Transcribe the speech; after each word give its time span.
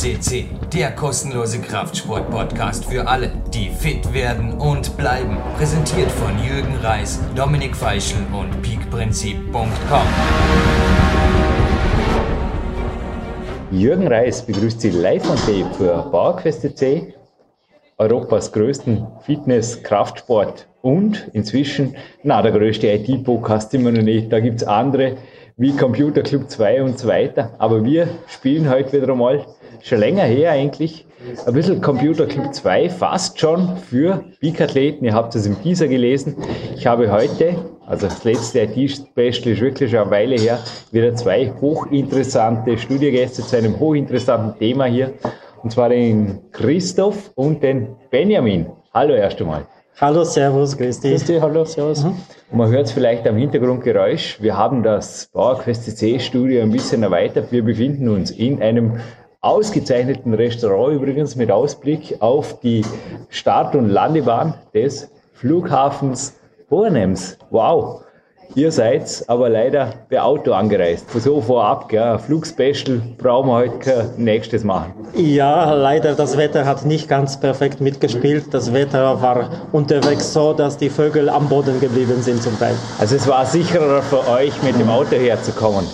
CC, 0.00 0.46
der 0.72 0.92
kostenlose 0.92 1.60
Kraftsport-Podcast 1.60 2.86
für 2.86 3.06
alle, 3.06 3.30
die 3.52 3.68
fit 3.68 4.14
werden 4.14 4.54
und 4.54 4.96
bleiben. 4.96 5.36
Präsentiert 5.58 6.10
von 6.10 6.30
Jürgen 6.42 6.74
Reis, 6.82 7.20
Dominik 7.36 7.76
Feischl 7.76 8.16
und 8.32 8.62
peakprinzip.com. 8.62 10.06
Jürgen 13.70 14.08
Reis 14.08 14.40
begrüßt 14.40 14.80
Sie 14.80 14.88
live 14.88 15.28
on 15.28 15.36
tape 15.36 15.74
für 15.76 16.08
PowerQuest 16.10 16.78
C, 16.78 17.12
Europas 17.98 18.50
größten 18.52 19.06
Fitness, 19.26 19.82
Kraftsport 19.82 20.66
und 20.80 21.28
inzwischen, 21.34 21.94
na, 22.22 22.40
der 22.40 22.52
größte 22.52 22.86
IT-Podcast 22.86 23.74
immer 23.74 23.92
noch 23.92 24.00
nicht. 24.00 24.32
Da 24.32 24.40
gibt 24.40 24.62
es 24.62 24.66
andere 24.66 25.18
wie 25.58 25.76
Computer 25.76 26.22
Club 26.22 26.48
2 26.48 26.84
und 26.84 26.98
so 26.98 27.06
weiter. 27.06 27.54
Aber 27.58 27.84
wir 27.84 28.08
spielen 28.28 28.70
heute 28.70 28.94
wieder 28.94 29.12
einmal, 29.12 29.44
schon 29.82 29.98
länger 29.98 30.24
her 30.24 30.52
eigentlich, 30.52 31.06
ein 31.46 31.52
bisschen 31.52 31.80
Computer 31.80 32.26
Club 32.26 32.54
2, 32.54 32.88
fast 32.88 33.38
schon 33.38 33.76
für 33.76 34.24
Peak-Athleten. 34.40 35.04
Ihr 35.04 35.14
habt 35.14 35.34
es 35.34 35.46
im 35.46 35.60
Teaser 35.62 35.86
gelesen. 35.86 36.36
Ich 36.76 36.86
habe 36.86 37.12
heute, 37.12 37.56
also 37.86 38.06
das 38.06 38.24
letzte 38.24 38.60
IT-Special 38.62 39.52
ist 39.52 39.60
wirklich 39.60 39.90
schon 39.90 40.00
eine 40.00 40.10
Weile 40.10 40.36
her, 40.36 40.58
wieder 40.92 41.14
zwei 41.14 41.52
hochinteressante 41.60 42.78
Studiogäste 42.78 43.42
zu 43.42 43.56
einem 43.56 43.78
hochinteressanten 43.78 44.58
Thema 44.58 44.86
hier. 44.86 45.12
Und 45.62 45.70
zwar 45.72 45.90
den 45.90 46.40
Christoph 46.52 47.30
und 47.34 47.62
den 47.62 47.88
Benjamin. 48.10 48.66
Hallo 48.94 49.14
erst 49.14 49.40
einmal. 49.40 49.66
Hallo, 50.00 50.24
Servus, 50.24 50.78
grüß 50.78 51.00
dich. 51.00 51.10
Grüß 51.10 51.24
dich, 51.24 51.42
hallo, 51.42 51.66
Servus. 51.66 52.02
Mhm. 52.02 52.16
Man 52.52 52.70
hört 52.70 52.86
es 52.86 52.92
vielleicht 52.92 53.28
am 53.28 53.36
Hintergrundgeräusch. 53.36 54.40
Wir 54.40 54.56
haben 54.56 54.82
das 54.82 55.28
PowerQuest 55.30 55.94
C 55.98 56.18
Studio 56.18 56.62
ein 56.62 56.72
bisschen 56.72 57.02
erweitert. 57.02 57.52
Wir 57.52 57.62
befinden 57.62 58.08
uns 58.08 58.30
in 58.30 58.62
einem 58.62 58.98
ausgezeichneten 59.42 60.34
Restaurant 60.34 60.94
übrigens 60.94 61.34
mit 61.34 61.50
Ausblick 61.50 62.16
auf 62.20 62.60
die 62.60 62.84
Start- 63.30 63.74
und 63.74 63.88
Landebahn 63.88 64.54
des 64.74 65.10
Flughafens 65.32 66.34
Bornems. 66.68 67.38
Wow! 67.50 68.02
Ihr 68.56 68.72
seid 68.72 69.24
aber 69.28 69.48
leider 69.48 69.94
per 70.08 70.24
Auto 70.24 70.52
angereist. 70.52 71.08
So 71.20 71.40
vorab, 71.40 71.88
gell? 71.88 72.18
Flugspecial 72.18 73.00
brauchen 73.16 73.48
wir 73.48 73.54
heute 73.54 73.78
kein 73.78 74.10
nächstes 74.16 74.64
machen. 74.64 74.92
Ja, 75.14 75.72
leider, 75.72 76.14
das 76.14 76.36
Wetter 76.36 76.66
hat 76.66 76.84
nicht 76.84 77.08
ganz 77.08 77.38
perfekt 77.38 77.80
mitgespielt. 77.80 78.46
Das 78.52 78.72
Wetter 78.72 79.22
war 79.22 79.50
unterwegs 79.70 80.32
so, 80.32 80.52
dass 80.52 80.76
die 80.76 80.90
Vögel 80.90 81.28
am 81.28 81.48
Boden 81.48 81.78
geblieben 81.78 82.20
sind 82.22 82.42
zum 82.42 82.58
Teil. 82.58 82.74
Also 82.98 83.14
es 83.14 83.28
war 83.28 83.46
sicherer 83.46 84.02
für 84.02 84.28
euch, 84.28 84.60
mit 84.64 84.78
dem 84.80 84.90
Auto 84.90 85.14
herzukommen. 85.14 85.86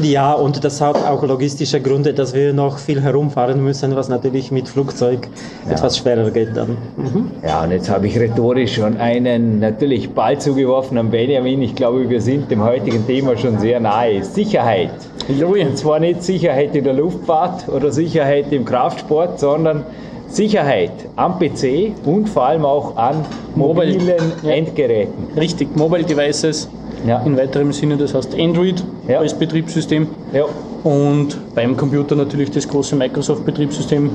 Ja, 0.00 0.32
und 0.32 0.64
das 0.64 0.80
hat 0.80 0.96
auch 0.96 1.22
logistische 1.22 1.80
Gründe, 1.80 2.14
dass 2.14 2.32
wir 2.32 2.52
noch 2.52 2.78
viel 2.78 3.00
herumfahren 3.02 3.62
müssen, 3.62 3.94
was 3.94 4.08
natürlich 4.08 4.50
mit 4.50 4.68
Flugzeug 4.68 5.28
ja. 5.66 5.72
etwas 5.72 5.98
schwerer 5.98 6.30
geht 6.30 6.56
dann. 6.56 6.76
Mhm. 6.96 7.30
Ja, 7.46 7.62
und 7.64 7.72
jetzt 7.72 7.90
habe 7.90 8.06
ich 8.06 8.18
rhetorisch 8.18 8.76
schon 8.76 8.96
einen 8.96 9.60
natürlich 9.60 10.10
Ball 10.10 10.38
zugeworfen 10.38 10.96
an 10.96 11.10
Benjamin. 11.10 11.60
Ich 11.62 11.74
glaube, 11.74 12.08
wir 12.08 12.20
sind 12.20 12.50
dem 12.50 12.62
heutigen 12.62 13.06
Thema 13.06 13.36
schon 13.36 13.58
sehr 13.58 13.80
nahe. 13.80 14.24
Sicherheit. 14.24 14.92
Und 15.28 15.76
zwar 15.76 16.00
nicht 16.00 16.22
Sicherheit 16.22 16.74
in 16.74 16.84
der 16.84 16.94
Luftfahrt 16.94 17.68
oder 17.68 17.92
Sicherheit 17.92 18.52
im 18.52 18.64
Kraftsport, 18.64 19.38
sondern 19.38 19.84
Sicherheit 20.28 20.92
am 21.16 21.38
PC 21.38 21.92
und 22.06 22.28
vor 22.28 22.46
allem 22.46 22.64
auch 22.64 22.96
an 22.96 23.24
mobilen 23.54 23.98
Mobile. 23.98 24.52
Endgeräten. 24.54 25.28
Richtig, 25.36 25.76
Mobile 25.76 26.04
Devices 26.04 26.68
ja. 27.06 27.20
in 27.24 27.36
weiterem 27.36 27.72
Sinne, 27.72 27.96
das 27.96 28.14
heißt 28.14 28.38
Android 28.38 28.82
ja. 29.08 29.18
als 29.18 29.34
Betriebssystem. 29.34 30.08
Ja. 30.32 30.44
Und 30.84 31.38
beim 31.54 31.76
Computer 31.76 32.16
natürlich 32.16 32.50
das 32.50 32.68
große 32.68 32.96
Microsoft-Betriebssystem 32.96 34.10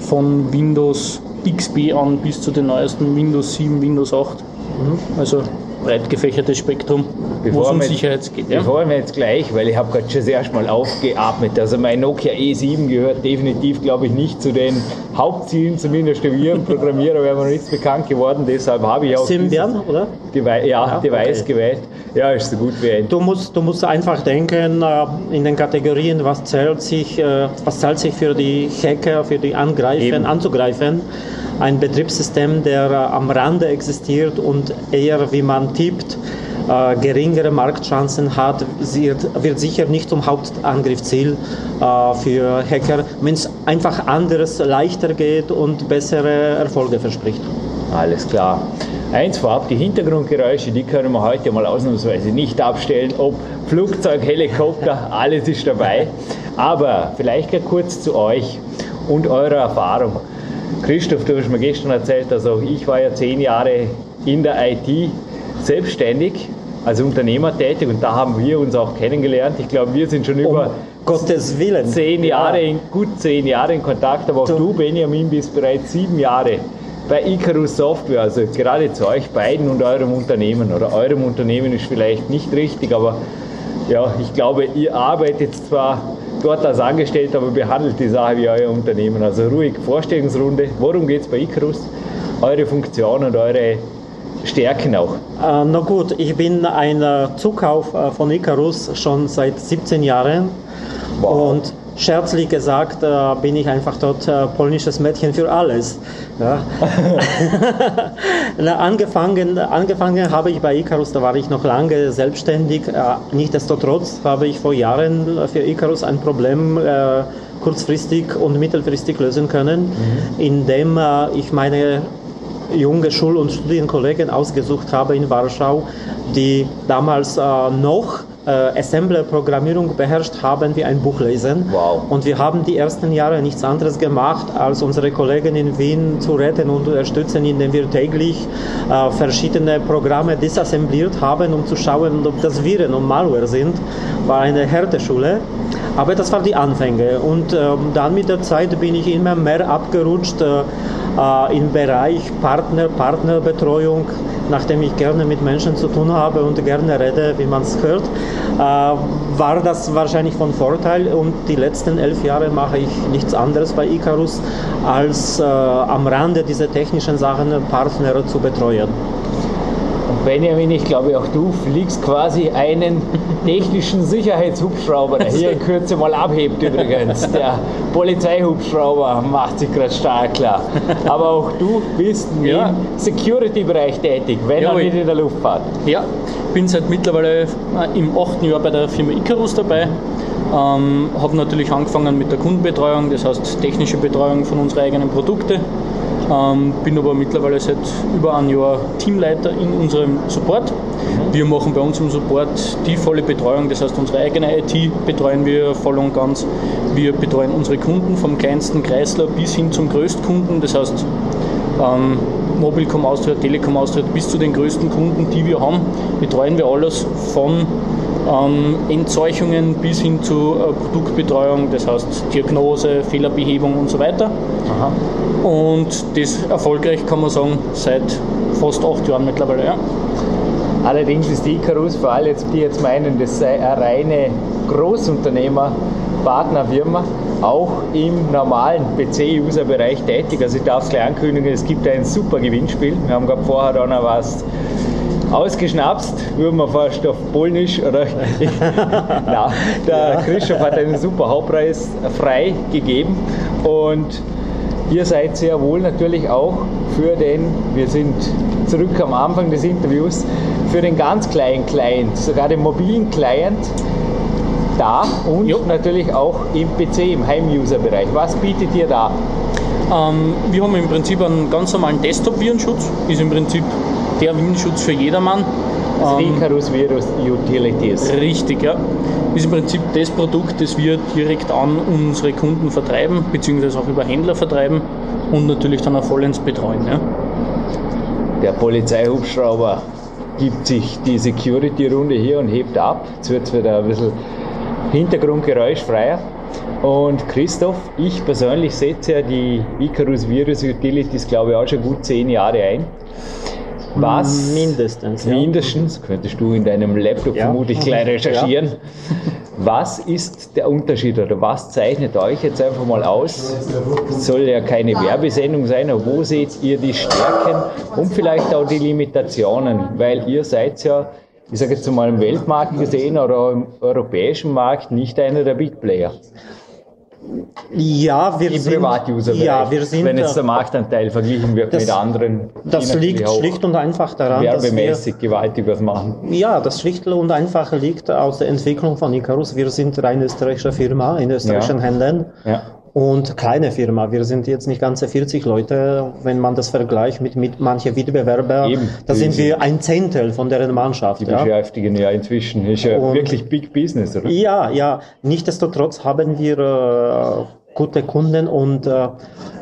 von 0.00 0.52
Windows 0.52 1.22
XP 1.44 1.94
an 1.94 2.18
bis 2.18 2.40
zu 2.40 2.50
den 2.50 2.66
neuesten 2.66 3.16
Windows 3.16 3.54
7, 3.54 3.80
Windows 3.80 4.12
8. 4.12 4.38
Mhm. 4.38 4.98
Also 5.18 5.42
breit 5.82 6.08
gefächertes 6.10 6.58
Spektrum, 6.58 7.04
wo 7.50 7.62
es 7.62 7.68
um 7.68 7.82
Sicherheit 7.82 8.30
geht. 8.34 8.48
Ja? 8.48 8.58
Bevor 8.58 8.88
wir 8.88 8.96
jetzt 8.96 9.14
gleich, 9.14 9.52
weil 9.54 9.68
ich 9.68 9.76
habe 9.76 9.90
gerade 9.90 10.10
schon 10.10 10.20
das 10.20 10.28
erste 10.28 10.54
Mal 10.54 10.68
aufgeatmet, 10.68 11.58
also 11.58 11.78
mein 11.78 12.00
Nokia 12.00 12.32
E7 12.32 12.88
gehört 12.88 13.24
definitiv, 13.24 13.80
glaube 13.82 14.06
ich, 14.06 14.12
nicht 14.12 14.42
zu 14.42 14.52
den 14.52 14.76
Hauptzielen, 15.16 15.78
zumindest 15.78 16.22
der 16.24 16.32
Virenprogrammierer 16.32 17.22
wäre 17.22 17.34
mir 17.34 17.42
noch 17.42 17.50
nichts 17.50 17.70
bekannt 17.70 18.08
geworden, 18.08 18.44
deshalb 18.46 18.82
habe 18.82 19.06
ich 19.06 19.16
auch 19.16 19.26
Symbian, 19.26 19.80
oder? 19.80 20.06
Devi 20.34 20.48
ja, 20.48 20.64
ja, 20.64 21.00
Device 21.00 21.42
okay. 21.42 21.52
gewählt. 21.52 21.80
Ja, 22.14 22.32
ist 22.32 22.50
so 22.50 22.56
gut 22.56 22.74
wie 22.80 22.90
ein. 22.90 23.08
Du 23.08 23.20
musst, 23.20 23.54
du 23.56 23.62
musst 23.62 23.84
einfach 23.84 24.22
denken 24.22 24.82
äh, 24.82 25.06
in 25.30 25.44
den 25.44 25.56
Kategorien, 25.56 26.22
was 26.24 26.44
zählt 26.44 26.82
sich, 26.82 27.18
äh, 27.18 27.48
was 27.64 27.80
zählt 27.80 27.98
sich 27.98 28.14
für 28.14 28.34
die 28.34 28.68
Hacker, 28.82 29.24
für 29.24 29.38
die 29.38 29.54
Angreifer, 29.54 30.24
anzugreifen 30.24 31.02
ein 31.60 31.78
Betriebssystem, 31.78 32.62
der 32.64 32.90
äh, 32.90 32.94
am 32.94 33.30
Rande 33.30 33.68
existiert 33.68 34.38
und 34.38 34.74
eher, 34.90 35.30
wie 35.30 35.42
man 35.42 35.74
tippt, 35.74 36.16
äh, 36.68 36.96
geringere 36.96 37.50
Marktchancen 37.50 38.36
hat, 38.36 38.64
wird, 38.80 39.60
sicher 39.60 39.84
nicht 39.84 40.08
zum 40.08 40.24
Hauptangriffsziel 40.24 41.36
äh, 41.80 42.14
für 42.14 42.64
Hacker, 42.68 43.04
wenn 43.20 43.34
es 43.34 43.48
einfach 43.66 44.06
anderes 44.06 44.58
leichter 44.58 45.14
geht 45.14 45.50
und 45.50 45.88
bessere 45.88 46.56
Erfolge 46.58 46.98
verspricht. 46.98 47.42
Alles 47.94 48.26
klar. 48.26 48.62
Eins 49.12 49.38
vorab, 49.38 49.68
die 49.68 49.74
Hintergrundgeräusche, 49.74 50.70
die 50.70 50.84
können 50.84 51.12
wir 51.12 51.20
heute 51.20 51.50
mal 51.50 51.66
ausnahmsweise 51.66 52.28
nicht 52.28 52.60
abstellen. 52.60 53.12
Ob 53.18 53.34
Flugzeug, 53.66 54.22
Helikopter, 54.22 55.08
alles 55.10 55.48
ist 55.48 55.66
dabei. 55.66 56.06
Aber 56.56 57.12
vielleicht 57.16 57.50
kurz 57.64 58.00
zu 58.00 58.14
euch 58.14 58.60
und 59.08 59.26
eurer 59.26 59.56
Erfahrung. 59.56 60.20
Christoph, 60.82 61.24
du 61.24 61.36
hast 61.36 61.48
mir 61.48 61.58
gestern 61.58 61.90
erzählt, 61.90 62.32
also 62.32 62.62
ich 62.62 62.86
war 62.86 63.00
ja 63.00 63.14
zehn 63.14 63.40
Jahre 63.40 63.86
in 64.24 64.42
der 64.42 64.56
IT 64.70 65.10
selbstständig 65.62 66.48
als 66.84 67.00
Unternehmer 67.00 67.56
tätig 67.56 67.88
und 67.88 68.02
da 68.02 68.14
haben 68.14 68.38
wir 68.38 68.58
uns 68.58 68.74
auch 68.74 68.96
kennengelernt. 68.96 69.56
Ich 69.58 69.68
glaube, 69.68 69.92
wir 69.94 70.08
sind 70.08 70.24
schon 70.24 70.36
um 70.36 70.52
über 70.52 70.70
Gottes 71.04 71.58
Willen. 71.58 71.86
Zehn 71.86 72.24
Jahre, 72.24 72.60
in, 72.60 72.80
gut 72.90 73.20
zehn 73.20 73.46
Jahre 73.46 73.74
in 73.74 73.82
Kontakt, 73.82 74.30
aber 74.30 74.42
auch 74.42 74.46
du, 74.46 74.58
du, 74.58 74.72
Benjamin, 74.72 75.28
bist 75.28 75.54
bereits 75.54 75.92
sieben 75.92 76.18
Jahre 76.18 76.58
bei 77.08 77.22
Icarus 77.24 77.76
Software, 77.76 78.22
also 78.22 78.42
gerade 78.46 78.92
zu 78.92 79.08
euch 79.08 79.28
beiden 79.30 79.68
und 79.68 79.82
eurem 79.82 80.12
Unternehmen. 80.12 80.72
Oder 80.72 80.92
eurem 80.94 81.24
Unternehmen 81.24 81.72
ist 81.72 81.86
vielleicht 81.86 82.30
nicht 82.30 82.52
richtig, 82.52 82.94
aber 82.94 83.16
ja, 83.88 84.14
ich 84.20 84.32
glaube, 84.32 84.66
ihr 84.74 84.94
arbeitet 84.94 85.54
zwar 85.54 86.16
dort 86.42 86.64
als 86.64 86.80
Angestellter, 86.80 87.38
aber 87.38 87.50
behandelt 87.50 87.98
die 87.98 88.08
Sache 88.08 88.36
wie 88.36 88.48
euer 88.48 88.70
Unternehmen. 88.70 89.22
Also 89.22 89.48
ruhig, 89.48 89.74
Vorstellungsrunde. 89.84 90.68
Worum 90.78 91.06
geht 91.06 91.22
es 91.22 91.28
bei 91.28 91.38
Icarus? 91.38 91.80
Eure 92.40 92.66
Funktion 92.66 93.24
und 93.24 93.36
eure 93.36 93.78
Stärken 94.44 94.96
auch. 94.96 95.14
Äh, 95.14 95.64
na 95.64 95.80
gut, 95.80 96.14
ich 96.18 96.34
bin 96.34 96.64
ein 96.64 97.04
Zukauf 97.36 97.92
äh, 97.94 98.10
von 98.10 98.30
Icarus 98.30 98.90
schon 98.98 99.28
seit 99.28 99.60
17 99.60 100.02
Jahren. 100.02 100.48
Wow. 101.20 101.50
Und 101.50 101.74
scherzlich 101.96 102.48
gesagt, 102.48 103.02
äh, 103.02 103.34
bin 103.40 103.56
ich 103.56 103.68
einfach 103.68 103.96
dort 103.96 104.26
äh, 104.28 104.46
polnisches 104.46 105.00
Mädchen 105.00 105.34
für 105.34 105.50
alles. 105.50 105.98
Ja. 106.38 106.62
angefangen, 108.78 109.58
angefangen 109.58 110.30
habe 110.30 110.50
ich 110.50 110.60
bei 110.60 110.76
Icarus, 110.76 111.12
da 111.12 111.22
war 111.22 111.36
ich 111.36 111.50
noch 111.50 111.64
lange 111.64 112.12
selbstständig. 112.12 112.88
Äh, 112.88 112.92
Nichtsdestotrotz 113.32 114.20
habe 114.24 114.46
ich 114.46 114.58
vor 114.58 114.72
Jahren 114.72 115.48
für 115.48 115.60
Icarus 115.60 116.02
ein 116.02 116.20
Problem 116.20 116.78
äh, 116.78 117.22
kurzfristig 117.60 118.34
und 118.36 118.58
mittelfristig 118.58 119.18
lösen 119.18 119.48
können, 119.48 119.88
mhm. 119.88 120.40
indem 120.40 120.96
äh, 120.96 121.30
ich 121.32 121.52
meine 121.52 122.02
junge 122.74 123.10
Schul- 123.10 123.36
und 123.36 123.52
Studienkollegen 123.52 124.30
ausgesucht 124.30 124.92
habe 124.92 125.16
in 125.16 125.28
Warschau, 125.28 125.88
die 126.34 126.66
damals 126.88 127.36
äh, 127.36 127.42
noch 127.70 128.20
Assembler-Programmierung 128.46 129.96
beherrscht 129.96 130.42
haben 130.42 130.74
wie 130.74 130.84
ein 130.84 131.00
Buch 131.00 131.20
lesen. 131.20 131.66
Wow. 131.70 132.02
Und 132.08 132.24
wir 132.24 132.38
haben 132.38 132.64
die 132.64 132.76
ersten 132.76 133.12
Jahre 133.12 133.42
nichts 133.42 133.62
anderes 133.62 133.98
gemacht, 133.98 134.46
als 134.56 134.82
unsere 134.82 135.10
Kollegen 135.10 135.56
in 135.56 135.78
Wien 135.78 136.20
zu 136.20 136.34
retten 136.34 136.70
und 136.70 136.88
unterstützen, 136.88 137.44
indem 137.44 137.72
wir 137.72 137.90
täglich 137.90 138.46
äh, 138.90 139.10
verschiedene 139.10 139.78
Programme 139.80 140.36
disassembliert 140.36 141.20
haben, 141.20 141.52
um 141.52 141.66
zu 141.66 141.76
schauen, 141.76 142.26
ob 142.26 142.40
das 142.40 142.64
Viren 142.64 142.94
und 142.94 143.06
Malware 143.06 143.46
sind. 143.46 143.76
War 144.26 144.40
eine 144.40 144.66
Härteschule. 144.66 145.40
Aber 145.96 146.14
das 146.14 146.32
waren 146.32 146.44
die 146.44 146.54
Anfänge. 146.54 147.18
Und 147.18 147.52
ähm, 147.52 147.90
dann 147.92 148.14
mit 148.14 148.28
der 148.28 148.40
Zeit 148.42 148.78
bin 148.80 148.94
ich 148.94 149.12
immer 149.12 149.34
mehr 149.34 149.68
abgerutscht 149.68 150.40
äh, 150.40 150.62
äh 151.18 151.56
im 151.56 151.72
Bereich 151.72 152.30
Partner, 152.40 152.88
Partnerbetreuung, 152.88 154.06
nachdem 154.50 154.82
ich 154.82 154.94
gerne 154.96 155.24
mit 155.24 155.42
Menschen 155.42 155.76
zu 155.76 155.88
tun 155.88 156.12
habe 156.12 156.42
und 156.42 156.64
gerne 156.64 156.98
rede, 156.98 157.34
wie 157.38 157.46
man 157.46 157.62
es 157.62 157.78
hört, 157.82 158.02
äh, 158.02 158.60
war 158.60 159.60
das 159.62 159.94
wahrscheinlich 159.94 160.34
von 160.34 160.52
Vorteil. 160.52 161.08
Und 161.08 161.32
die 161.48 161.56
letzten 161.56 161.98
elf 161.98 162.24
Jahre 162.24 162.50
mache 162.50 162.78
ich 162.78 163.08
nichts 163.10 163.34
anderes 163.34 163.72
bei 163.72 163.86
Icarus, 163.86 164.40
als 164.86 165.40
äh, 165.40 165.44
am 165.44 166.06
Rande 166.06 166.42
diese 166.42 166.68
technischen 166.68 167.18
Sachen 167.18 167.50
Partner 167.70 168.26
zu 168.26 168.38
betreuen. 168.38 168.88
Benjamin, 170.24 170.70
ich 170.70 170.84
glaube 170.84 171.18
auch 171.18 171.26
du 171.32 171.50
fliegst 171.64 172.02
quasi 172.02 172.50
einen 172.50 173.00
technischen 173.44 174.04
Sicherheitshubschrauber, 174.04 175.18
der 175.18 175.30
hier 175.30 175.52
in 175.52 175.58
Kürze 175.58 175.96
mal 175.96 176.12
abhebt 176.12 176.62
übrigens. 176.62 177.30
Der 177.32 177.58
Polizeihubschrauber 177.92 179.22
macht 179.22 179.58
sich 179.58 179.72
gerade 179.72 179.90
stark 179.90 180.34
klar. 180.34 180.62
Aber 181.06 181.28
auch 181.30 181.52
du 181.58 181.82
bist 181.96 182.28
ja. 182.42 182.68
im 182.68 182.98
Security-Bereich 182.98 184.00
tätig, 184.00 184.38
wenn 184.46 184.66
auch 184.66 184.74
nicht 184.74 184.94
in 184.94 185.06
der 185.06 185.14
Luftfahrt. 185.14 185.62
Ja, 185.86 186.04
bin 186.52 186.68
seit 186.68 186.88
mittlerweile 186.90 187.42
äh, 187.42 187.98
im 187.98 188.16
achten 188.16 188.44
Jahr 188.44 188.60
bei 188.60 188.70
der 188.70 188.88
Firma 188.88 189.12
Icarus 189.12 189.54
dabei. 189.54 189.88
Ähm, 190.52 191.10
habe 191.20 191.36
natürlich 191.36 191.70
angefangen 191.72 192.18
mit 192.18 192.30
der 192.30 192.38
Kundenbetreuung, 192.38 193.10
das 193.10 193.24
heißt 193.24 193.60
technische 193.60 193.96
Betreuung 193.96 194.44
von 194.44 194.58
unseren 194.58 194.80
eigenen 194.80 195.08
Produkten. 195.08 195.60
Ähm, 196.30 196.72
bin 196.84 196.96
aber 196.96 197.12
mittlerweile 197.12 197.58
seit 197.58 197.76
über 198.14 198.36
einem 198.36 198.50
Jahr 198.50 198.78
Teamleiter 198.98 199.50
in 199.50 199.72
unserem 199.72 200.18
Support. 200.28 200.72
Wir 201.32 201.44
machen 201.44 201.74
bei 201.74 201.80
uns 201.80 201.98
im 201.98 202.08
Support 202.08 202.48
die 202.86 202.96
volle 202.96 203.22
Betreuung, 203.22 203.68
das 203.68 203.82
heißt 203.82 203.98
unsere 203.98 204.18
eigene 204.18 204.58
IT 204.58 205.06
betreuen 205.06 205.44
wir 205.44 205.74
voll 205.74 205.98
und 205.98 206.14
ganz. 206.14 206.46
Wir 206.94 207.12
betreuen 207.12 207.50
unsere 207.50 207.78
Kunden 207.78 208.16
vom 208.16 208.38
kleinsten 208.38 208.82
Kreisler 208.84 209.26
bis 209.26 209.54
hin 209.54 209.72
zum 209.72 209.88
Größtkunden, 209.88 210.60
das 210.60 210.76
heißt 210.76 211.04
ähm, 211.82 212.18
Mobilcom 212.60 213.04
Austria, 213.06 213.34
Telekom 213.34 213.76
Austria 213.76 214.04
bis 214.14 214.28
zu 214.28 214.38
den 214.38 214.52
größten 214.52 214.88
Kunden, 214.90 215.28
die 215.30 215.44
wir 215.44 215.60
haben, 215.60 215.80
betreuen 216.20 216.56
wir 216.58 216.66
alles 216.66 217.06
von 217.34 217.66
ähm, 218.30 218.76
Entseuchungen 218.88 219.74
bis 219.74 220.00
hin 220.00 220.22
zu 220.22 220.54
äh, 220.54 220.72
Produktbetreuung, 220.72 221.70
das 221.70 221.86
heißt 221.86 222.24
Diagnose, 222.32 223.02
Fehlerbehebung 223.04 223.76
und 223.78 223.90
so 223.90 223.98
weiter. 223.98 224.30
Aha. 224.68 224.92
Und 225.46 225.88
das 226.14 226.42
erfolgreich 226.44 227.04
kann 227.06 227.20
man 227.20 227.30
sagen 227.30 227.58
seit 227.72 228.02
fast 228.60 228.84
acht 228.84 229.08
Jahren 229.08 229.24
mittlerweile. 229.24 229.64
Ja. 229.64 229.74
Allerdings 230.84 231.28
ist 231.28 231.44
die 231.44 231.56
Icarus, 231.56 231.96
für 231.96 232.10
alle, 232.10 232.34
die 232.52 232.58
jetzt 232.58 232.82
meinen, 232.82 233.18
das 233.18 233.38
sei 233.38 233.54
eine 233.60 233.80
reine 233.80 234.30
Großunternehmer, 234.68 235.72
Partnerfirma, 236.24 237.04
auch 237.42 237.82
im 237.92 238.30
normalen 238.30 238.84
PC-User-Bereich 238.96 240.02
tätig. 240.02 240.40
Also 240.42 240.58
ich 240.58 240.64
darf 240.64 240.84
es 240.84 240.90
gleich 240.90 241.04
ankündigen, 241.04 241.52
es 241.52 241.64
gibt 241.64 241.86
ein 241.86 242.04
super 242.04 242.38
Gewinnspiel. 242.38 242.96
Wir 243.06 243.14
haben 243.14 243.26
gerade 243.26 243.42
vorher 243.42 243.72
da 243.72 243.86
noch 243.86 244.04
was 244.04 244.44
ausgeschnapst, 245.32 246.36
würde 246.36 246.56
man 246.56 246.68
fast 246.68 247.06
auf 247.06 247.16
Polnisch 247.32 247.80
oder. 247.80 248.04
Nein, 249.26 249.52
der 249.86 249.96
ja. 249.96 250.22
Christoph 250.22 250.60
hat 250.60 250.74
einen 250.74 250.98
super 250.98 251.28
Hauptpreis 251.28 251.88
frei 252.18 252.54
gegeben 252.72 253.16
und 253.64 254.22
ihr 254.90 255.04
seid 255.04 255.36
sehr 255.36 255.60
wohl 255.60 255.80
natürlich 255.80 256.28
auch 256.28 256.58
für 256.96 257.16
den, 257.16 257.46
wir 257.74 257.86
sind 257.86 258.14
zurück 258.66 259.00
am 259.00 259.14
Anfang 259.14 259.50
des 259.50 259.64
Interviews, 259.64 260.24
für 260.70 260.80
den 260.80 260.96
ganz 260.96 261.28
kleinen 261.28 261.66
Client, 261.66 262.16
sogar 262.16 262.48
den 262.48 262.60
mobilen 262.60 263.10
Client 263.10 263.58
da 264.78 265.04
und 265.26 265.46
jo. 265.46 265.60
natürlich 265.66 266.12
auch 266.14 266.36
im 266.54 266.68
PC, 266.76 267.12
im 267.12 267.26
Heim-User-Bereich. 267.26 268.08
Was 268.14 268.34
bietet 268.36 268.74
ihr 268.74 268.86
da? 268.86 269.10
Ähm, 269.92 270.34
wir 270.50 270.62
haben 270.62 270.74
im 270.74 270.88
Prinzip 270.88 271.20
einen 271.20 271.50
ganz 271.50 271.72
normalen 271.72 272.00
Desktop-Virenschutz, 272.00 272.90
ist 273.08 273.20
im 273.20 273.28
Prinzip 273.28 273.64
der 274.20 274.36
Virenschutz 274.36 274.82
für 274.82 274.92
jedermann. 274.92 275.44
Icarus 276.18 276.68
ähm, 276.68 276.74
Virus 276.74 277.06
Utilities. 277.18 278.12
Richtig, 278.12 278.62
ja. 278.62 278.76
Ist 279.34 279.44
im 279.44 279.50
Prinzip 279.50 279.80
das 279.94 280.10
Produkt, 280.10 280.60
das 280.60 280.76
wir 280.78 280.98
direkt 281.14 281.50
an 281.50 281.78
unsere 281.78 282.32
Kunden 282.32 282.70
vertreiben, 282.70 283.24
beziehungsweise 283.32 283.78
auch 283.78 283.88
über 283.88 284.04
Händler 284.04 284.34
vertreiben 284.34 284.80
und 285.30 285.46
natürlich 285.46 285.82
dann 285.82 285.96
auch 285.96 286.04
vollends 286.04 286.38
betreuen. 286.38 286.86
Ja. 286.86 287.00
Der 288.42 288.52
Polizeihubschrauber 288.52 289.82
gibt 290.38 290.66
sich 290.66 290.98
die 291.04 291.18
Security-Runde 291.18 292.14
hier 292.14 292.38
und 292.38 292.48
hebt 292.48 292.78
ab. 292.78 293.06
Jetzt 293.16 293.30
wird 293.30 293.42
es 293.42 293.52
wieder 293.52 293.78
ein 293.78 293.88
bisschen 293.88 294.12
Hintergrundgeräusch 294.90 295.82
freier. 295.82 296.18
Und 296.82 297.28
Christoph, 297.28 297.76
ich 297.98 298.24
persönlich 298.24 298.74
setze 298.74 299.12
ja 299.12 299.22
die 299.22 299.62
Icarus 299.78 300.26
Virus 300.26 300.64
Utilities, 300.64 301.26
glaube 301.26 301.50
ich, 301.50 301.56
auch 301.56 301.68
schon 301.68 301.82
gut 301.82 302.04
zehn 302.04 302.30
Jahre 302.30 302.62
ein. 302.62 302.86
Was 304.00 304.52
mindestens, 304.52 305.26
mindestens 305.26 305.96
ja. 305.96 306.06
könntest 306.06 306.40
du 306.40 306.54
in 306.54 306.64
deinem 306.64 306.96
Laptop 306.96 307.36
ja. 307.36 307.46
vermutlich 307.46 307.80
gleich 307.80 308.06
recherchieren. 308.06 308.66
Ja. 308.66 308.72
Was 309.58 309.98
ist 309.98 310.56
der 310.56 310.68
Unterschied 310.68 311.18
oder 311.18 311.38
was 311.40 311.70
zeichnet 311.70 312.16
euch 312.16 312.42
jetzt 312.42 312.62
einfach 312.62 312.86
mal 312.86 313.04
aus? 313.04 313.54
Es 314.08 314.26
soll 314.26 314.42
ja 314.42 314.60
keine 314.62 314.94
Werbesendung 314.94 315.66
sein, 315.66 315.90
aber 315.90 316.04
wo 316.06 316.22
seht 316.22 316.62
ihr 316.62 316.78
die 316.78 316.94
Stärken 316.94 317.62
und 317.96 318.12
vielleicht 318.12 318.54
auch 318.54 318.66
die 318.66 318.78
Limitationen? 318.78 319.98
Weil 319.98 320.26
ihr 320.28 320.44
seid 320.44 320.82
ja, 320.84 321.10
ich 321.52 321.58
sage 321.58 321.74
jetzt 321.74 321.90
mal 321.90 322.08
im 322.08 322.20
Weltmarkt 322.20 322.78
gesehen 322.78 323.18
oder 323.18 323.52
im 323.52 323.66
europäischen 323.80 324.52
Markt 324.52 324.90
nicht 324.92 325.18
einer 325.20 325.44
der 325.44 325.54
Big 325.54 325.80
Player. 325.80 326.12
Ja, 327.74 328.38
wir 328.38 328.50
Im 328.50 328.58
sind, 328.58 328.74
Privatuser 328.74 329.32
ja, 329.34 329.70
wir 329.70 329.84
sind, 329.84 330.04
wenn 330.04 330.18
jetzt 330.18 330.36
der 330.36 330.42
Marktanteil 330.42 331.10
verglichen 331.10 331.54
wird 331.56 331.72
das, 331.72 331.84
mit 331.86 331.94
anderen. 331.94 332.50
Das 332.64 332.94
liegt 332.94 333.28
schlicht 333.28 333.64
und 333.64 333.76
einfach 333.76 334.14
daran, 334.14 334.42
werbemäßig 334.42 335.14
dass 335.14 335.22
wir, 335.22 335.28
gewaltig 335.28 335.66
was 335.66 335.80
machen. 335.80 336.32
Ja, 336.32 336.60
das 336.60 336.80
schlicht 336.80 337.06
und 337.06 337.30
einfach 337.30 337.72
liegt 337.72 338.10
aus 338.10 338.38
der 338.38 338.48
Entwicklung 338.48 338.96
von 338.96 339.12
Icarus. 339.12 339.54
Wir 339.54 339.70
sind 339.70 340.02
rein 340.02 340.22
österreichische 340.22 340.72
Firma 340.72 341.18
in 341.18 341.30
österreichischen 341.30 341.78
ja. 341.78 341.84
Händen. 341.84 342.26
Ja 342.44 342.62
und 342.92 343.36
kleine 343.36 343.70
Firma. 343.70 344.10
Wir 344.10 344.24
sind 344.24 344.46
jetzt 344.46 344.66
nicht 344.66 344.80
ganze 344.80 345.08
40 345.08 345.44
Leute, 345.44 346.12
wenn 346.22 346.38
man 346.40 346.54
das 346.54 346.70
vergleicht 346.70 347.20
mit, 347.20 347.36
mit 347.36 347.60
manchen 347.60 347.94
Wettbewerbern. 347.96 348.88
Da 349.06 349.14
sind 349.14 349.36
wir 349.38 349.60
ein 349.60 349.80
Zehntel 349.80 350.32
von 350.32 350.48
deren 350.48 350.72
Mannschaft. 350.72 351.20
Die 351.20 351.26
ja. 351.26 351.42
beschäftigen 351.42 351.94
ja 351.96 352.10
inzwischen. 352.10 352.66
Ist 352.66 352.84
ja 352.84 352.98
und 352.98 353.14
wirklich 353.14 353.48
Big 353.48 353.72
Business, 353.72 354.16
oder? 354.16 354.28
Ja, 354.28 354.70
ja. 354.70 355.00
Nichtsdestotrotz 355.22 356.04
haben 356.04 356.38
wir 356.38 356.58
äh, 356.58 357.74
gute 357.74 358.02
Kunden 358.02 358.48
und 358.48 358.86
äh, 358.86 359.08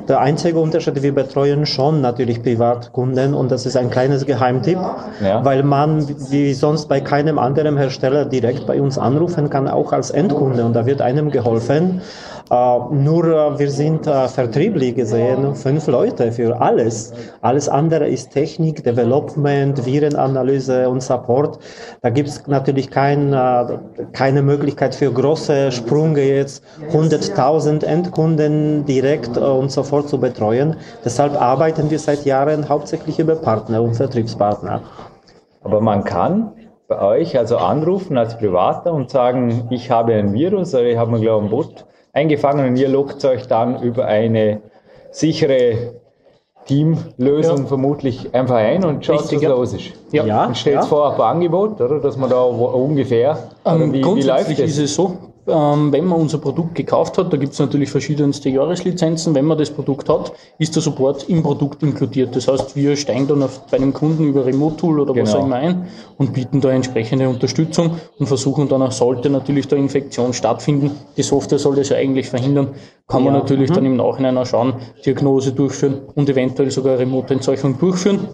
der 0.08 0.20
einzige 0.20 0.58
Unterschied, 0.58 1.02
wir 1.02 1.14
betreuen 1.14 1.66
schon 1.66 2.00
natürlich 2.00 2.42
Privatkunden 2.42 3.34
und 3.34 3.52
das 3.52 3.66
ist 3.66 3.76
ein 3.76 3.90
kleines 3.90 4.24
Geheimtipp, 4.24 4.78
ja. 5.22 5.44
weil 5.44 5.62
man 5.62 6.08
wie 6.30 6.54
sonst 6.54 6.88
bei 6.88 7.00
keinem 7.00 7.38
anderen 7.38 7.76
Hersteller 7.76 8.24
direkt 8.24 8.66
bei 8.66 8.80
uns 8.80 8.96
anrufen 8.96 9.50
kann, 9.50 9.68
auch 9.68 9.92
als 9.92 10.10
Endkunde 10.10 10.64
und 10.64 10.72
da 10.72 10.86
wird 10.86 11.02
einem 11.02 11.30
geholfen. 11.30 12.00
Äh, 12.50 12.78
nur 12.94 13.24
äh, 13.24 13.58
wir 13.58 13.70
sind 13.70 14.06
äh, 14.06 14.26
vertrieblich 14.28 14.94
gesehen 14.94 15.54
fünf 15.54 15.86
Leute 15.86 16.32
für 16.32 16.60
alles. 16.60 17.12
Alles 17.42 17.68
andere 17.68 18.08
ist 18.08 18.30
Technik, 18.30 18.82
Development, 18.84 19.84
Virenanalyse 19.84 20.88
und 20.88 21.02
Support. 21.02 21.58
Da 22.00 22.10
gibt 22.10 22.28
es 22.28 22.46
natürlich 22.46 22.90
kein, 22.90 23.32
keine 24.12 24.42
Möglichkeit 24.42 24.94
für 24.94 25.12
große 25.12 25.72
Sprünge 25.72 26.22
jetzt 26.22 26.62
100.000 26.92 27.84
Endkunden 27.84 28.84
direkt 28.86 29.36
und 29.36 29.70
sofort 29.70 30.08
zu 30.08 30.18
betreuen. 30.18 30.76
Deshalb 31.04 31.40
arbeiten 31.40 31.90
wir 31.90 31.98
seit 31.98 32.24
Jahren 32.24 32.68
hauptsächlich 32.68 33.18
über 33.18 33.36
Partner 33.36 33.82
und 33.82 33.94
Vertriebspartner. 33.94 34.82
Aber 35.62 35.80
man 35.80 36.04
kann 36.04 36.52
bei 36.88 37.00
euch 37.00 37.38
also 37.38 37.58
anrufen 37.58 38.16
als 38.16 38.38
Privater 38.38 38.92
und 38.92 39.10
sagen, 39.10 39.68
ich 39.70 39.90
habe 39.90 40.14
ein 40.14 40.32
Virus 40.32 40.74
oder 40.74 40.84
ich 40.84 40.96
habe 40.96 41.12
mir 41.12 41.20
glaube 41.20 41.44
ich 41.44 41.50
ein 41.50 41.50
Bot 41.50 41.84
eingefangen 42.18 42.68
und 42.68 42.76
ihr 42.76 42.88
lockt 42.88 43.24
euch 43.24 43.46
dann 43.46 43.82
über 43.82 44.06
eine 44.06 44.60
sichere 45.10 45.94
Teamlösung 46.66 47.58
ja. 47.58 47.64
vermutlich 47.66 48.34
einfach 48.34 48.56
ein 48.56 48.84
und 48.84 49.04
schaut, 49.04 49.20
Richtig, 49.20 49.38
was 49.38 49.42
ja. 49.42 49.48
los 49.48 49.72
ist. 49.72 49.92
Ja. 50.12 50.24
ja. 50.26 50.46
Und 50.46 50.56
stellt 50.56 50.76
ja. 50.76 50.82
vor 50.82 51.10
ein 51.10 51.16
paar 51.16 51.30
Angebot, 51.30 51.80
oder? 51.80 51.98
Dass 51.98 52.16
man 52.16 52.28
da 52.28 52.42
ungefähr. 52.42 53.38
Ähm, 53.64 53.92
wie, 53.92 54.02
grundsätzlich 54.02 54.58
wie 54.58 54.62
läuft 54.62 54.62
das? 54.62 54.70
ist 54.70 54.78
es 54.78 54.94
so, 54.94 55.16
wenn 55.48 56.04
man 56.04 56.20
unser 56.20 56.38
Produkt 56.38 56.74
gekauft 56.74 57.16
hat, 57.16 57.32
da 57.32 57.36
gibt 57.38 57.54
es 57.54 57.58
natürlich 57.58 57.90
verschiedenste 57.90 58.50
Jahreslizenzen, 58.50 59.34
wenn 59.34 59.46
man 59.46 59.56
das 59.56 59.70
Produkt 59.70 60.08
hat, 60.08 60.32
ist 60.58 60.74
der 60.74 60.82
Support 60.82 61.28
im 61.28 61.42
Produkt 61.42 61.82
inkludiert. 61.82 62.36
Das 62.36 62.48
heißt, 62.48 62.76
wir 62.76 62.96
steigen 62.96 63.26
dann 63.26 63.42
auf, 63.42 63.66
bei 63.70 63.78
einem 63.78 63.94
Kunden 63.94 64.28
über 64.28 64.44
Remote-Tool 64.44 65.00
oder 65.00 65.14
genau. 65.14 65.26
was 65.26 65.34
auch 65.34 65.46
immer 65.46 65.56
ein 65.56 65.88
und 66.18 66.34
bieten 66.34 66.60
da 66.60 66.70
entsprechende 66.70 67.28
Unterstützung 67.28 67.92
und 68.18 68.26
versuchen 68.26 68.68
dann 68.68 68.82
auch, 68.82 68.92
sollte 68.92 69.30
natürlich 69.30 69.66
da 69.68 69.76
Infektion 69.76 70.34
stattfinden, 70.34 70.90
die 71.16 71.22
Software 71.22 71.58
soll 71.58 71.76
das 71.76 71.88
ja 71.88 71.96
eigentlich 71.96 72.28
verhindern, 72.28 72.74
kann 73.06 73.24
ja. 73.24 73.30
man 73.30 73.40
natürlich 73.40 73.70
mhm. 73.70 73.74
dann 73.74 73.84
im 73.86 73.96
Nachhinein 73.96 74.36
auch 74.36 74.46
schauen, 74.46 74.74
Diagnose 75.06 75.52
durchführen 75.52 76.02
und 76.14 76.28
eventuell 76.28 76.70
sogar 76.70 76.98
Remote-Entzeugung 76.98 77.78
durchführen. 77.78 78.28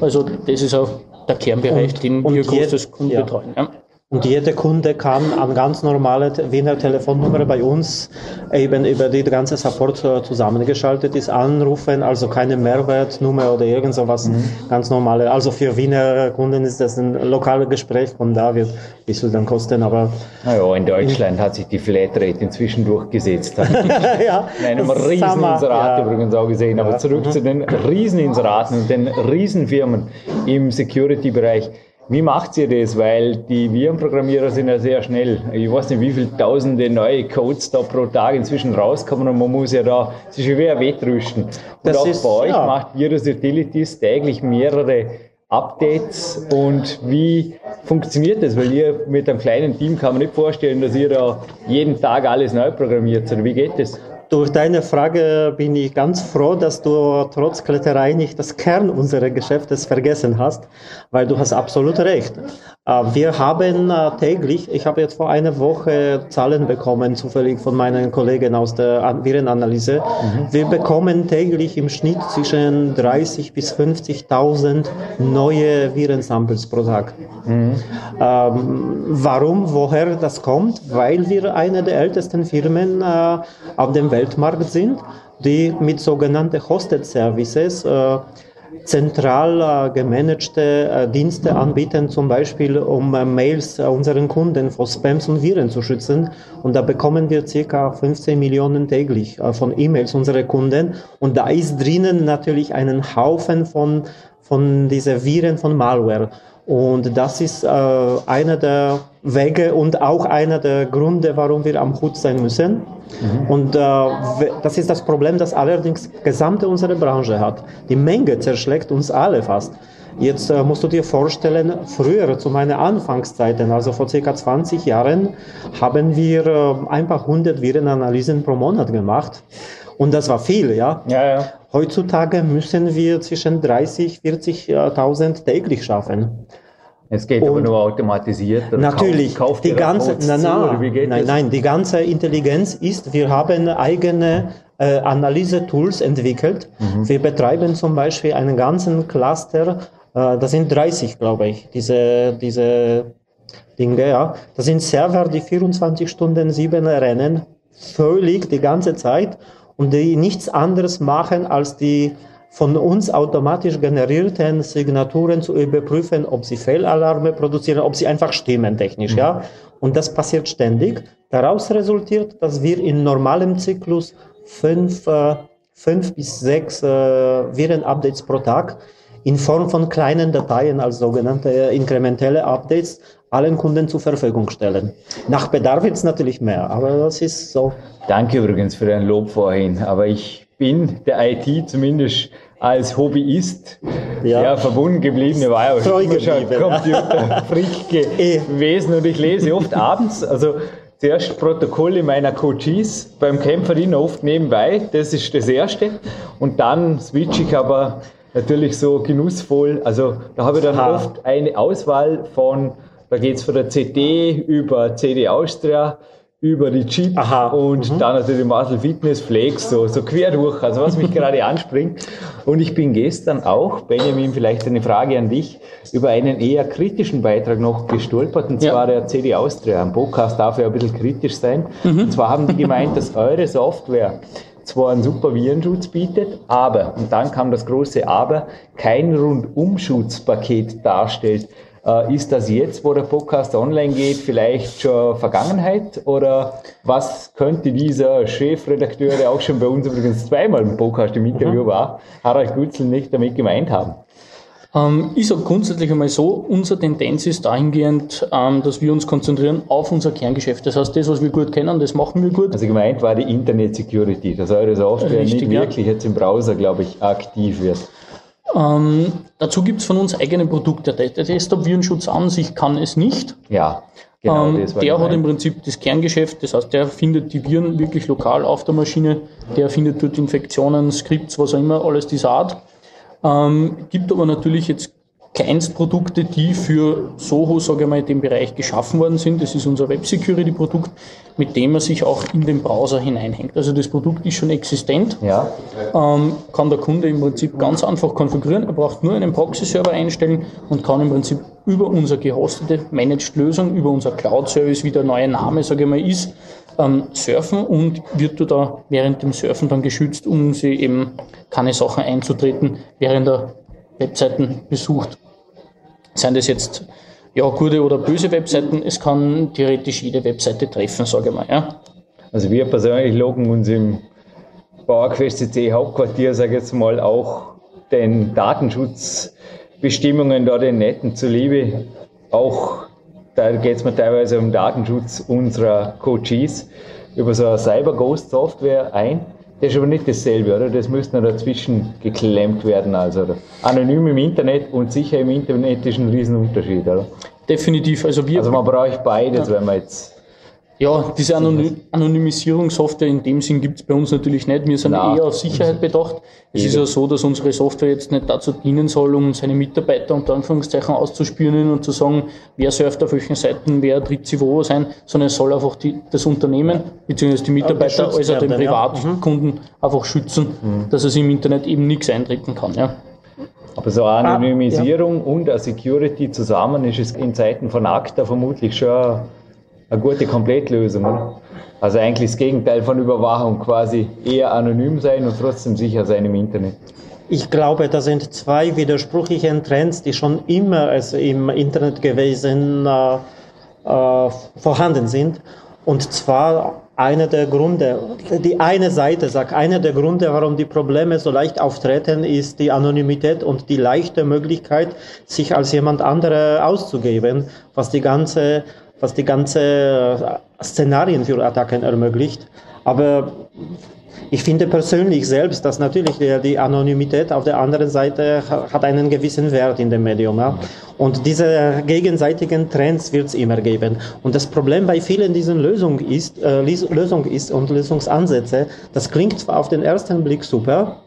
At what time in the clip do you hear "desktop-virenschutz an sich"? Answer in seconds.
271.08-272.54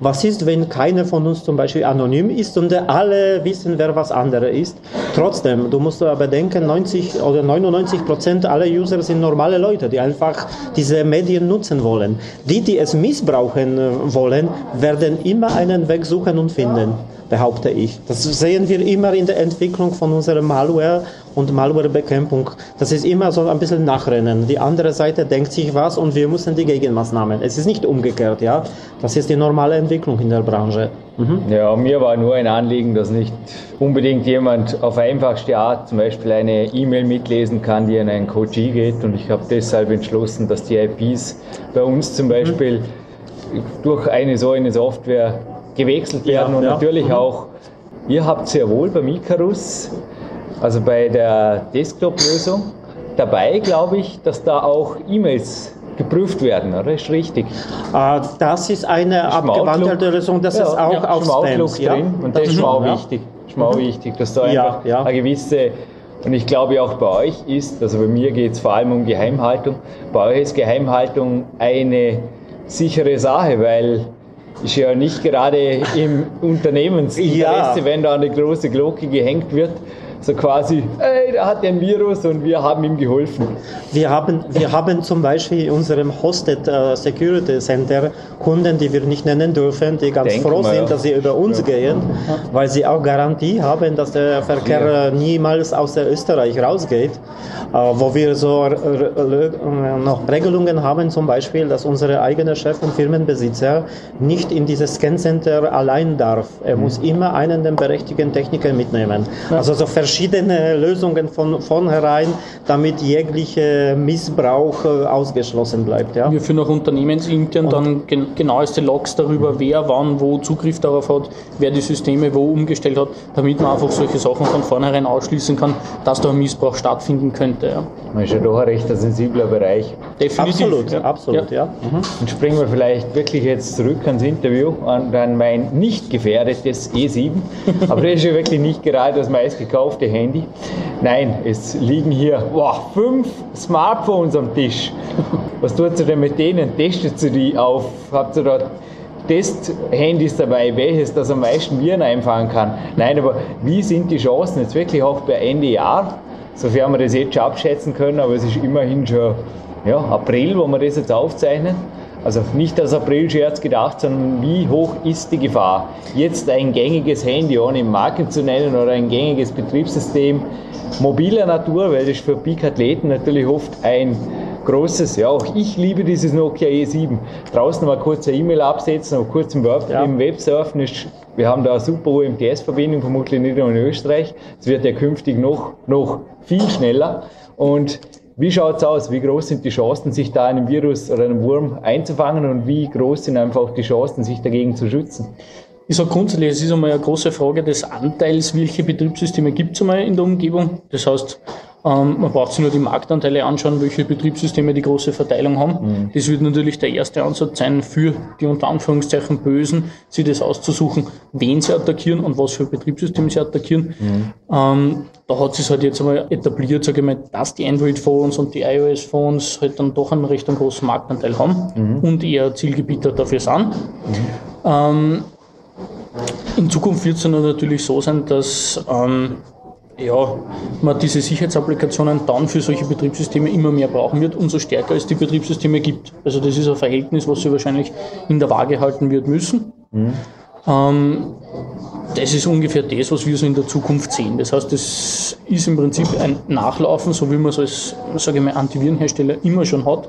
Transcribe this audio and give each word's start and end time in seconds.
was 0.00 0.24
ist, 0.24 0.46
wenn 0.46 0.68
keiner 0.68 1.04
von 1.04 1.26
uns 1.26 1.44
zum 1.44 1.56
Beispiel 1.56 1.84
anonym 1.84 2.30
ist 2.30 2.56
und 2.58 2.72
alle 2.88 3.44
wissen, 3.44 3.74
wer 3.76 3.94
was 3.94 4.10
andere 4.12 4.50
ist? 4.50 4.76
Trotzdem, 5.14 5.70
du 5.70 5.78
musst 5.78 6.02
aber 6.02 6.26
denken, 6.26 6.66
90 6.66 7.22
oder 7.22 7.42
99 7.42 8.04
Prozent 8.04 8.46
aller 8.46 8.66
User 8.66 9.02
sind 9.02 9.20
normale 9.20 9.58
Leute, 9.58 9.88
die 9.88 10.00
einfach 10.00 10.46
diese 10.76 11.04
Medien 11.04 11.48
nutzen 11.48 11.82
wollen. 11.82 12.18
Die, 12.44 12.60
die 12.60 12.78
es 12.78 12.94
missbrauchen 12.94 13.78
äh, 13.78 13.90
wollen, 14.14 14.48
werden 14.74 15.18
immer 15.24 15.54
einen 15.54 15.88
Weg 15.88 16.04
suchen 16.06 16.38
und 16.38 16.50
finden 16.50 16.94
behaupte 17.28 17.70
ich. 17.70 17.98
Das 18.06 18.22
sehen 18.22 18.68
wir 18.68 18.80
immer 18.80 19.12
in 19.14 19.26
der 19.26 19.38
Entwicklung 19.38 19.92
von 19.92 20.12
unserer 20.12 20.42
Malware 20.42 21.02
und 21.34 21.52
Malwarebekämpfung. 21.52 22.50
Das 22.78 22.92
ist 22.92 23.04
immer 23.04 23.32
so 23.32 23.48
ein 23.48 23.58
bisschen 23.58 23.84
Nachrennen. 23.84 24.46
Die 24.46 24.58
andere 24.58 24.92
Seite 24.92 25.24
denkt 25.24 25.52
sich 25.52 25.74
was 25.74 25.98
und 25.98 26.14
wir 26.14 26.28
müssen 26.28 26.54
die 26.54 26.64
Gegenmaßnahmen. 26.64 27.42
Es 27.42 27.58
ist 27.58 27.66
nicht 27.66 27.84
umgekehrt, 27.84 28.40
ja. 28.40 28.62
Das 29.02 29.16
ist 29.16 29.28
die 29.30 29.36
normale 29.36 29.73
Entwicklung 29.76 30.18
in 30.20 30.30
der 30.30 30.42
Branche. 30.42 30.90
Mhm. 31.16 31.42
Ja, 31.48 31.76
mir 31.76 32.00
war 32.00 32.16
nur 32.16 32.34
ein 32.34 32.46
Anliegen, 32.46 32.94
dass 32.94 33.10
nicht 33.10 33.32
unbedingt 33.78 34.26
jemand 34.26 34.82
auf 34.82 34.98
einfachste 34.98 35.56
Art 35.56 35.88
zum 35.88 35.98
Beispiel 35.98 36.32
eine 36.32 36.64
E-Mail 36.74 37.04
mitlesen 37.04 37.62
kann, 37.62 37.86
die 37.86 37.98
an 37.98 38.08
einen 38.08 38.26
Coachee 38.26 38.70
geht. 38.70 39.04
Und 39.04 39.14
ich 39.14 39.30
habe 39.30 39.42
deshalb 39.48 39.90
entschlossen, 39.90 40.48
dass 40.48 40.64
die 40.64 40.76
IPs 40.76 41.40
bei 41.72 41.82
uns 41.82 42.14
zum 42.14 42.28
Beispiel 42.28 42.80
mhm. 42.80 43.62
durch 43.82 44.08
eine 44.08 44.36
so 44.38 44.52
eine 44.52 44.72
Software 44.72 45.38
gewechselt 45.76 46.26
werden 46.26 46.52
ja, 46.52 46.58
und 46.58 46.64
ja. 46.64 46.70
natürlich 46.70 47.06
mhm. 47.06 47.12
auch, 47.12 47.46
ihr 48.08 48.24
habt 48.24 48.48
sehr 48.48 48.68
wohl 48.68 48.90
beim 48.90 49.08
Icarus, 49.08 49.90
also 50.60 50.80
bei 50.80 51.08
der 51.08 51.66
Desktop-Lösung, 51.72 52.72
dabei, 53.16 53.58
glaube 53.60 53.98
ich, 53.98 54.20
dass 54.22 54.42
da 54.42 54.62
auch 54.62 54.96
E-Mails 55.08 55.72
geprüft 55.96 56.42
werden, 56.42 56.74
oder? 56.74 56.92
Ist 56.94 57.10
richtig? 57.10 57.46
Uh, 57.92 58.20
das 58.38 58.70
ist 58.70 58.84
eine 58.84 59.32
abgewandelte 59.32 60.10
Lösung, 60.10 60.40
das 60.40 60.58
ja, 60.58 60.64
ist 60.64 60.78
auch 60.78 60.92
ja, 60.92 61.08
auf 61.08 61.24
Spams, 61.24 61.78
ja? 61.78 61.94
drin 61.94 62.14
und 62.22 62.34
das, 62.34 62.44
das 62.44 62.52
ist 62.52 62.60
mir 62.60 62.68
auch 62.68 62.84
wichtig. 62.84 63.20
Ist 63.48 63.56
mhm. 63.56 63.76
wichtig, 63.76 64.16
dass 64.16 64.34
da 64.34 64.42
einfach 64.42 64.84
eine 64.84 65.14
gewisse 65.14 65.70
und 66.24 66.32
ich 66.32 66.46
glaube 66.46 66.80
auch 66.82 66.94
bei 66.94 67.26
euch 67.26 67.42
ist, 67.46 67.82
also 67.82 67.98
bei 67.98 68.06
mir 68.06 68.32
geht 68.32 68.52
es 68.52 68.60
vor 68.60 68.72
allem 68.72 68.92
um 68.92 69.04
Geheimhaltung, 69.04 69.76
bei 70.12 70.28
euch 70.28 70.40
ist 70.40 70.54
Geheimhaltung 70.54 71.44
eine 71.58 72.18
sichere 72.66 73.18
Sache, 73.18 73.60
weil 73.60 74.06
ist 74.62 74.76
ja 74.76 74.94
nicht 74.94 75.22
gerade 75.22 75.82
im 75.96 76.26
Unternehmensinteresse, 76.40 77.80
ja. 77.80 77.84
wenn 77.84 78.02
da 78.02 78.14
eine 78.14 78.30
große 78.30 78.70
Glocke 78.70 79.06
gehängt 79.06 79.52
wird, 79.52 79.72
so 80.24 80.32
quasi, 80.32 80.82
ey, 80.98 81.32
der 81.32 81.44
hat 81.44 81.64
ein 81.64 81.80
Virus 81.80 82.24
und 82.24 82.44
wir 82.44 82.62
haben 82.62 82.82
ihm 82.84 82.96
geholfen. 82.96 83.46
Wir 83.92 84.08
haben, 84.08 84.44
wir 84.48 84.72
haben 84.72 85.02
zum 85.02 85.20
Beispiel 85.20 85.66
in 85.66 85.70
unserem 85.70 86.10
Hosted 86.22 86.66
uh, 86.66 86.96
Security 86.96 87.58
Center 87.58 88.10
Kunden, 88.38 88.78
die 88.78 88.90
wir 88.92 89.02
nicht 89.02 89.26
nennen 89.26 89.52
dürfen, 89.52 89.98
die 89.98 90.10
ganz 90.10 90.30
Denk 90.30 90.42
froh 90.42 90.62
mal, 90.62 90.74
sind, 90.74 90.90
dass 90.90 91.02
sie 91.02 91.12
über 91.12 91.34
uns 91.34 91.58
ja. 91.58 91.64
gehen, 91.64 92.02
weil 92.52 92.68
sie 92.68 92.86
auch 92.86 93.02
Garantie 93.02 93.60
haben, 93.60 93.96
dass 93.96 94.12
der 94.12 94.42
Verkehr 94.42 95.04
ja. 95.04 95.10
niemals 95.10 95.72
aus 95.72 95.92
der 95.92 96.10
Österreich 96.10 96.58
rausgeht. 96.58 97.12
Uh, 97.72 97.92
wo 97.98 98.14
wir 98.14 98.36
so 98.36 98.64
uh, 98.64 99.98
noch 99.98 100.28
Regelungen 100.28 100.80
haben, 100.80 101.10
zum 101.10 101.26
Beispiel, 101.26 101.66
dass 101.68 101.84
unsere 101.84 102.22
eigene 102.22 102.54
Chef 102.54 102.80
und 102.82 102.94
Firmenbesitzer 102.94 103.84
nicht 104.20 104.52
in 104.52 104.64
dieses 104.64 104.94
Scan-Center 104.94 105.72
allein 105.72 106.16
darf. 106.16 106.46
Er 106.62 106.76
mhm. 106.76 106.82
muss 106.82 106.98
immer 106.98 107.34
einen 107.34 107.64
der 107.64 107.72
berechtigten 107.72 108.32
Techniker 108.32 108.72
mitnehmen. 108.72 109.26
Also 109.50 109.74
so 109.74 109.86
verschiedene 109.86 110.13
verschiedene 110.14 110.76
Lösungen 110.76 111.26
von 111.26 111.60
vornherein, 111.60 112.28
damit 112.68 113.00
jeglicher 113.00 113.96
Missbrauch 113.96 114.84
äh, 114.84 115.06
ausgeschlossen 115.06 115.84
bleibt. 115.84 116.14
Ja? 116.14 116.30
Wir 116.30 116.40
führen 116.40 116.60
auch 116.60 116.68
unternehmensintern 116.68 117.68
dann 117.68 118.06
gen 118.06 118.28
genaueste 118.36 118.80
Logs 118.80 119.16
darüber, 119.16 119.58
wer 119.58 119.88
wann 119.88 120.20
wo 120.20 120.38
Zugriff 120.38 120.78
darauf 120.78 121.08
hat, 121.08 121.30
wer 121.58 121.72
die 121.72 121.80
Systeme 121.80 122.32
wo 122.32 122.52
umgestellt 122.52 122.96
hat, 122.96 123.08
damit 123.34 123.60
man 123.60 123.72
einfach 123.72 123.90
solche 123.90 124.20
Sachen 124.20 124.46
von 124.46 124.62
vornherein 124.62 125.04
ausschließen 125.04 125.56
kann, 125.56 125.74
dass 126.04 126.20
da 126.20 126.30
ein 126.30 126.38
Missbrauch 126.38 126.76
stattfinden 126.76 127.32
könnte. 127.32 127.66
Ja. 127.66 127.82
Das 128.14 128.22
ist 128.22 128.34
ja 128.34 128.38
doch 128.38 128.58
ein 128.58 128.68
recht 128.68 128.86
sensibler 128.86 129.46
Bereich. 129.46 129.92
Definitiv. 130.20 130.66
Absolut, 130.66 130.92
ja. 130.92 131.00
absolut, 131.00 131.50
ja. 131.50 131.64
ja. 131.64 131.64
Mhm. 131.66 132.02
Und 132.20 132.30
springen 132.30 132.58
wir 132.58 132.68
vielleicht 132.68 133.14
wirklich 133.14 133.44
jetzt 133.44 133.76
zurück 133.76 134.06
ans 134.06 134.22
Interview, 134.22 134.72
an, 134.86 135.14
an 135.14 135.36
mein 135.36 135.70
nicht 135.72 136.08
gefährdetes 136.08 136.92
E7. 136.92 137.32
Aber 137.88 138.00
das 138.00 138.14
ist 138.14 138.24
ja 138.24 138.34
wirklich 138.34 138.60
nicht 138.60 138.82
gerade 138.82 139.18
das 139.18 139.28
meistgekaufte 139.28 139.64
gekaufte 139.64 140.06
Handy. 140.06 140.44
Nein, 141.02 141.38
es 141.44 141.74
liegen 141.74 142.10
hier 142.10 142.38
boah, 142.52 142.90
fünf 142.94 143.28
Smartphones 143.56 144.36
am 144.36 144.54
Tisch. 144.54 144.92
Was 145.60 145.74
tut 145.74 145.98
ihr 145.98 146.06
denn 146.06 146.20
mit 146.20 146.38
denen? 146.38 146.76
Testet 146.76 147.22
ihr 147.22 147.30
die 147.30 147.58
auf? 147.58 147.86
Habt 148.12 148.36
ihr 148.36 148.44
da 148.44 148.70
Test-Handys 149.26 150.36
dabei, 150.36 150.76
welches 150.76 151.14
das 151.14 151.30
am 151.30 151.40
meisten 151.40 151.80
Viren 151.80 152.02
einfahren 152.02 152.48
kann. 152.50 152.74
Nein, 152.96 153.18
aber 153.18 153.36
wie 153.62 153.82
sind 153.82 154.10
die 154.10 154.18
Chancen 154.18 154.60
jetzt 154.60 154.74
wirklich 154.74 155.02
auch 155.02 155.22
bei 155.22 155.34
Ende 155.34 155.68
Jahr, 155.68 156.18
sofern 156.54 156.92
wir 156.92 156.98
das 156.98 157.14
jetzt 157.14 157.34
schon 157.34 157.42
abschätzen 157.42 157.94
können, 157.94 158.20
aber 158.20 158.34
es 158.34 158.44
ist 158.44 158.56
immerhin 158.56 159.06
schon 159.06 159.34
ja, 159.84 159.98
April, 159.98 160.56
wo 160.56 160.66
wir 160.66 160.78
das 160.78 160.96
jetzt 160.96 161.12
aufzeichnen. 161.12 161.74
Also 162.24 162.40
nicht 162.54 162.80
als 162.80 162.94
April-Scherz 162.94 163.60
gedacht, 163.60 164.00
sondern 164.00 164.40
wie 164.40 164.66
hoch 164.66 164.94
ist 165.04 165.30
die 165.30 165.36
Gefahr, 165.36 165.90
jetzt 166.14 166.48
ein 166.48 166.72
gängiges 166.72 167.22
Handy, 167.22 167.58
ohne 167.58 167.84
Marken 167.84 168.30
zu 168.30 168.42
nennen, 168.42 168.74
oder 168.74 168.92
ein 168.92 169.10
gängiges 169.10 169.52
Betriebssystem 169.52 170.40
mobiler 171.00 171.44
Natur, 171.44 171.92
weil 171.92 172.06
das 172.06 172.18
für 172.18 172.36
Peak-Athleten 172.36 173.08
natürlich 173.08 173.46
oft 173.46 173.84
ein 173.84 174.16
großes, 174.64 175.16
ja, 175.16 175.28
auch 175.28 175.54
ich 175.54 175.76
liebe 175.76 176.02
dieses 176.02 176.32
Nokia 176.32 176.68
E7. 176.68 177.18
Draußen 177.52 177.86
mal 177.86 177.98
kurz 177.98 178.26
eine 178.26 178.38
E-Mail 178.38 178.62
absetzen, 178.62 179.18
aber 179.18 179.26
kurz 179.26 179.54
im 179.54 179.62
Web, 179.62 179.90
ja. 179.90 180.02
im 180.02 180.18
Web 180.18 180.40
surfen 180.40 180.80
ist, 180.80 181.06
wir 181.36 181.48
haben 181.48 181.62
da 181.62 181.72
eine 181.72 181.80
super 181.80 182.10
UMTS-Verbindung, 182.10 183.02
vermutlich 183.02 183.40
nicht 183.40 183.58
nur 183.58 183.68
in 183.68 183.76
Österreich. 183.76 184.34
Es 184.58 184.66
wird 184.66 184.84
ja 184.84 184.92
künftig 184.92 185.38
noch, 185.38 185.74
noch 185.86 186.20
viel 186.42 186.62
schneller. 186.70 187.24
Und 187.56 188.00
wie 188.36 188.50
schaut 188.50 188.78
es 188.78 188.84
aus? 188.84 189.10
Wie 189.10 189.20
groß 189.20 189.48
sind 189.48 189.64
die 189.64 189.70
Chancen, 189.70 190.12
sich 190.12 190.32
da 190.32 190.46
einem 190.46 190.68
Virus 190.68 191.10
oder 191.10 191.24
einem 191.24 191.42
Wurm 191.42 191.78
einzufangen 191.82 192.44
und 192.50 192.66
wie 192.66 192.88
groß 192.88 193.24
sind 193.24 193.36
einfach 193.36 193.74
die 193.74 193.82
Chancen, 193.82 194.24
sich 194.24 194.40
dagegen 194.40 194.74
zu 194.76 194.90
schützen? 194.90 195.28
Ich 195.86 195.96
sage 195.96 196.08
grundsätzlich, 196.08 196.50
es 196.50 196.62
ist 196.62 196.72
einmal 196.72 196.92
eine 196.92 197.00
große 197.00 197.30
Frage 197.30 197.62
des 197.62 197.84
Anteils, 197.84 198.54
welche 198.54 198.82
Betriebssysteme 198.82 199.52
gibt 199.52 199.76
es 199.76 199.82
einmal 199.82 200.00
in 200.00 200.16
der 200.16 200.24
Umgebung. 200.24 200.80
Das 200.90 201.06
heißt, 201.06 201.38
ähm, 201.84 202.18
man 202.18 202.32
braucht 202.32 202.52
sich 202.52 202.60
nur 202.60 202.70
die 202.70 202.78
Marktanteile 202.78 203.44
anschauen, 203.44 203.82
welche 203.82 204.06
Betriebssysteme 204.06 204.72
die 204.72 204.80
große 204.80 205.12
Verteilung 205.12 205.58
haben. 205.58 205.86
Mhm. 205.86 206.10
Das 206.14 206.26
wird 206.28 206.40
natürlich 206.40 206.78
der 206.78 206.88
erste 206.88 207.22
Ansatz 207.22 207.58
sein, 207.58 207.82
für 207.82 208.14
die 208.40 208.46
unter 208.46 208.68
Anführungszeichen 208.68 209.38
Bösen, 209.40 209.90
sich 210.08 210.24
das 210.24 210.40
auszusuchen, 210.40 211.06
wen 211.34 211.60
sie 211.60 211.74
attackieren 211.74 212.20
und 212.20 212.38
was 212.38 212.52
für 212.52 212.64
Betriebssysteme 212.64 213.28
sie 213.28 213.40
attackieren. 213.40 213.94
Mhm. 214.00 214.32
Ähm, 214.50 215.04
da 215.26 215.38
hat 215.38 215.54
sich 215.54 215.70
halt 215.70 215.82
jetzt 215.82 216.00
einmal 216.00 216.26
etabliert, 216.30 216.84
sage 216.84 217.00
ich 217.00 217.04
mal, 217.04 217.16
dass 217.32 217.54
die 217.54 217.66
Android-Phones 217.66 218.36
und 218.38 218.54
die 218.54 218.62
iOS-Phones 218.62 219.60
halt 219.60 219.78
dann 219.78 219.94
doch 219.94 220.12
einen 220.12 220.24
recht 220.26 220.46
großen 220.46 220.86
Marktanteil 220.86 221.38
haben 221.38 221.72
mhm. 221.74 221.98
und 222.00 222.24
eher 222.24 222.54
Zielgebieter 222.54 223.12
dafür 223.12 223.40
sind. 223.40 223.68
Mhm. 223.68 223.74
Ähm, 224.64 225.24
in 226.56 226.70
Zukunft 226.70 227.04
wird 227.04 227.16
es 227.16 227.22
dann 227.22 227.32
natürlich 227.32 227.84
so 227.84 228.00
sein, 228.00 228.24
dass 228.26 228.84
ähm, 228.88 229.36
ja, 229.98 230.36
man 230.82 230.98
diese 230.98 231.20
Sicherheitsapplikationen 231.20 232.20
dann 232.26 232.48
für 232.48 232.60
solche 232.60 232.84
Betriebssysteme 232.84 233.48
immer 233.50 233.70
mehr 233.70 233.88
brauchen 233.88 234.20
wird, 234.20 234.36
umso 234.36 234.58
stärker 234.58 234.94
es 234.94 235.06
die 235.06 235.14
Betriebssysteme 235.14 235.80
gibt. 235.80 236.12
Also 236.24 236.40
das 236.40 236.58
ist 236.58 236.68
ein 236.68 236.76
Verhältnis, 236.76 237.26
was 237.26 237.40
sie 237.40 237.50
wahrscheinlich 237.50 237.92
in 238.28 238.38
der 238.38 238.50
Waage 238.50 238.78
halten 238.78 239.10
wird 239.10 239.26
müssen. 239.26 239.72
Mhm. 239.90 240.12
Ähm, 240.66 241.34
das 242.14 242.34
ist 242.34 242.46
ungefähr 242.46 242.82
das, 242.82 243.10
was 243.12 243.26
wir 243.26 243.36
so 243.36 243.46
in 243.46 243.54
der 243.54 243.66
Zukunft 243.66 244.12
sehen. 244.12 244.38
Das 244.38 244.52
heißt, 244.52 244.72
das 244.72 245.36
ist 245.46 245.68
im 245.68 245.76
Prinzip 245.76 246.06
ein 246.20 246.36
Nachlaufen, 246.48 247.12
so 247.12 247.30
wie 247.30 247.36
man 247.36 247.50
es 247.50 247.58
als 247.58 247.96
sage 248.16 248.38
ich 248.38 248.44
mal, 248.44 248.54
Antivirenhersteller 248.54 249.36
immer 249.44 249.64
schon 249.64 249.84
hat. 249.84 250.08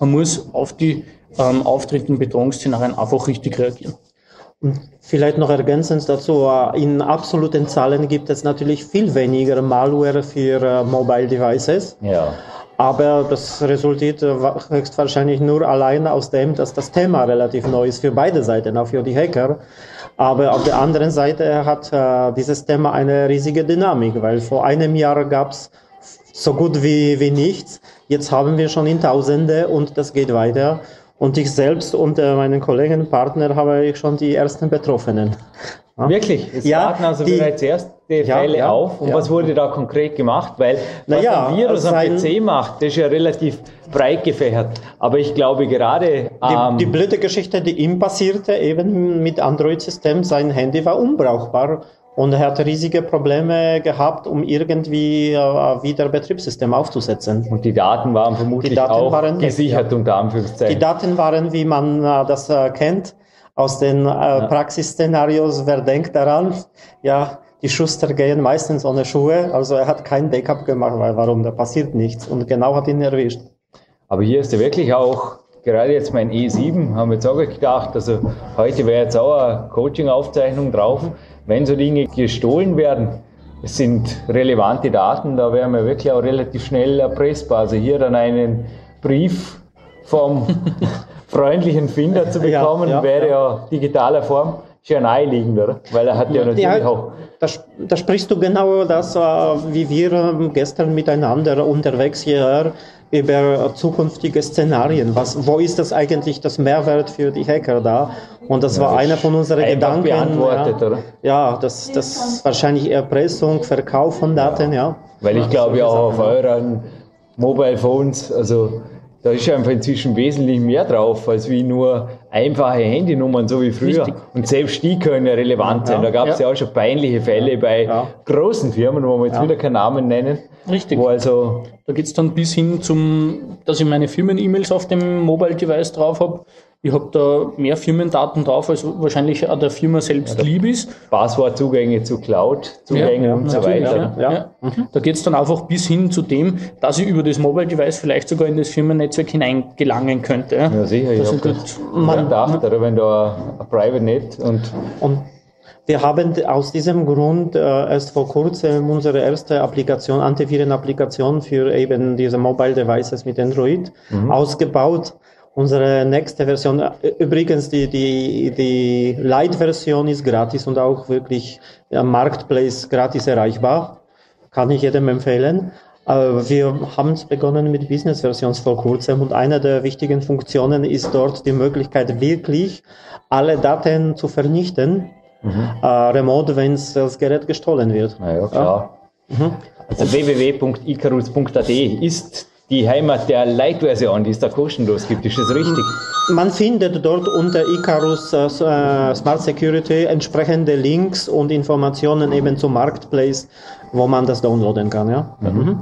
Man 0.00 0.10
muss 0.10 0.46
auf 0.52 0.72
die 0.74 1.04
ähm, 1.38 1.66
auftretenden 1.66 2.18
Bedrohungsszenarien 2.18 2.96
einfach 2.96 3.26
richtig 3.26 3.58
reagieren. 3.58 3.94
Und 4.60 4.80
vielleicht 5.00 5.36
noch 5.36 5.50
ergänzend 5.50 6.08
dazu, 6.08 6.46
äh, 6.46 6.82
in 6.82 7.02
absoluten 7.02 7.68
Zahlen 7.68 8.08
gibt 8.08 8.30
es 8.30 8.42
natürlich 8.42 8.84
viel 8.84 9.14
weniger 9.14 9.60
Malware 9.60 10.22
für 10.22 10.62
äh, 10.62 10.84
Mobile 10.84 11.26
Devices. 11.26 11.96
Ja. 12.00 12.32
Aber 12.78 13.26
das 13.28 13.62
resultiert 13.62 14.22
äh, 14.22 14.34
höchstwahrscheinlich 14.68 15.40
nur 15.40 15.66
allein 15.66 16.06
aus 16.06 16.30
dem, 16.30 16.54
dass 16.54 16.72
das 16.72 16.90
Thema 16.90 17.24
relativ 17.24 17.66
neu 17.66 17.86
ist 17.86 18.00
für 18.00 18.12
beide 18.12 18.42
Seiten, 18.42 18.76
auch 18.76 18.88
für 18.88 19.02
die 19.02 19.16
Hacker. 19.16 19.58
Aber 20.16 20.52
auf 20.52 20.64
der 20.64 20.78
anderen 20.78 21.10
Seite 21.10 21.64
hat 21.64 21.92
äh, 21.92 22.32
dieses 22.32 22.64
Thema 22.64 22.92
eine 22.92 23.28
riesige 23.28 23.64
Dynamik, 23.64 24.20
weil 24.22 24.40
vor 24.40 24.64
einem 24.64 24.96
Jahr 24.96 25.24
gab 25.26 25.50
es 25.50 25.70
so 26.32 26.54
gut 26.54 26.82
wie, 26.82 27.20
wie 27.20 27.30
nichts. 27.30 27.80
Jetzt 28.08 28.30
haben 28.32 28.56
wir 28.56 28.68
schon 28.68 28.86
in 28.86 29.00
Tausende 29.00 29.68
und 29.68 29.98
das 29.98 30.12
geht 30.12 30.32
weiter. 30.32 30.80
Und 31.18 31.38
ich 31.38 31.50
selbst 31.50 31.94
und 31.94 32.18
äh, 32.18 32.34
meinen 32.34 32.60
Kollegen, 32.60 33.08
Partner 33.08 33.54
habe 33.56 33.84
ich 33.86 33.96
schon 33.96 34.16
die 34.16 34.34
ersten 34.34 34.68
Betroffenen. 34.68 35.36
Wirklich? 35.96 36.52
Es 36.54 36.64
ja, 36.64 36.86
warten 36.86 37.04
also 37.04 37.24
die, 37.24 37.36
bereits 37.36 37.62
erste 38.08 38.32
Fälle 38.32 38.58
ja, 38.58 38.70
auf. 38.70 39.00
Und 39.00 39.08
ja. 39.08 39.14
was 39.14 39.30
wurde 39.30 39.54
da 39.54 39.68
konkret 39.68 40.16
gemacht? 40.16 40.54
Weil 40.58 40.76
was 41.06 41.18
naja, 41.18 41.48
ein 41.48 41.56
Virus 41.56 41.84
am 41.84 41.94
PC 41.94 42.40
macht, 42.40 42.76
das 42.76 42.88
ist 42.88 42.96
ja 42.96 43.06
relativ 43.06 43.58
breit 43.90 44.24
gefächert. 44.24 44.80
Aber 44.98 45.18
ich 45.18 45.34
glaube 45.34 45.66
gerade... 45.66 46.30
Ähm, 46.42 46.78
die, 46.78 46.84
die 46.84 46.86
blöde 46.86 47.18
Geschichte, 47.18 47.60
die 47.60 47.78
ihm 47.78 47.98
passierte, 47.98 48.54
eben 48.56 49.22
mit 49.22 49.40
Android-System, 49.40 50.24
sein 50.24 50.50
Handy 50.50 50.84
war 50.84 50.98
unbrauchbar 50.98 51.82
und 52.16 52.32
er 52.32 52.38
hat 52.38 52.58
riesige 52.64 53.02
Probleme 53.02 53.82
gehabt, 53.82 54.26
um 54.26 54.42
irgendwie 54.42 55.32
äh, 55.32 55.38
wieder 55.82 56.08
Betriebssystem 56.08 56.72
aufzusetzen. 56.72 57.46
Und 57.50 57.64
die 57.64 57.74
Daten 57.74 58.14
waren 58.14 58.36
vermutlich 58.36 58.74
Daten 58.74 58.90
auch 58.90 59.12
waren, 59.12 59.38
gesichert 59.38 59.92
ja. 59.92 59.98
unter 59.98 60.16
Anführungszeichen. 60.16 60.74
Die 60.74 60.80
Daten 60.80 61.18
waren, 61.18 61.52
wie 61.52 61.66
man 61.66 62.02
äh, 62.02 62.24
das 62.26 62.48
äh, 62.48 62.70
kennt, 62.70 63.14
aus 63.54 63.78
den 63.80 64.06
äh, 64.06 64.08
ja. 64.08 64.46
Praxisszenarios. 64.46 65.66
Wer 65.66 65.82
denkt 65.82 66.16
daran? 66.16 66.54
Ja, 67.02 67.38
die 67.62 67.68
Schuster 67.68 68.12
gehen 68.14 68.40
meistens 68.40 68.84
ohne 68.84 69.04
Schuhe. 69.04 69.50
Also 69.52 69.76
er 69.76 69.86
hat 69.86 70.04
kein 70.04 70.30
Backup 70.30 70.64
gemacht, 70.64 70.98
weil 70.98 71.16
warum? 71.16 71.42
Da 71.42 71.50
passiert 71.50 71.94
nichts. 71.94 72.26
Und 72.28 72.46
genau 72.46 72.74
hat 72.74 72.88
ihn 72.88 73.00
erwischt. 73.00 73.40
Aber 74.08 74.22
hier 74.22 74.40
ist 74.40 74.52
er 74.52 74.60
wirklich 74.60 74.92
auch 74.94 75.38
gerade 75.64 75.92
jetzt 75.92 76.14
mein 76.14 76.30
E7, 76.30 76.94
haben 76.94 77.10
wir 77.10 77.14
jetzt 77.14 77.26
auch 77.26 77.36
gedacht, 77.36 77.90
also 77.94 78.20
heute 78.56 78.86
wäre 78.86 79.02
jetzt 79.02 79.16
auch 79.16 79.36
eine 79.36 79.68
Coaching-Aufzeichnung 79.68 80.70
drauf 80.70 81.10
wenn 81.46 81.64
so 81.64 81.76
Dinge 81.76 82.06
gestohlen 82.08 82.76
werden, 82.76 83.20
es 83.62 83.76
sind 83.76 84.22
relevante 84.28 84.90
Daten, 84.90 85.36
da 85.36 85.52
wären 85.52 85.72
wir 85.72 85.86
wirklich 85.86 86.12
auch 86.12 86.22
relativ 86.22 86.66
schnell 86.66 87.00
erpressbar. 87.00 87.60
Also 87.60 87.76
hier 87.76 87.98
dann 87.98 88.14
einen 88.14 88.66
Brief 89.00 89.60
vom 90.04 90.46
freundlichen 91.26 91.88
Finder 91.88 92.30
zu 92.30 92.40
bekommen, 92.40 92.88
ja, 92.88 92.96
ja, 92.96 93.02
wäre 93.02 93.28
ja 93.28 93.66
digitaler 93.70 94.22
Form 94.22 94.56
schon 94.82 95.02
naheliegend, 95.02 95.58
oder? 95.58 95.80
Weil 95.92 96.08
er 96.08 96.18
hat 96.18 96.30
ja 96.32 96.44
natürlich 96.44 96.62
ja, 96.62 96.86
auch. 96.86 97.12
Da, 97.38 97.46
da, 97.78 97.96
sprichst 97.96 98.30
du 98.30 98.38
genau 98.38 98.84
das, 98.84 99.14
äh, 99.14 99.18
wie 99.18 99.88
wir 99.90 100.50
gestern 100.54 100.94
miteinander 100.94 101.66
unterwegs 101.66 102.22
hierher 102.22 102.72
über 103.10 103.72
zukünftige 103.74 104.42
Szenarien. 104.42 105.14
Was, 105.14 105.46
wo 105.46 105.58
ist 105.58 105.78
das 105.78 105.92
eigentlich 105.92 106.40
das 106.40 106.58
Mehrwert 106.58 107.10
für 107.10 107.30
die 107.30 107.44
Hacker 107.44 107.80
da? 107.80 108.10
Und 108.48 108.62
das 108.62 108.76
ja, 108.76 108.84
war 108.84 108.96
einer 108.96 109.16
von 109.16 109.34
unseren 109.34 109.64
Gedanken. 109.64 110.04
Beantwortet, 110.04 110.80
ja, 110.80 110.86
oder? 110.86 110.98
ja, 111.22 111.58
das, 111.60 111.92
das 111.92 112.44
wahrscheinlich 112.44 112.90
Erpressung, 112.90 113.62
Verkauf 113.62 114.18
von 114.18 114.34
Daten, 114.34 114.72
ja. 114.72 114.88
ja. 114.88 114.96
Weil 115.20 115.36
ich 115.36 115.50
glaube 115.50 115.78
ja 115.78 115.86
auch 115.86 116.12
auf 116.12 116.18
euren 116.18 116.82
Mobile 117.36 117.76
Phones, 117.76 118.32
also 118.32 118.80
da 119.22 119.30
ist 119.30 119.48
einfach 119.50 119.72
inzwischen 119.72 120.16
wesentlich 120.16 120.60
mehr 120.60 120.84
drauf, 120.84 121.28
als 121.28 121.48
wie 121.48 121.62
nur 121.62 122.08
einfache 122.36 122.82
Handynummern, 122.82 123.48
so 123.48 123.62
wie 123.62 123.72
früher. 123.72 124.06
Richtig. 124.06 124.14
Und 124.34 124.46
selbst 124.46 124.82
die 124.82 124.98
können 124.98 125.26
ja 125.26 125.34
relevant 125.34 125.86
sein. 125.86 126.02
Da 126.02 126.10
gab 126.10 126.28
es 126.28 126.38
ja. 126.38 126.46
ja. 126.46 126.52
auch 126.52 126.56
schon 126.56 126.72
peinliche 126.72 127.20
Fälle 127.20 127.56
bei 127.56 127.88
großen 128.24 128.72
Firmen, 128.72 129.04
wo 129.04 129.18
wir 129.18 129.26
jetzt 129.26 129.42
wieder 129.42 129.56
keinen 129.56 129.72
Namen 129.72 130.06
nennen. 130.06 130.38
Richtig. 130.68 130.98
Wo 130.98 131.06
also 131.06 131.64
da 131.86 131.92
geht 131.92 132.06
es 132.06 132.14
dann 132.14 132.32
bis 132.32 132.52
hin 132.52 132.82
zum, 132.82 133.58
dass 133.64 133.80
ich 133.80 133.86
meine 133.86 134.08
Firmen-E-Mails 134.08 134.72
auf 134.72 134.88
dem 134.88 135.20
Mobile-Device 135.22 135.92
drauf 135.92 136.20
habe. 136.20 136.44
Ich 136.82 136.92
habe 136.92 137.08
da 137.10 137.50
mehr 137.56 137.76
Firmendaten 137.76 138.44
drauf, 138.44 138.70
als 138.70 138.84
wahrscheinlich 138.84 139.48
auch 139.48 139.58
der 139.58 139.70
Firma 139.70 140.00
selbst 140.00 140.38
ja, 140.38 140.44
lieb 140.44 140.64
ist. 140.64 140.88
Passwortzugänge 141.10 142.02
zu 142.04 142.20
Cloud-Zugängen 142.20 143.24
ja, 143.24 143.34
und 143.34 143.50
so 143.50 143.64
weiter. 143.64 144.14
Ja, 144.18 144.32
ja. 144.32 144.50
Mhm. 144.60 144.88
Da 144.92 145.00
geht 145.00 145.16
es 145.16 145.22
dann 145.22 145.34
einfach 145.34 145.62
bis 145.62 145.88
hin 145.88 146.10
zu 146.10 146.22
dem, 146.22 146.58
dass 146.80 146.98
ich 146.98 147.08
über 147.08 147.22
das 147.22 147.38
Mobile-Device 147.38 147.98
vielleicht 147.98 148.28
sogar 148.28 148.46
in 148.46 148.56
das 148.56 148.68
Firmennetzwerk 148.68 149.30
hineingelangen 149.30 150.22
könnte. 150.22 150.56
Ja, 150.56 150.84
sicher. 150.86 151.12
Ich 151.12 151.26
habe 151.26 151.56
man 151.92 152.24
gedacht, 152.24 152.62
oder 152.62 152.80
wenn 152.80 152.94
da 152.94 153.36
ein 153.58 153.68
Private 153.68 154.04
Net 154.04 154.38
und, 154.38 154.60
und 155.00 155.18
wir 155.86 156.02
haben 156.02 156.34
aus 156.44 156.72
diesem 156.72 157.06
Grund 157.06 157.54
äh, 157.54 157.60
erst 157.60 158.10
vor 158.10 158.28
kurzem 158.28 158.90
unsere 158.90 159.20
erste 159.20 159.60
Applikation, 159.60 160.20
Antiviren-Applikation 160.20 161.42
für 161.42 161.72
eben 161.72 162.16
diese 162.16 162.38
Mobile 162.38 162.74
Devices 162.74 163.24
mit 163.24 163.38
Android 163.38 163.92
mhm. 164.10 164.30
ausgebaut. 164.30 165.14
Unsere 165.54 166.04
nächste 166.04 166.44
Version, 166.44 166.80
äh, 166.80 166.92
übrigens 167.18 167.70
die, 167.70 167.86
die, 167.86 168.50
die 168.50 169.16
Light-Version 169.20 170.08
ist 170.08 170.24
gratis 170.24 170.66
und 170.66 170.76
auch 170.76 171.08
wirklich 171.08 171.60
am 171.92 172.10
Marketplace 172.10 172.88
gratis 172.88 173.28
erreichbar. 173.28 174.00
Kann 174.50 174.70
ich 174.70 174.82
jedem 174.82 175.08
empfehlen. 175.08 175.70
Äh, 176.06 176.12
wir 176.12 176.96
haben 176.96 177.14
begonnen 177.28 177.70
mit 177.70 177.88
Business-Versions 177.88 178.58
vor 178.58 178.76
kurzem 178.76 179.22
und 179.22 179.32
eine 179.32 179.60
der 179.60 179.84
wichtigen 179.84 180.20
Funktionen 180.20 180.82
ist 180.82 181.14
dort 181.14 181.46
die 181.46 181.52
Möglichkeit, 181.52 182.20
wirklich 182.20 182.82
alle 183.28 183.56
Daten 183.56 184.16
zu 184.16 184.28
vernichten, 184.28 185.10
mhm. 185.42 185.70
äh, 185.82 185.86
remote, 185.86 186.56
wenn 186.56 186.72
das 186.72 187.18
Gerät 187.18 187.46
gestohlen 187.46 187.92
wird. 187.92 188.16
Na 188.18 188.34
ja, 188.34 188.46
klar. 188.46 188.98
Ja. 189.28 189.46
Mhm. 189.46 189.52
Also 189.88 190.12
www.icarus.at 190.12 191.68
ist 191.68 192.48
die 192.68 192.88
Heimat 192.88 193.28
der 193.28 193.46
Light-Version, 193.46 194.24
die 194.24 194.30
es 194.30 194.40
da 194.40 194.48
kostenlos 194.48 195.06
gibt. 195.06 195.24
Ist 195.24 195.38
das 195.38 195.54
richtig? 195.54 195.84
man 196.28 196.50
findet 196.50 197.04
dort 197.04 197.28
unter 197.28 197.66
Icarus 197.66 198.32
äh, 198.32 198.46
äh, 198.46 199.14
Smart 199.14 199.42
Security 199.42 200.04
entsprechende 200.04 200.74
Links 200.74 201.28
und 201.28 201.52
Informationen 201.52 202.32
eben 202.32 202.56
zum 202.56 202.72
Marketplace, 202.72 203.48
wo 203.92 204.06
man 204.06 204.26
das 204.26 204.42
downloaden 204.42 204.90
kann. 204.90 205.08
Ja? 205.08 205.36
Mhm. 205.40 205.80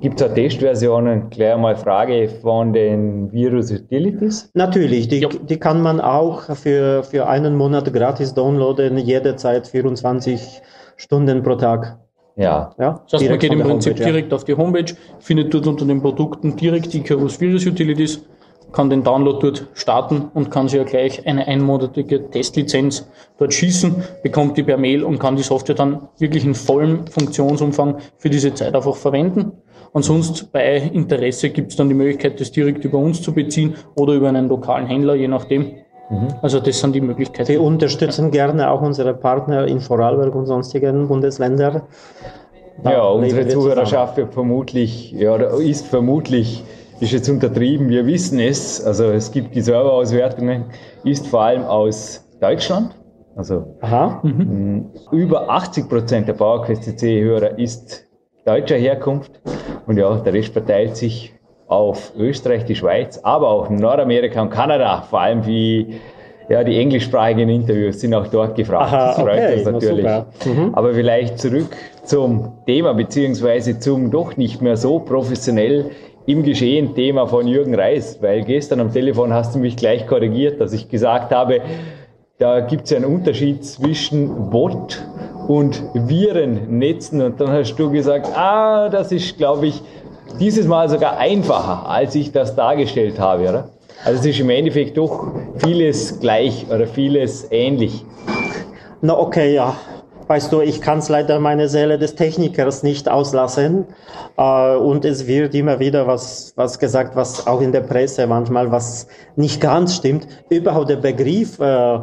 Gibt 0.00 0.20
es 0.20 0.32
Testversionen? 0.32 1.28
Gleich 1.28 1.56
mal 1.56 1.74
Frage 1.74 2.28
von 2.28 2.72
den 2.72 3.32
Virus 3.32 3.72
Utilities? 3.72 4.48
Natürlich, 4.54 5.08
die, 5.08 5.26
die 5.26 5.58
kann 5.58 5.82
man 5.82 6.00
auch 6.00 6.42
für, 6.54 7.02
für 7.02 7.26
einen 7.26 7.56
Monat 7.56 7.92
gratis 7.92 8.32
downloaden, 8.32 8.96
jederzeit 8.98 9.66
24 9.66 10.62
Stunden 10.96 11.42
pro 11.42 11.56
Tag. 11.56 11.98
Ja. 12.36 12.72
ja 12.78 13.02
das 13.10 13.20
heißt, 13.20 13.30
man 13.30 13.38
geht 13.40 13.52
im 13.52 13.60
Prinzip 13.60 13.94
Homepage, 13.94 14.04
direkt 14.04 14.30
ja. 14.30 14.36
auf 14.36 14.44
die 14.44 14.54
Homepage, 14.54 14.94
findet 15.18 15.52
dort 15.52 15.66
unter 15.66 15.84
den 15.84 16.00
Produkten 16.00 16.54
direkt 16.56 16.92
die 16.92 16.98
Icarus 16.98 17.40
Virus 17.40 17.66
Utilities, 17.66 18.24
kann 18.70 18.90
den 18.90 19.02
Download 19.02 19.38
dort 19.40 19.66
starten 19.74 20.30
und 20.32 20.50
kann 20.50 20.68
sich 20.68 20.78
ja 20.78 20.84
gleich 20.84 21.26
eine 21.26 21.48
einmonatige 21.48 22.30
Testlizenz 22.30 23.08
dort 23.38 23.52
schießen, 23.52 24.04
bekommt 24.22 24.56
die 24.56 24.62
per 24.62 24.76
Mail 24.76 25.02
und 25.02 25.18
kann 25.18 25.34
die 25.34 25.42
Software 25.42 25.74
dann 25.74 26.08
wirklich 26.18 26.44
in 26.44 26.54
vollem 26.54 27.06
Funktionsumfang 27.08 27.96
für 28.18 28.30
diese 28.30 28.54
Zeit 28.54 28.76
einfach 28.76 28.94
verwenden. 28.94 29.52
Ansonsten 29.92 30.48
bei 30.52 30.76
Interesse 30.76 31.50
gibt 31.50 31.70
es 31.70 31.76
dann 31.76 31.88
die 31.88 31.94
Möglichkeit, 31.94 32.40
das 32.40 32.52
direkt 32.52 32.84
über 32.84 32.98
uns 32.98 33.22
zu 33.22 33.32
beziehen 33.32 33.74
oder 33.94 34.14
über 34.14 34.28
einen 34.28 34.48
lokalen 34.48 34.86
Händler, 34.86 35.14
je 35.14 35.28
nachdem. 35.28 35.72
Mhm. 36.10 36.28
Also 36.42 36.60
das 36.60 36.78
sind 36.80 36.94
die 36.94 37.00
Möglichkeiten. 37.00 37.48
Wir 37.48 37.62
unterstützen 37.62 38.26
ja. 38.26 38.30
gerne 38.30 38.70
auch 38.70 38.80
unsere 38.80 39.14
Partner 39.14 39.66
in 39.66 39.80
Vorarlberg 39.80 40.34
und 40.34 40.46
sonstigen 40.46 41.08
Bundesländern. 41.08 41.82
Da 42.82 42.92
ja, 42.92 43.02
unsere 43.02 43.48
Zuhörerschaft 43.48 44.16
wird 44.16 44.32
vermutlich, 44.32 45.10
ja, 45.12 45.36
ist 45.36 45.86
vermutlich, 45.86 46.62
ist 47.00 47.12
jetzt 47.12 47.28
untertrieben, 47.28 47.88
wir 47.88 48.06
wissen 48.06 48.38
es, 48.38 48.84
also 48.84 49.04
es 49.04 49.32
gibt 49.32 49.54
die 49.54 49.60
Serverauswertungen, 49.60 50.66
ist 51.04 51.26
vor 51.26 51.42
allem 51.42 51.64
aus 51.64 52.24
Deutschland. 52.40 52.94
Also 53.34 53.76
mhm. 54.22 54.90
über 55.12 55.48
80 55.48 55.88
Prozent 55.88 56.28
der 56.28 56.32
PowerQuest 56.32 56.84
CC-Hörer 56.84 57.58
ist 57.58 58.04
deutscher 58.44 58.76
Herkunft. 58.76 59.40
Und 59.88 59.96
ja, 59.96 60.14
der 60.16 60.34
Rest 60.34 60.52
verteilt 60.52 60.96
sich 60.96 61.32
auf 61.66 62.12
Österreich, 62.16 62.66
die 62.66 62.76
Schweiz, 62.76 63.18
aber 63.22 63.48
auch 63.48 63.70
Nordamerika 63.70 64.42
und 64.42 64.50
Kanada, 64.50 65.02
vor 65.08 65.20
allem 65.20 65.46
wie 65.46 65.98
ja, 66.50 66.62
die 66.62 66.78
englischsprachigen 66.78 67.48
Interviews 67.48 68.00
sind 68.00 68.14
auch 68.14 68.26
dort 68.26 68.54
gefragt. 68.54 68.92
Aha, 68.92 69.06
das 69.08 69.16
freut 69.16 69.38
okay, 69.38 69.54
uns 69.54 69.64
natürlich. 69.64 70.06
Mhm. 70.44 70.74
Aber 70.74 70.94
vielleicht 70.94 71.38
zurück 71.38 71.74
zum 72.04 72.52
Thema, 72.66 72.92
beziehungsweise 72.94 73.78
zum 73.78 74.10
doch 74.10 74.36
nicht 74.36 74.62
mehr 74.62 74.76
so 74.76 74.98
professionell 74.98 75.90
im 76.26 76.42
Geschehen 76.42 76.94
Thema 76.94 77.26
von 77.26 77.46
Jürgen 77.46 77.74
Reis, 77.74 78.18
weil 78.22 78.44
gestern 78.44 78.80
am 78.80 78.92
Telefon 78.92 79.32
hast 79.32 79.54
du 79.54 79.58
mich 79.58 79.76
gleich 79.76 80.06
korrigiert, 80.06 80.60
dass 80.60 80.74
ich 80.74 80.88
gesagt 80.90 81.32
habe, 81.32 81.62
da 82.38 82.60
gibt 82.60 82.84
es 82.84 82.90
ja 82.90 82.98
einen 82.98 83.06
Unterschied 83.06 83.64
zwischen 83.64 84.50
Bot 84.50 85.02
und 85.48 85.82
Virennetzen. 85.94 87.20
Und 87.22 87.40
dann 87.40 87.50
hast 87.50 87.74
du 87.74 87.90
gesagt, 87.90 88.28
ah, 88.36 88.88
das 88.88 89.10
ist, 89.10 89.36
glaube 89.36 89.66
ich, 89.66 89.82
dieses 90.38 90.66
Mal 90.66 90.88
sogar 90.88 91.16
einfacher, 91.16 91.88
als 91.88 92.14
ich 92.14 92.30
das 92.30 92.54
dargestellt 92.54 93.18
habe, 93.18 93.48
oder? 93.48 93.70
Also 94.04 94.20
es 94.20 94.26
ist 94.26 94.40
im 94.40 94.50
Endeffekt 94.50 94.96
doch 94.96 95.32
vieles 95.56 96.20
gleich 96.20 96.66
oder 96.70 96.86
vieles 96.86 97.50
ähnlich. 97.50 98.04
Na 99.00 99.18
okay, 99.18 99.54
ja. 99.54 99.74
Weißt 100.28 100.52
du, 100.52 100.60
ich 100.60 100.82
kann 100.82 100.98
es 100.98 101.08
leider 101.08 101.40
meine 101.40 101.70
Seele 101.70 101.98
des 101.98 102.14
Technikers 102.14 102.82
nicht 102.82 103.08
auslassen. 103.08 103.86
Äh, 104.36 104.76
und 104.76 105.06
es 105.06 105.26
wird 105.26 105.54
immer 105.54 105.80
wieder 105.80 106.06
was, 106.06 106.52
was 106.54 106.78
gesagt, 106.78 107.16
was 107.16 107.46
auch 107.46 107.62
in 107.62 107.72
der 107.72 107.80
Presse 107.80 108.26
manchmal 108.26 108.70
was 108.70 109.08
nicht 109.36 109.60
ganz 109.60 109.96
stimmt. 109.96 110.28
Überhaupt 110.50 110.90
der 110.90 110.96
Begriff 110.96 111.58
äh, 111.58 111.98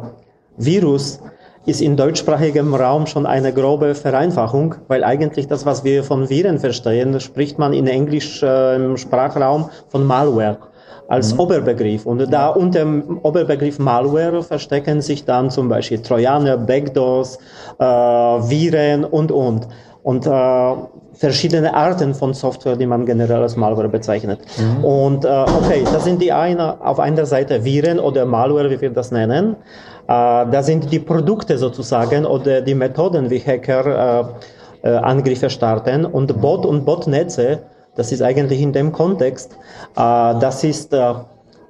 Virus 0.56 1.20
ist 1.66 1.80
in 1.80 1.96
deutschsprachigem 1.96 2.74
Raum 2.74 3.06
schon 3.06 3.26
eine 3.26 3.52
grobe 3.52 3.94
Vereinfachung, 3.94 4.76
weil 4.88 5.04
eigentlich 5.04 5.48
das, 5.48 5.66
was 5.66 5.84
wir 5.84 6.04
von 6.04 6.30
Viren 6.30 6.58
verstehen, 6.58 7.18
spricht 7.20 7.58
man 7.58 7.72
in 7.72 7.86
Englisch 7.86 8.42
äh, 8.42 8.96
Sprachraum 8.96 9.68
von 9.88 10.06
Malware 10.06 10.58
als 11.08 11.34
mhm. 11.34 11.40
Oberbegriff. 11.40 12.06
Und 12.06 12.32
da 12.32 12.48
unter 12.48 12.80
dem 12.80 13.18
Oberbegriff 13.22 13.78
Malware 13.78 14.42
verstecken 14.42 15.00
sich 15.00 15.24
dann 15.24 15.50
zum 15.50 15.68
Beispiel 15.68 16.00
Trojaner, 16.00 16.56
Backdoors, 16.56 17.38
äh, 17.78 17.84
Viren 17.84 19.04
und, 19.04 19.32
und. 19.32 19.68
Und 20.02 20.24
äh, 20.24 20.74
verschiedene 21.14 21.74
Arten 21.74 22.14
von 22.14 22.32
Software, 22.34 22.76
die 22.76 22.86
man 22.86 23.06
generell 23.06 23.42
als 23.42 23.56
Malware 23.56 23.88
bezeichnet. 23.88 24.40
Mhm. 24.58 24.84
Und 24.84 25.24
äh, 25.24 25.28
okay, 25.28 25.82
das 25.84 26.04
sind 26.04 26.22
die 26.22 26.32
eine, 26.32 26.80
auf 26.84 27.00
einer 27.00 27.26
Seite 27.26 27.64
Viren 27.64 27.98
oder 27.98 28.24
Malware, 28.24 28.70
wie 28.70 28.80
wir 28.80 28.90
das 28.90 29.10
nennen. 29.10 29.56
Äh, 30.08 30.46
das 30.50 30.66
sind 30.66 30.90
die 30.92 30.98
Produkte 30.98 31.58
sozusagen 31.58 32.24
oder 32.24 32.60
die 32.60 32.74
Methoden, 32.74 33.30
wie 33.30 33.40
Hacker 33.40 34.34
äh, 34.82 34.88
äh, 34.88 34.96
Angriffe 34.96 35.50
starten. 35.50 36.04
Und 36.04 36.40
Bot 36.40 36.64
und 36.64 36.84
Botnetze, 36.84 37.60
das 37.96 38.12
ist 38.12 38.22
eigentlich 38.22 38.60
in 38.60 38.72
dem 38.72 38.92
Kontext, 38.92 39.56
das 39.94 40.64
ist 40.64 40.94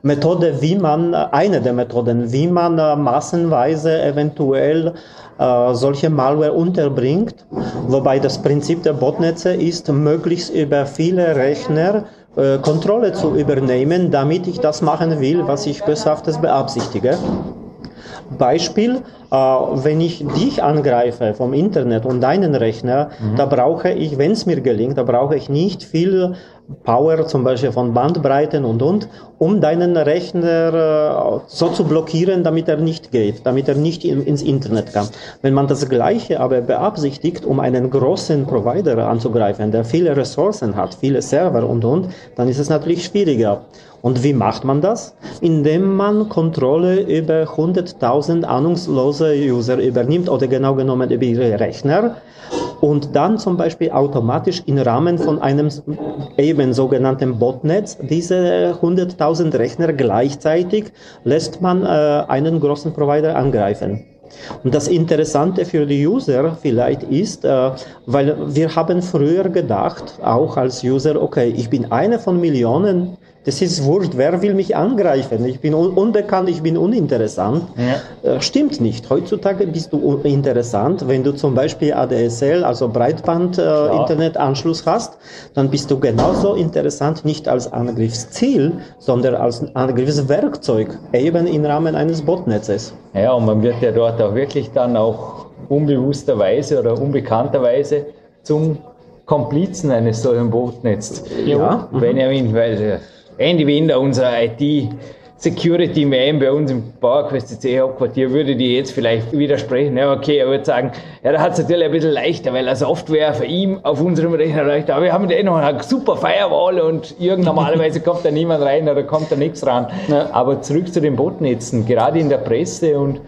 Methode, 0.03 0.61
wie 0.61 0.75
man, 0.75 1.15
eine 1.15 1.61
der 1.61 1.73
Methoden, 1.73 2.33
wie 2.33 2.49
man 2.49 2.75
massenweise 3.01 4.03
eventuell 4.03 4.93
solche 5.39 6.11
Malware 6.11 6.53
unterbringt, 6.53 7.47
wobei 7.87 8.19
das 8.19 8.43
Prinzip 8.43 8.83
der 8.83 8.95
Botnetze 8.95 9.53
ist, 9.53 9.89
möglichst 9.89 10.53
über 10.53 10.85
viele 10.85 11.37
Rechner 11.37 12.07
Kontrolle 12.63 13.13
zu 13.13 13.37
übernehmen, 13.37 14.11
damit 14.11 14.49
ich 14.49 14.59
das 14.59 14.83
machen 14.83 15.21
will, 15.21 15.47
was 15.47 15.65
ich 15.65 15.85
böshaftes 15.85 16.39
beabsichtige. 16.39 17.17
Beispiel, 18.39 19.03
äh, 19.31 19.37
wenn 19.37 20.01
ich 20.01 20.25
dich 20.37 20.63
angreife 20.63 21.35
vom 21.35 21.53
Internet 21.53 22.07
und 22.07 22.21
deinen 22.21 22.55
Rechner, 22.55 23.11
mhm. 23.21 23.37
da 23.37 23.47
brauche 23.47 23.91
ich, 23.91 24.19
wenn 24.19 24.33
es 24.33 24.47
mir 24.47 24.61
gelingt, 24.61 24.99
da 24.99 25.03
brauche 25.03 25.37
ich 25.37 25.49
nicht 25.49 25.83
viel 25.83 26.35
Power, 26.83 27.27
zum 27.27 27.45
Beispiel 27.45 27.71
von 27.71 27.95
Bandbreiten 27.95 28.65
und 28.65 28.83
und, 28.83 29.09
um 29.39 29.61
deinen 29.61 29.97
Rechner 29.97 31.39
äh, 31.39 31.41
so 31.47 31.69
zu 31.69 31.85
blockieren, 31.85 32.43
damit 32.43 32.69
er 32.69 32.79
nicht 32.79 33.13
geht, 33.13 33.47
damit 33.47 33.69
er 33.69 33.77
nicht 33.77 34.05
in, 34.05 34.23
ins 34.23 34.43
Internet 34.43 34.93
kann. 34.93 35.09
Wenn 35.43 35.55
man 35.55 35.69
das 35.69 35.89
Gleiche 35.89 36.41
aber 36.41 36.61
beabsichtigt, 36.63 37.45
um 37.45 37.61
einen 37.61 37.91
großen 37.91 38.47
Provider 38.47 39.07
anzugreifen, 39.07 39.71
der 39.71 39.85
viele 39.85 40.17
Ressourcen 40.17 40.75
hat, 40.75 40.95
viele 40.95 41.23
Server 41.23 41.69
und 41.69 41.85
und, 41.85 42.09
dann 42.35 42.49
ist 42.49 42.59
es 42.59 42.69
natürlich 42.69 43.05
schwieriger. 43.05 43.63
Und 44.03 44.23
wie 44.23 44.33
macht 44.33 44.65
man 44.65 44.81
das? 44.81 45.15
Indem 45.41 45.97
man 45.97 46.29
Kontrolle 46.29 47.01
über 47.01 47.45
100.000 47.45 48.45
ahnungslose 48.45 49.35
User 49.35 49.79
übernimmt 49.79 50.29
oder 50.29 50.47
genau 50.47 50.75
genommen 50.75 51.11
über 51.11 51.25
ihre 51.25 51.59
Rechner 51.59 52.17
und 52.81 53.17
dann 53.17 53.39
zum 53.39 53.57
Beispiel 53.57 53.91
automatisch 53.91 54.63
im 54.67 54.79
Rahmen 54.79 55.19
von 55.19 55.41
einem 55.41 55.69
eben 56.37 56.73
sogenannten 56.73 57.39
Botnetz 57.39 57.99
diese 58.01 58.77
100.000 58.81 59.59
Rechner 59.59 59.93
gleichzeitig 59.93 60.93
lässt 61.25 61.61
man 61.63 61.83
äh, 61.83 61.87
einen 61.87 62.61
großen 62.61 62.93
Provider 62.93 63.37
angreifen. 63.37 64.05
Und 64.65 64.75
das 64.75 64.89
Interessante 64.89 65.65
für 65.65 65.87
die 65.87 66.07
User 66.07 66.57
vielleicht 66.61 67.05
ist, 67.05 67.45
äh, 67.45 67.71
weil 68.07 68.37
wir 68.55 68.75
haben 68.75 69.01
früher 69.01 69.49
gedacht, 69.49 70.19
auch 70.23 70.57
als 70.57 70.83
User, 70.83 71.21
okay, 71.21 71.53
ich 71.57 71.71
bin 71.71 71.91
einer 71.93 72.19
von 72.19 72.41
Millionen 72.41 73.17
das 73.47 73.63
ist 73.63 73.85
wurscht, 73.85 74.15
wer 74.17 74.43
will 74.43 74.55
mich 74.55 74.75
angreifen? 74.75 75.45
Ich 75.47 75.61
bin 75.61 75.73
unbekannt, 75.73 76.49
ich 76.49 76.63
bin 76.63 76.77
uninteressant. 76.77 77.63
Ja. 77.77 78.29
Äh, 78.29 78.41
stimmt 78.41 78.81
nicht. 78.81 79.09
Heutzutage 79.09 79.69
bist 79.69 79.93
du 79.93 80.21
interessant. 80.25 81.07
Wenn 81.07 81.23
du 81.23 81.31
zum 81.31 81.55
Beispiel 81.55 81.95
ADSL, 81.95 82.65
also 82.65 82.89
Breitband-Internetanschluss 82.89 84.81
äh, 84.83 84.87
hast, 84.87 85.19
dann 85.55 85.71
bist 85.71 85.93
du 85.93 86.01
genauso 86.01 86.55
interessant, 86.55 87.25
nicht 87.25 87.47
als 87.47 87.73
Angriffsziel, 87.73 88.73
sondern 88.99 89.37
als 89.37 89.65
Angriffswerkzeug, 89.77 90.99
eben 91.13 91.47
im 91.47 91.65
Rahmen 91.65 91.95
eines 91.95 92.23
Botnetzes. 92.23 92.95
Ja, 93.15 93.33
und 93.33 93.47
man 93.47 93.63
wird 93.63 93.81
ja 93.81 93.93
dort 93.93 94.21
auch 94.21 94.35
wirklich 94.35 94.73
dann 94.73 94.97
auch 94.97 95.47
unbewussterweise 95.69 96.81
oder 96.81 97.01
unbekannterweise 97.01 98.07
zum 98.43 98.79
Komplizen 99.25 99.93
eines 99.93 100.21
solchen 100.23 100.51
Botnetzes. 100.51 101.23
Ja. 101.45 101.89
Benjamin, 101.93 102.53
weil 102.53 103.01
Andy 103.39 103.67
Winder, 103.67 104.01
unser 104.01 104.43
IT 104.43 104.89
Security 105.37 106.07
Man 106.07 106.39
bei 106.39 106.51
uns 106.51 106.71
im 106.71 106.83
PowerQuest 106.99 107.49
CC 107.49 107.79
Hauptquartier, 107.81 108.31
würde 108.31 108.57
dir 108.57 108.77
jetzt 108.77 108.93
vielleicht 108.93 109.31
widersprechen. 109.33 109.99
Ja, 109.99 110.11
okay, 110.11 110.39
er 110.39 110.47
würde 110.47 110.65
sagen, 110.65 110.93
ja, 111.23 111.33
da 111.33 111.41
hat 111.41 111.53
es 111.53 111.59
natürlich 111.59 111.85
ein 111.85 111.91
bisschen 111.91 112.13
leichter, 112.13 112.55
weil 112.55 112.67
er 112.67 112.77
Software 112.77 113.35
für 113.35 113.45
ihn 113.45 113.81
auf 113.83 114.01
unserem 114.01 114.33
Rechner 114.33 114.67
reicht. 114.67 114.91
Aber 114.91 115.03
wir 115.05 115.13
haben 115.13 115.29
eh 115.29 115.43
noch 115.43 115.57
eine 115.57 115.83
super 115.83 116.17
Firewall 116.17 116.81
und 116.81 117.15
irgend 117.21 117.45
normalerweise 117.45 118.01
kommt 118.03 118.25
da 118.25 118.31
niemand 118.31 118.65
rein 118.65 118.89
oder 118.89 119.03
kommt 119.03 119.31
da 119.31 119.37
nichts 119.37 119.67
ran. 119.67 119.89
Ja. 120.09 120.31
Aber 120.33 120.63
zurück 120.63 120.91
zu 120.91 121.03
den 121.03 121.17
Botnetzen, 121.17 121.85
gerade 121.85 122.19
in 122.19 122.31
der 122.31 122.39
Presse 122.39 122.99
und 122.99 123.21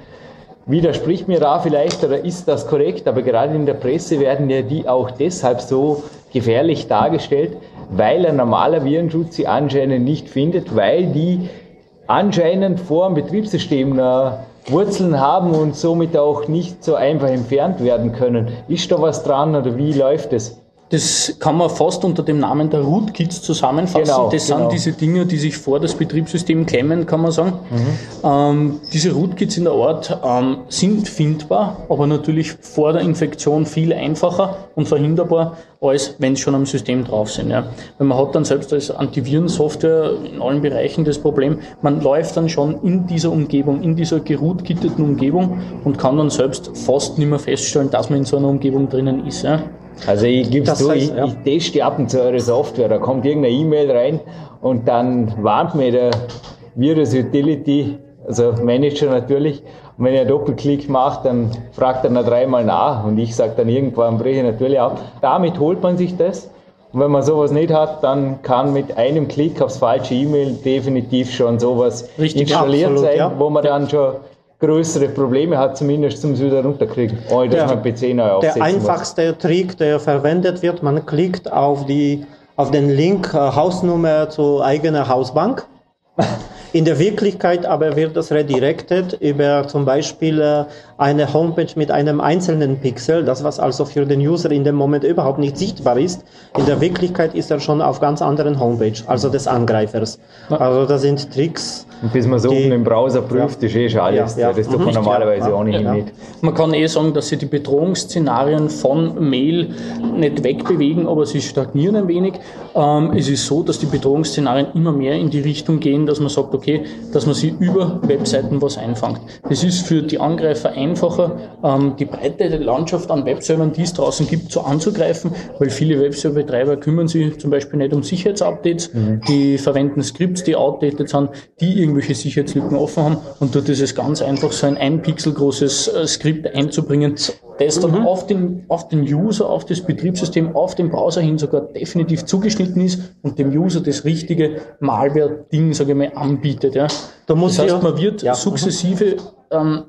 widerspricht 0.64 1.28
mir 1.28 1.40
da 1.40 1.58
vielleicht 1.58 2.02
oder 2.02 2.24
ist 2.24 2.48
das 2.48 2.66
korrekt, 2.66 3.06
aber 3.06 3.20
gerade 3.20 3.54
in 3.54 3.66
der 3.66 3.74
Presse 3.74 4.18
werden 4.18 4.48
ja 4.48 4.62
die 4.62 4.88
auch 4.88 5.10
deshalb 5.10 5.60
so 5.60 6.04
gefährlich 6.32 6.88
dargestellt, 6.88 7.56
weil 7.90 8.27
ein 8.27 8.37
normaler 8.37 8.85
Virenschutz 8.85 9.37
sie 9.37 9.46
anscheinend 9.46 10.05
nicht 10.05 10.29
findet, 10.29 10.74
weil 10.77 11.07
die 11.07 11.48
anscheinend 12.07 12.81
vor 12.81 13.07
dem 13.07 13.14
Betriebssystem 13.14 13.98
Wurzeln 14.66 15.18
haben 15.18 15.53
und 15.53 15.77
somit 15.77 16.16
auch 16.16 16.48
nicht 16.48 16.85
so 16.85 16.94
einfach 16.94 17.29
entfernt 17.29 17.83
werden 17.83 18.12
können. 18.12 18.48
Ist 18.68 18.90
da 18.92 19.01
was 19.01 19.24
dran 19.24 19.57
oder 19.57 19.77
wie 19.77 19.92
läuft 19.92 20.33
es? 20.33 20.57
Das 20.90 21.37
kann 21.38 21.57
man 21.57 21.68
fast 21.68 22.03
unter 22.05 22.22
dem 22.22 22.38
Namen 22.38 22.70
der 22.70 22.81
Rootkits 22.81 23.42
zusammenfassen. 23.42 24.05
Genau, 24.05 24.31
das 24.31 24.46
genau. 24.46 24.61
sind 24.61 24.72
diese 24.72 24.92
Dinge, 24.92 25.27
die 25.27 25.37
sich 25.37 25.57
vor 25.57 25.81
das 25.81 25.94
Betriebssystem 25.94 26.64
klemmen, 26.64 27.05
kann 27.05 27.20
man 27.20 27.31
sagen. 27.31 27.53
Mhm. 27.70 28.27
Ähm, 28.29 28.81
diese 28.92 29.12
Rootkits 29.12 29.59
in 29.59 29.64
der 29.64 29.74
Art 29.74 30.18
ähm, 30.24 30.59
sind 30.68 31.07
findbar, 31.07 31.77
aber 31.90 32.07
natürlich 32.07 32.53
vor 32.53 32.94
der 32.94 33.03
Infektion 33.03 33.66
viel 33.66 33.92
einfacher 33.92 34.57
und 34.77 34.88
verhinderbar, 34.88 35.59
als 35.83 36.14
wenn 36.18 36.35
sie 36.35 36.42
schon 36.42 36.55
am 36.55 36.64
System 36.64 37.05
drauf 37.05 37.31
sind. 37.31 37.51
Ja. 37.51 37.66
Weil 37.98 38.07
man 38.07 38.16
hat 38.16 38.35
dann 38.35 38.46
selbst 38.46 38.72
als 38.72 38.90
Antivirensoftware 38.90 40.12
in 40.33 40.40
allen 40.40 40.62
Bereichen 40.62 41.05
das 41.05 41.18
Problem, 41.18 41.59
man 41.83 42.01
läuft 42.01 42.37
dann 42.37 42.48
schon 42.48 42.83
in 42.83 43.07
dieser 43.07 43.31
Umgebung, 43.31 43.83
in 43.83 43.94
dieser 43.94 44.20
gerootkitteten 44.20 45.05
Umgebung 45.05 45.61
und 45.85 45.98
kann 45.98 46.16
dann 46.16 46.31
selbst 46.31 46.70
fast 46.74 47.18
nicht 47.18 47.29
mehr 47.29 47.38
feststellen, 47.38 47.90
dass 47.90 48.09
man 48.09 48.20
in 48.20 48.24
so 48.24 48.38
einer 48.38 48.48
Umgebung 48.48 48.88
drinnen 48.88 49.27
ist. 49.27 49.42
Ja. 49.42 49.62
Also 50.06 50.26
ich 50.26 50.50
gebe 50.50 50.70
es 50.70 50.78
zu, 50.78 50.92
ich, 50.92 51.08
ja. 51.08 51.24
ich 51.24 51.34
teste 51.44 51.84
ab 51.84 51.98
und 51.98 52.11
zu 52.11 52.20
eure 52.20 52.40
Software, 52.40 52.88
da 52.88 52.98
kommt 52.98 53.24
irgendeine 53.24 53.54
E-Mail 53.54 53.90
rein 53.90 54.20
und 54.61 54.87
dann 54.88 55.32
warnt 55.42 55.74
mir 55.74 55.90
der 55.90 56.11
Virus 56.74 57.14
Utility, 57.14 57.98
also 58.26 58.52
Manager 58.62 59.11
natürlich, 59.11 59.62
und 59.98 60.04
wenn 60.04 60.14
ich 60.14 60.20
einen 60.20 60.28
Doppelklick 60.28 60.88
mache, 60.88 61.24
dann 61.24 61.50
fragt 61.72 62.04
er 62.04 62.11
noch 62.11 62.24
dreimal 62.24 62.64
nach 62.64 63.04
und 63.04 63.18
ich 63.18 63.34
sage 63.34 63.54
dann 63.56 63.68
irgendwann, 63.68 64.16
breche 64.16 64.38
ich 64.38 64.44
natürlich 64.44 64.78
ab. 64.78 65.00
Damit 65.20 65.58
holt 65.58 65.82
man 65.82 65.96
sich 65.96 66.16
das. 66.16 66.50
Und 66.92 67.00
wenn 67.00 67.11
man 67.11 67.22
sowas 67.22 67.50
nicht 67.50 67.72
hat, 67.72 68.02
dann 68.04 68.40
kann 68.42 68.72
mit 68.72 68.96
einem 68.96 69.26
Klick 69.26 69.61
aufs 69.61 69.78
falsche 69.78 70.14
E-Mail 70.14 70.52
definitiv 70.64 71.32
schon 71.32 71.58
sowas 71.58 72.08
Richtig, 72.16 72.42
installiert 72.42 72.90
absolut, 72.90 73.11
sein, 73.11 73.18
ja. 73.18 73.32
wo 73.37 73.50
man 73.50 73.64
dann 73.64 73.90
schon 73.90 74.14
größere 74.60 75.08
Probleme 75.08 75.56
hat, 75.56 75.76
zumindest 75.76 76.20
zum 76.20 76.38
wieder 76.38 76.62
runterkriegen, 76.64 77.18
ohne 77.30 77.48
dass 77.48 77.68
der, 77.68 77.76
man 77.76 77.82
PC 77.82 78.14
neu 78.14 78.30
aufsetzen 78.30 78.58
Der 78.58 78.64
einfachste 78.64 79.28
muss. 79.28 79.38
Trick, 79.38 79.76
der 79.78 80.00
verwendet 80.00 80.62
wird, 80.62 80.82
man 80.82 81.06
klickt 81.06 81.50
auf, 81.50 81.86
die, 81.86 82.26
auf 82.56 82.70
den 82.70 82.90
Link 82.90 83.32
äh, 83.34 83.38
Hausnummer 83.38 84.28
zur 84.30 84.64
eigenen 84.64 85.08
Hausbank. 85.08 85.66
In 86.74 86.84
der 86.84 86.98
Wirklichkeit 86.98 87.64
aber 87.64 87.96
wird 87.96 88.14
das 88.14 88.30
redirected 88.30 89.14
über 89.20 89.66
zum 89.66 89.86
Beispiel 89.86 90.38
äh, 90.38 90.64
eine 90.98 91.32
Homepage 91.32 91.72
mit 91.76 91.90
einem 91.90 92.20
einzelnen 92.20 92.78
Pixel, 92.78 93.24
das 93.24 93.42
was 93.42 93.58
also 93.58 93.86
für 93.86 94.04
den 94.04 94.20
User 94.20 94.50
in 94.50 94.64
dem 94.64 94.74
Moment 94.74 95.02
überhaupt 95.02 95.38
nicht 95.38 95.56
sichtbar 95.56 95.96
ist. 95.96 96.24
In 96.58 96.66
der 96.66 96.78
Wirklichkeit 96.82 97.34
ist 97.34 97.50
er 97.50 97.60
schon 97.60 97.80
auf 97.80 98.00
ganz 98.00 98.20
anderen 98.20 98.60
Homepage, 98.60 99.00
also 99.06 99.30
des 99.30 99.46
Angreifers. 99.46 100.18
Also 100.50 100.84
das 100.84 101.00
sind 101.00 101.32
Tricks. 101.32 101.86
Und 102.02 102.12
bis 102.12 102.26
man 102.26 102.38
so 102.38 102.50
oben 102.50 102.72
im 102.72 102.84
Browser 102.84 103.22
prüft, 103.22 103.62
ja. 103.62 103.68
ist 103.68 103.74
eh 103.74 103.88
schon 103.88 104.00
alles. 104.00 104.37
Ja, 104.37 104.48
ja. 104.48 104.52
Das 104.52 104.68
tut 104.68 104.78
man 104.78 104.88
mhm. 104.88 104.94
normalerweise 104.94 105.54
auch 105.54 105.64
nicht 105.64 105.82
mit. 105.82 106.06
Man 106.40 106.54
kann 106.54 106.72
eh 106.74 106.87
sagen, 106.87 107.12
dass 107.12 107.28
sich 107.28 107.38
die 107.38 107.46
Bedrohungsszenarien 107.46 108.70
von 108.70 109.28
Mail 109.28 109.70
nicht 110.16 110.44
wegbewegen, 110.44 111.08
aber 111.08 111.26
sie 111.26 111.40
stagnieren 111.40 111.96
ein 111.96 112.08
wenig. 112.08 112.34
Ähm, 112.74 113.12
es 113.16 113.28
ist 113.28 113.46
so, 113.46 113.62
dass 113.62 113.78
die 113.78 113.87
Bedrohungsszenarien 113.87 114.68
immer 114.74 114.92
mehr 114.92 115.14
in 115.14 115.30
die 115.30 115.40
Richtung 115.40 115.80
gehen, 115.80 116.06
dass 116.06 116.20
man 116.20 116.28
sagt, 116.28 116.54
okay, 116.54 116.84
dass 117.12 117.26
man 117.26 117.34
sie 117.34 117.54
über 117.58 118.00
Webseiten 118.02 118.62
was 118.62 118.78
einfängt. 118.78 119.20
Das 119.48 119.64
ist 119.64 119.87
für 119.87 120.02
die 120.02 120.20
Angreifer 120.20 120.70
einfacher, 120.70 121.37
ähm, 121.64 121.94
die 121.98 122.04
breite 122.04 122.48
Landschaft 122.58 123.11
an 123.11 123.24
Webservern, 123.24 123.72
die 123.72 123.82
es 123.82 123.92
draußen 123.92 124.26
gibt, 124.28 124.52
so 124.52 124.61
anzugreifen, 124.61 125.32
weil 125.58 125.70
viele 125.70 126.00
Webserverbetreiber 126.00 126.76
kümmern 126.76 127.08
sich 127.08 127.38
zum 127.38 127.50
Beispiel 127.50 127.78
nicht 127.78 127.92
um 127.92 128.02
Sicherheitsupdates, 128.02 128.94
mhm. 128.94 129.20
die 129.26 129.58
verwenden 129.58 130.02
Skripts, 130.02 130.44
die 130.44 130.54
outdated 130.54 131.08
sind, 131.08 131.30
die 131.61 131.88
irgendwelche 131.88 132.14
Sicherheitslücken 132.14 132.77
offen 132.77 133.03
haben 133.03 133.16
und 133.40 133.55
dort 133.55 133.68
ist 133.68 133.81
es 133.81 133.94
ganz 133.94 134.22
einfach, 134.22 134.53
so 134.53 134.66
ein 134.66 134.77
ein 134.77 135.03
Pixel 135.03 135.33
großes 135.33 135.88
äh, 135.88 136.07
Skript 136.07 136.46
einzubringen, 136.55 137.16
das 137.59 137.81
dann 137.81 137.92
mhm. 137.92 138.07
auf, 138.07 138.27
den, 138.27 138.64
auf 138.68 138.88
den 138.88 139.03
User, 139.03 139.48
auf 139.48 139.64
das 139.64 139.81
Betriebssystem, 139.81 140.55
auf 140.55 140.74
den 140.74 140.90
Browser 140.90 141.20
hin 141.20 141.38
sogar 141.38 141.62
definitiv 141.62 142.24
zugeschnitten 142.24 142.83
ist 142.83 143.01
und 143.22 143.38
dem 143.38 143.51
User 143.51 143.81
das 143.81 144.05
richtige 144.05 144.61
Malware-Ding, 144.81 145.74
sage 145.74 145.92
ich 145.92 145.98
mal, 145.98 146.12
anbietet. 146.14 146.74
Ja. 146.74 146.87
Da 147.27 147.35
muss 147.35 147.57
das 147.57 147.72
heißt, 147.72 147.83
man 147.83 147.98
wird 147.98 148.22
ja. 148.22 148.35
sukzessive 148.35 149.16
ähm, 149.50 149.84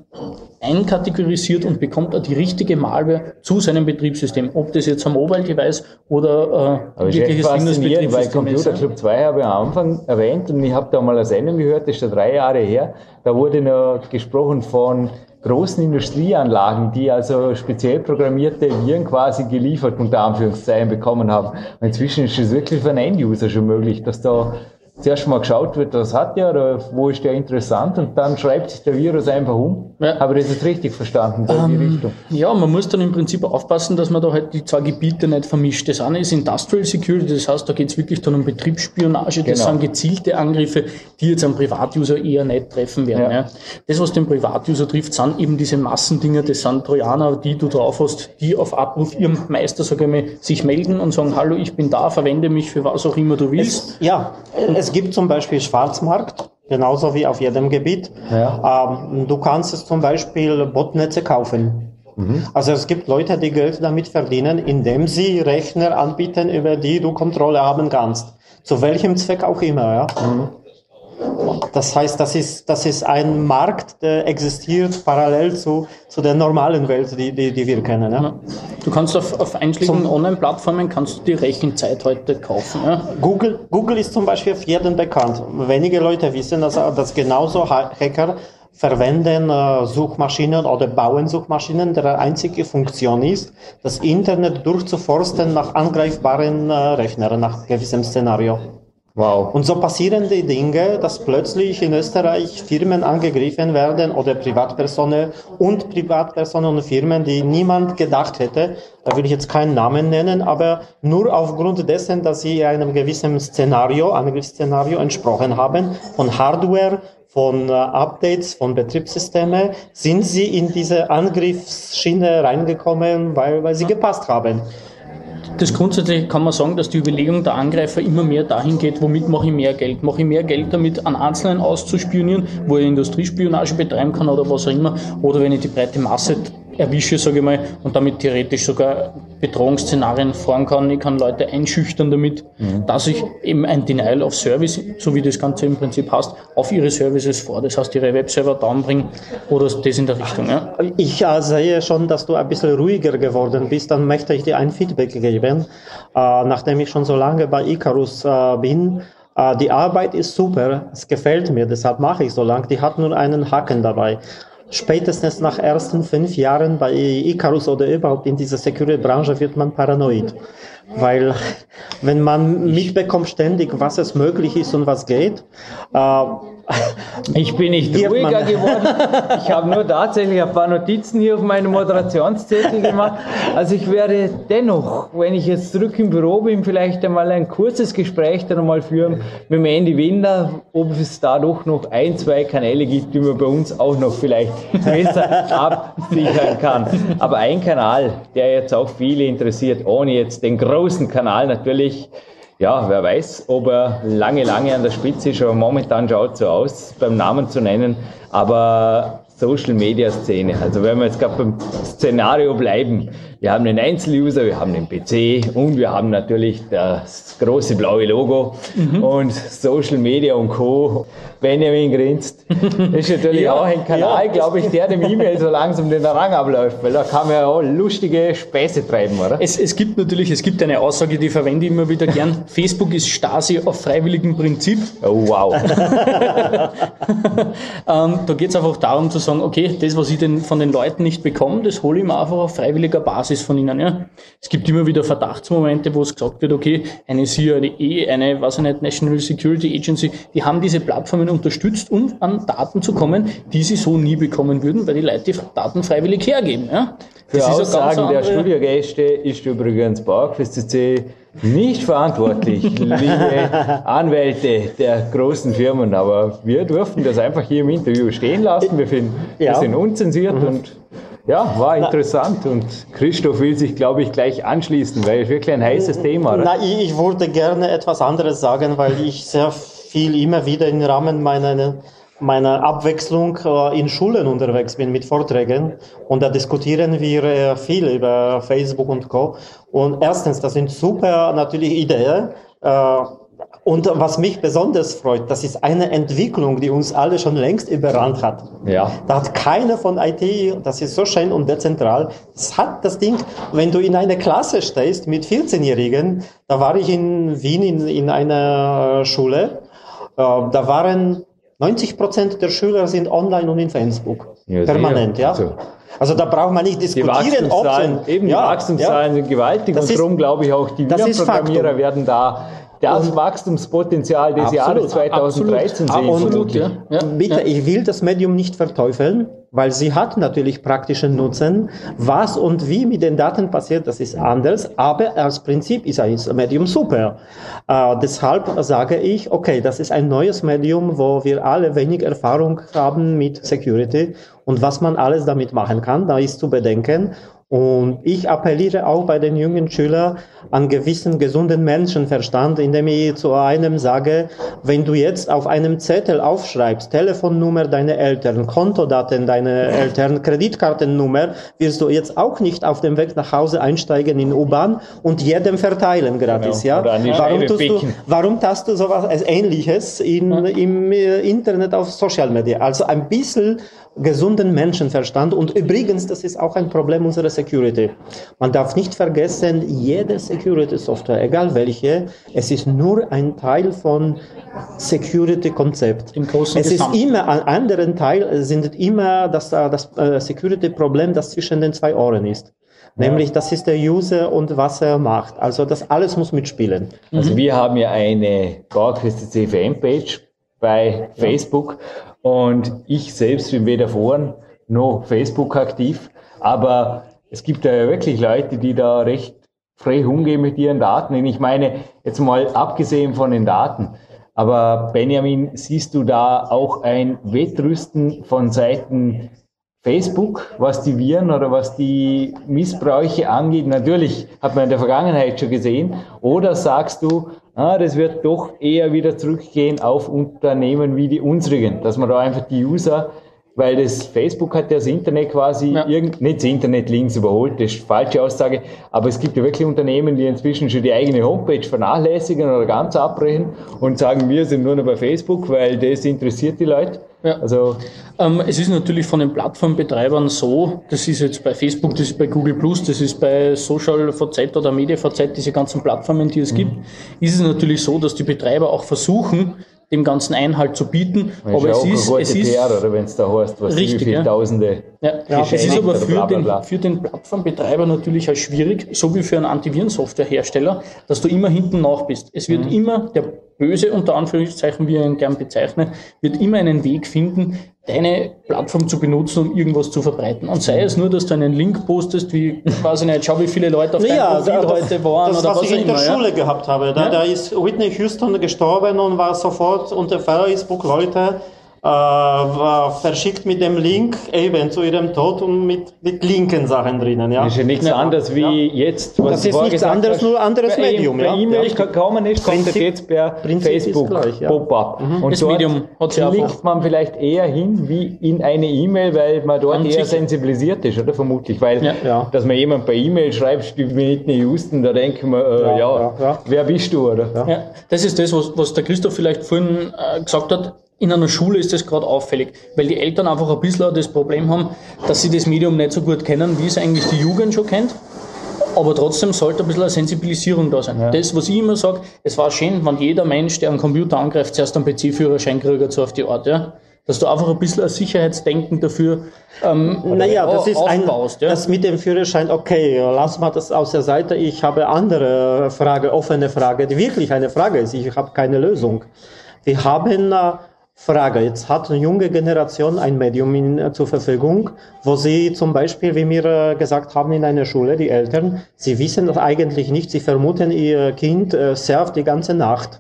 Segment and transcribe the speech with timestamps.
[0.62, 4.50] einkategorisiert und bekommt auch die richtige Malware zu seinem Betriebssystem.
[4.54, 9.46] Ob das jetzt ein Mobile-Device oder äh, wirkliches Windows-Betriebssystem weil Computer Club 2 habe ich
[9.46, 12.36] am Anfang erwähnt und ich habe da mal eine Sendung gehört, das ist schon drei
[12.36, 12.94] Jahre her,
[13.24, 15.10] da wurde noch gesprochen von
[15.42, 21.58] großen Industrieanlagen, die also speziell programmierte Viren quasi geliefert, unter Anführungszeichen, bekommen haben.
[21.80, 24.56] Und inzwischen ist es wirklich für einen End-User schon möglich, dass da
[25.02, 28.72] zuerst mal geschaut wird, was hat der oder wo ist der interessant und dann schreibt
[28.72, 29.96] sich der Virus einfach um.
[30.00, 30.14] Ja.
[30.14, 32.12] Ich das jetzt richtig verstanden, so ähm, in die Richtung?
[32.30, 35.46] Ja, man muss dann im Prinzip aufpassen, dass man da halt die zwei Gebiete nicht
[35.46, 35.88] vermischt.
[35.88, 39.60] Das eine ist Industrial Security, das heißt, da geht es wirklich dann um Betriebsspionage, das
[39.60, 39.72] genau.
[39.72, 40.86] sind gezielte Angriffe,
[41.20, 43.32] die jetzt einen Privatuser eher nicht treffen werden.
[43.32, 43.32] Ja.
[43.32, 43.46] Ja.
[43.88, 48.00] Das, was den Privatuser trifft, sind eben diese Massendinger, das sind Trojaner, die du drauf
[48.00, 51.74] hast, die auf Abruf ihrem Meister, sage ich mal, sich melden und sagen, hallo, ich
[51.76, 53.90] bin da, verwende mich für was auch immer du willst.
[53.90, 54.34] Es, ja,
[54.76, 58.10] es es gibt zum Beispiel Schwarzmarkt, genauso wie auf jedem Gebiet.
[58.32, 58.98] Ja.
[59.12, 61.94] Ähm, du kannst es zum Beispiel Botnetze kaufen.
[62.16, 62.48] Mhm.
[62.56, 67.14] Also es gibt Leute, die Geld damit verdienen, indem sie Rechner anbieten, über die du
[67.14, 68.34] Kontrolle haben kannst.
[68.64, 69.94] Zu welchem Zweck auch immer.
[69.94, 70.08] Ja?
[70.26, 70.50] Mhm.
[71.74, 76.88] Das heißt, das ist, das ist ein Markt, der existiert parallel zu, zu der normalen
[76.88, 78.12] Welt, die, die, die wir kennen.
[78.12, 78.40] Ja.
[78.84, 82.82] Du kannst auf, auf einschlägigen Online-Plattformen kannst du die Rechenzeit heute kaufen.
[82.86, 83.02] Ja.
[83.22, 85.42] Google, Google ist zum Beispiel für jeden bekannt.
[85.68, 88.38] Wenige Leute wissen, dass, dass genauso Hacker
[88.72, 93.54] verwenden äh, Suchmaschinen oder bauen Suchmaschinen, deren einzige Funktion ist,
[93.84, 98.58] das Internet durchzuforsten nach angreifbaren äh, Rechnern, nach gewissem Szenario.
[99.20, 99.54] Wow.
[99.54, 105.90] Und so passieren die Dinge, dass plötzlich in Österreich Firmen angegriffen werden oder Privatpersonen und
[105.90, 108.78] Privatpersonen und Firmen, die niemand gedacht hätte.
[109.04, 113.38] Da will ich jetzt keinen Namen nennen, aber nur aufgrund dessen, dass sie einem gewissen
[113.42, 121.10] Szenario, Angriffsszenario entsprochen haben, von Hardware, von äh, Updates, von Betriebssystemen, sind sie in diese
[121.10, 124.62] Angriffsschiene reingekommen, weil, weil sie gepasst haben
[125.62, 129.28] das grundsätzlich kann man sagen, dass die Überlegung der Angreifer immer mehr dahin geht, womit
[129.28, 130.04] mache ich mehr Geld?
[130.04, 134.68] Mache ich mehr Geld damit, an Einzelnen auszuspionieren, wo ich Industriespionage betreiben kann oder was
[134.68, 136.38] auch immer, oder wenn ich die breite Masse
[136.80, 140.90] erwische, sage ich mal, und damit theoretisch sogar Bedrohungsszenarien fahren kann.
[140.90, 142.86] Ich kann Leute einschüchtern damit, mhm.
[142.86, 146.72] dass ich eben ein Denial of Service, so wie das Ganze im Prinzip heißt, auf
[146.72, 147.62] ihre Services vor.
[147.62, 149.10] Das heißt, ihre Webserver down bringen
[149.50, 150.50] oder das in der Richtung.
[150.50, 150.74] Ja.
[150.98, 153.92] Ich äh, sehe schon, dass du ein bisschen ruhiger geworden bist.
[153.92, 155.66] Dann möchte ich dir ein Feedback geben.
[156.16, 159.02] Äh, nachdem ich schon so lange bei Icarus äh, bin,
[159.40, 162.68] Äh, die Arbeit ist super, es gefällt mir, deshalb mache ich so lang.
[162.68, 164.18] Die hat nur einen Haken dabei.
[164.72, 170.36] Spätestens nach ersten fünf Jahren bei Icarus oder überhaupt in dieser Security-Branche wird man paranoid.
[170.96, 171.34] Weil
[172.02, 175.44] wenn man mitbekommt ständig, was es möglich ist und was geht,
[175.94, 176.24] äh,
[177.34, 178.88] ich bin nicht ruhiger geworden.
[179.44, 183.20] Ich habe nur tatsächlich ein paar Notizen hier auf meinem Moderationszettel gemacht.
[183.56, 187.94] Also ich werde dennoch, wenn ich jetzt zurück im Büro bin, vielleicht einmal ein kurzes
[187.94, 192.44] Gespräch dann einmal führen mit dem Andy Winder, ob es da doch noch ein, zwei
[192.44, 194.54] Kanäle gibt, die man bei uns auch noch vielleicht
[194.84, 196.88] besser absichern kann.
[197.20, 202.10] Aber ein Kanal, der jetzt auch viele interessiert, ohne jetzt den großen Kanal natürlich,
[202.60, 206.48] ja, wer weiß, ob er lange, lange an der Spitze ist, aber momentan schaut so
[206.48, 207.96] aus, beim Namen zu nennen.
[208.32, 213.80] Aber Social Media Szene, also wenn wir jetzt gerade beim Szenario bleiben, wir haben den
[213.80, 219.02] Einzeluser, wir haben den PC und wir haben natürlich das große blaue Logo mhm.
[219.02, 221.06] und Social Media und Co.
[221.42, 222.46] Benjamin grinst.
[222.48, 222.58] Das
[222.94, 224.32] ist natürlich ja, auch ein Kanal, ja.
[224.32, 227.46] glaube ich, der dem E-Mail so langsam den Rang abläuft, weil da kann man ja
[227.46, 229.38] auch lustige Späße treiben, oder?
[229.42, 232.44] Es, es gibt natürlich, es gibt eine Aussage, die verwende ich immer wieder gern.
[232.48, 234.80] Facebook ist Stasi auf freiwilligem Prinzip.
[235.02, 235.54] Oh, wow.
[237.88, 240.74] ähm, da geht es einfach darum zu sagen, okay, das, was ich denn von den
[240.74, 243.80] Leuten nicht bekomme, das hole ich mir einfach auf freiwilliger Basis von ihnen.
[243.80, 244.06] Ja.
[244.42, 247.58] Es gibt immer wieder Verdachtsmomente, wo es gesagt wird, okay, eine CIA,
[248.10, 252.82] eine, was ich nicht, National Security Agency, die haben diese Plattformen unterstützt, um an Daten
[252.82, 256.70] zu kommen, die sie so nie bekommen würden, weil die Leute die Daten freiwillig hergeben.
[256.72, 256.98] Ja?
[257.32, 261.04] Das Für ist Aussagen der Studiogäste ist übrigens BauerQuest.cc
[261.42, 268.12] nicht verantwortlich, liebe Anwälte der großen Firmen, aber wir durften das einfach hier im Interview
[268.12, 268.78] stehen lassen.
[268.78, 269.54] Wir, finden, ja.
[269.54, 270.48] wir sind unzensiert mhm.
[270.48, 270.76] und
[271.28, 275.64] ja, war interessant und Christoph will sich, glaube ich, gleich anschließen, weil es wirklich ein
[275.64, 276.36] heißes Thema.
[276.38, 279.52] Na, ich, ich würde gerne etwas anderes sagen, weil ich sehr
[279.90, 281.74] viel immer wieder im Rahmen meiner,
[282.20, 285.74] meiner Abwechslung äh, in Schulen unterwegs bin mit Vorträgen
[286.08, 289.36] und da diskutieren wir äh, viel über Facebook und Co.
[289.72, 292.30] Und erstens, das sind super natürlich Ideen.
[292.62, 292.98] Äh,
[293.64, 298.22] und was mich besonders freut, das ist eine Entwicklung, die uns alle schon längst überrannt
[298.22, 298.44] hat.
[298.66, 298.92] Ja.
[299.08, 303.16] Da hat keiner von IT, das ist so schön und dezentral, das hat das Ding,
[303.54, 308.10] wenn du in einer Klasse stehst mit 14-Jährigen, da war ich in Wien in, in
[308.10, 309.62] einer Schule
[310.20, 311.24] da waren
[311.60, 314.36] 90 Prozent der Schüler sind online und in Facebook.
[314.48, 315.30] Ja, permanent, ja.
[315.30, 315.54] Also,
[315.98, 319.22] also da braucht man nicht diskutieren, ob eben die ja, Wachstumszahlen ja.
[319.22, 322.48] sind gewaltig das und darum glaube ich auch, die Programmierer werden da
[322.82, 326.64] das Wachstumspotenzial des absolut, Jahres 2013 absolut, sehen.
[326.64, 327.00] Absolut, ja.
[327.02, 327.04] ja.
[327.18, 331.70] Bitte, ich will das Medium nicht verteufeln, weil sie hat natürlich praktischen Nutzen.
[331.98, 336.18] Was und wie mit den Daten passiert, das ist anders, aber als Prinzip ist ein
[336.34, 337.18] Medium super.
[337.68, 342.62] Äh, deshalb sage ich, okay, das ist ein neues Medium, wo wir alle wenig Erfahrung
[342.74, 347.12] haben mit Security und was man alles damit machen kann, da ist zu bedenken.
[347.52, 350.20] Und ich appelliere auch bei den jungen Schülern
[350.52, 354.30] an gewissen gesunden Menschenverstand, indem ich zu einem sage,
[354.62, 361.82] wenn du jetzt auf einem Zettel aufschreibst, Telefonnummer deiner Eltern, Kontodaten deiner Eltern, Kreditkartennummer, wirst
[361.82, 366.20] du jetzt auch nicht auf dem Weg nach Hause einsteigen in U-Bahn und jedem verteilen
[366.20, 366.84] gratis, genau.
[366.86, 367.18] ja?
[367.18, 370.46] Warum tust, du, warum tust du sowas Ähnliches in, hm.
[370.46, 372.60] im äh, Internet auf Social Media?
[372.60, 373.60] Also ein bisschen
[373.98, 375.34] gesunden Menschenverstand.
[375.34, 377.90] Und übrigens, das ist auch ein Problem unserer Security.
[378.40, 384.18] Man darf nicht vergessen, jede Security-Software, egal welche, es ist nur ein Teil von
[384.78, 386.14] Security-Konzept.
[386.16, 391.74] Es ist immer, ein anderen Teil sind immer das, das äh, Security-Problem, das zwischen den
[391.74, 392.54] zwei Ohren ist.
[392.96, 395.40] Nämlich, das ist der User und was er macht.
[395.40, 396.90] Also das alles muss mitspielen.
[397.14, 397.38] Also mhm.
[397.38, 400.22] wir haben ja eine GoChrist CVM-Page
[400.60, 401.78] bei Facebook
[402.22, 404.34] und ich selbst bin weder Foren
[404.68, 406.10] noch Facebook aktiv,
[406.40, 409.36] aber es gibt ja wirklich Leute, die da recht
[409.76, 411.16] frei umgehen mit ihren Daten.
[411.16, 413.96] Und ich meine, jetzt mal abgesehen von den Daten,
[414.40, 419.30] aber Benjamin, siehst du da auch ein Wettrüsten von Seiten
[419.82, 423.68] Facebook, was die Viren oder was die Missbräuche angeht?
[423.68, 425.96] Natürlich hat man in der Vergangenheit schon gesehen.
[426.22, 431.82] Oder sagst du, ah, das wird doch eher wieder zurückgehen auf Unternehmen wie die unsrigen,
[431.82, 433.12] dass man da einfach die User
[433.60, 435.86] weil das Facebook hat ja das Internet quasi, ja.
[435.86, 439.44] irgend, nicht das Internet links überholt, das ist eine falsche Aussage, aber es gibt ja
[439.44, 443.50] wirklich Unternehmen, die inzwischen schon die eigene Homepage vernachlässigen oder ganz abbrechen
[443.82, 447.02] und sagen, wir sind nur noch bei Facebook, weil das interessiert die Leute.
[447.22, 447.38] Ja.
[447.40, 447.76] Also,
[448.18, 452.18] ähm, es ist natürlich von den Plattformbetreibern so, das ist jetzt bei Facebook, das ist
[452.18, 456.54] bei Google Plus, das ist bei Social VZ oder MediaVZ, diese ganzen Plattformen, die es
[456.54, 456.58] mhm.
[456.58, 456.72] gibt,
[457.20, 459.56] ist es natürlich so, dass die Betreiber auch versuchen,
[459.92, 461.32] dem ganzen Einhalt zu bieten.
[461.44, 464.24] Das aber es ist, es ist PR, wenn es da heißt, was richtig, wie ja.
[464.24, 464.84] Tausende.
[465.02, 465.14] Ja.
[465.28, 465.42] ja.
[465.42, 466.60] Es ist aber für, bla bla bla.
[466.60, 471.50] Den, für den Plattformbetreiber natürlich auch schwierig, so wie für einen Antivirensoftwarehersteller, dass du immer
[471.50, 472.30] hinten nach bist.
[472.34, 472.72] Es wird mhm.
[472.72, 473.24] immer der
[473.58, 477.60] Böse, unter Anführungszeichen, wie ich ihn gern bezeichne, wird immer einen Weg finden,
[477.90, 480.48] deine Plattform zu benutzen, um irgendwas zu verbreiten.
[480.48, 483.48] Und sei es nur, dass du einen Link postest, wie, weiß ich nicht, schau, wie
[483.48, 485.88] viele Leute auf naja, deinem Profil das, heute waren das, oder was, was ich in
[485.88, 486.36] der immer, Schule ja?
[486.36, 486.94] gehabt habe.
[486.94, 487.10] Da, ja?
[487.10, 491.42] da ist Whitney Houston gestorben und war sofort unter Facebook Leute,
[491.82, 497.32] verschickt mit dem Link eben zu ihrem Tod und mit, mit linken Sachen drinnen.
[497.32, 497.44] Ja?
[497.44, 497.96] Das ist ja nichts ja.
[497.96, 498.86] anderes wie ja.
[498.86, 499.22] jetzt.
[499.24, 501.18] Was das ist nichts anderes, nur anderes per Medium.
[501.18, 501.86] Per E-Mail ja.
[501.86, 504.10] kann man nicht, kommt jetzt per Prinzip Facebook
[504.48, 505.02] Pop-up.
[505.02, 505.24] Mhm.
[505.24, 509.62] Und das dort Medium klickt man vielleicht eher hin wie in eine E-Mail, weil man
[509.62, 511.62] dort eher sensibilisiert ist, oder vermutlich.
[511.62, 511.96] Weil,
[512.32, 516.64] dass man jemand per E-Mail schreibt, wie Whitney Houston, da denken wir, äh, ja, wer
[516.64, 517.28] bist du, oder?
[517.48, 517.64] Ja.
[517.90, 521.58] Das ist das, was, was der Christoph vielleicht vorhin äh, gesagt hat in einer Schule
[521.58, 524.70] ist das gerade auffällig, weil die Eltern einfach ein bisschen das Problem haben,
[525.08, 527.96] dass sie das Medium nicht so gut kennen, wie es eigentlich die Jugend schon kennt.
[528.76, 531.00] Aber trotzdem sollte ein bisschen eine Sensibilisierung da sein.
[531.00, 531.10] Ja.
[531.10, 534.56] Das, was ich immer sage, es war schön, wenn jeder Mensch, der einen Computer angreift,
[534.56, 536.74] zuerst einen PC-Führerschein kriegt, so auf die Art, ja.
[537.06, 539.26] Dass du einfach ein bisschen ein Sicherheitsdenken dafür
[539.64, 541.50] ähm, Naja, das ist ein, ja?
[541.50, 544.36] das mit dem Führerschein, okay, lass mal das aus der Seite.
[544.36, 547.96] Ich habe andere Frage, offene Frage, die wirklich eine Frage ist.
[547.96, 549.06] Ich habe keine Lösung.
[549.64, 550.52] Wir haben äh,
[551.02, 551.40] Frage.
[551.40, 554.72] Jetzt hat eine junge Generation ein Medium in, äh, zur Verfügung,
[555.04, 559.00] wo sie zum Beispiel, wie wir äh, gesagt haben in einer Schule, die Eltern, sie
[559.00, 563.00] wissen das eigentlich nicht, sie vermuten, ihr Kind äh, surft die ganze Nacht.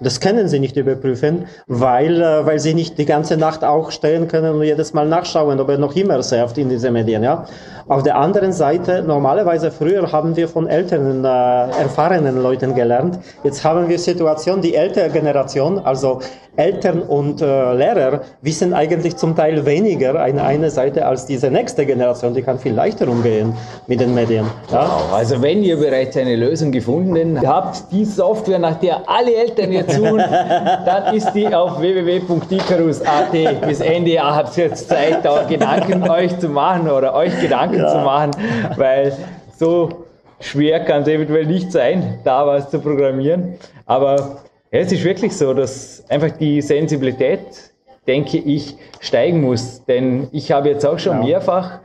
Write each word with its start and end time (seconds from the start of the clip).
Das 0.00 0.20
können 0.20 0.46
sie 0.46 0.60
nicht 0.60 0.76
überprüfen, 0.76 1.46
weil, 1.66 2.22
äh, 2.22 2.46
weil 2.46 2.60
sie 2.60 2.72
nicht 2.72 2.98
die 2.98 3.04
ganze 3.04 3.36
Nacht 3.36 3.64
auch 3.64 3.90
stehen 3.90 4.28
können 4.28 4.54
und 4.54 4.62
jedes 4.62 4.92
Mal 4.92 5.08
nachschauen, 5.08 5.58
ob 5.58 5.68
er 5.70 5.78
noch 5.78 5.96
immer 5.96 6.22
surft 6.22 6.56
in 6.58 6.68
diese 6.68 6.92
Medien. 6.92 7.24
Ja? 7.24 7.46
Auf 7.88 8.04
der 8.04 8.16
anderen 8.16 8.52
Seite, 8.52 9.02
normalerweise 9.02 9.72
früher 9.72 10.12
haben 10.12 10.36
wir 10.36 10.46
von 10.46 10.68
älteren, 10.68 11.24
äh, 11.24 11.28
erfahrenen 11.28 12.40
Leuten 12.40 12.76
gelernt. 12.76 13.18
Jetzt 13.42 13.64
haben 13.64 13.88
wir 13.88 13.98
Situation, 13.98 14.60
die 14.60 14.76
ältere 14.76 15.10
Generation, 15.10 15.80
also 15.80 16.20
Eltern 16.54 17.02
und 17.02 17.40
äh, 17.40 17.74
Lehrer, 17.74 18.22
wissen 18.42 18.74
eigentlich 18.74 19.16
zum 19.16 19.34
Teil 19.34 19.64
weniger 19.64 20.20
eine, 20.20 20.42
eine 20.42 20.70
Seite 20.70 21.06
als 21.06 21.24
diese 21.26 21.50
nächste 21.50 21.86
Generation. 21.86 22.34
Die 22.34 22.42
kann 22.42 22.58
viel 22.58 22.74
leichter 22.74 23.08
umgehen 23.08 23.54
mit 23.86 24.00
den 24.00 24.14
Medien. 24.14 24.46
Ja? 24.70 24.82
Genau. 24.82 25.16
Also 25.16 25.40
wenn 25.40 25.62
ihr 25.62 25.76
bereits 25.76 26.16
eine 26.16 26.36
Lösung 26.36 26.70
gefunden 26.70 27.40
habt, 27.44 27.90
die 27.92 28.04
Software, 28.04 28.58
nach 28.58 28.78
der 28.80 29.08
alle 29.08 29.34
Eltern 29.34 29.72
jetzt 29.72 29.87
suchen, 29.90 30.18
dann 30.18 31.14
ist 31.14 31.32
die 31.32 31.52
auf 31.54 31.80
www.icarus.at. 31.80 33.60
Bis 33.66 33.80
Ende 33.80 34.12
Jahr 34.12 34.36
habt 34.36 34.56
ihr 34.56 34.66
jetzt 34.66 34.88
Zeit, 34.88 35.24
da 35.24 35.44
Gedanken 35.44 36.02
euch 36.10 36.38
zu 36.38 36.48
machen 36.48 36.90
oder 36.90 37.14
euch 37.14 37.38
Gedanken 37.40 37.78
ja. 37.78 37.88
zu 37.88 37.98
machen, 37.98 38.30
weil 38.76 39.12
so 39.56 39.88
schwer 40.40 40.80
kann 40.84 41.02
es 41.02 41.08
eventuell 41.08 41.46
nicht 41.46 41.72
sein, 41.72 42.20
da 42.24 42.46
was 42.46 42.70
zu 42.70 42.78
programmieren. 42.80 43.54
Aber 43.86 44.38
ja, 44.70 44.80
es 44.80 44.92
ist 44.92 45.04
wirklich 45.04 45.36
so, 45.36 45.54
dass 45.54 46.04
einfach 46.08 46.30
die 46.30 46.60
Sensibilität, 46.60 47.40
denke 48.06 48.38
ich, 48.38 48.76
steigen 49.00 49.40
muss. 49.40 49.84
Denn 49.84 50.28
ich 50.32 50.52
habe 50.52 50.68
jetzt 50.68 50.84
auch 50.84 50.98
schon 50.98 51.18
ja. 51.18 51.24
mehrfach 51.24 51.78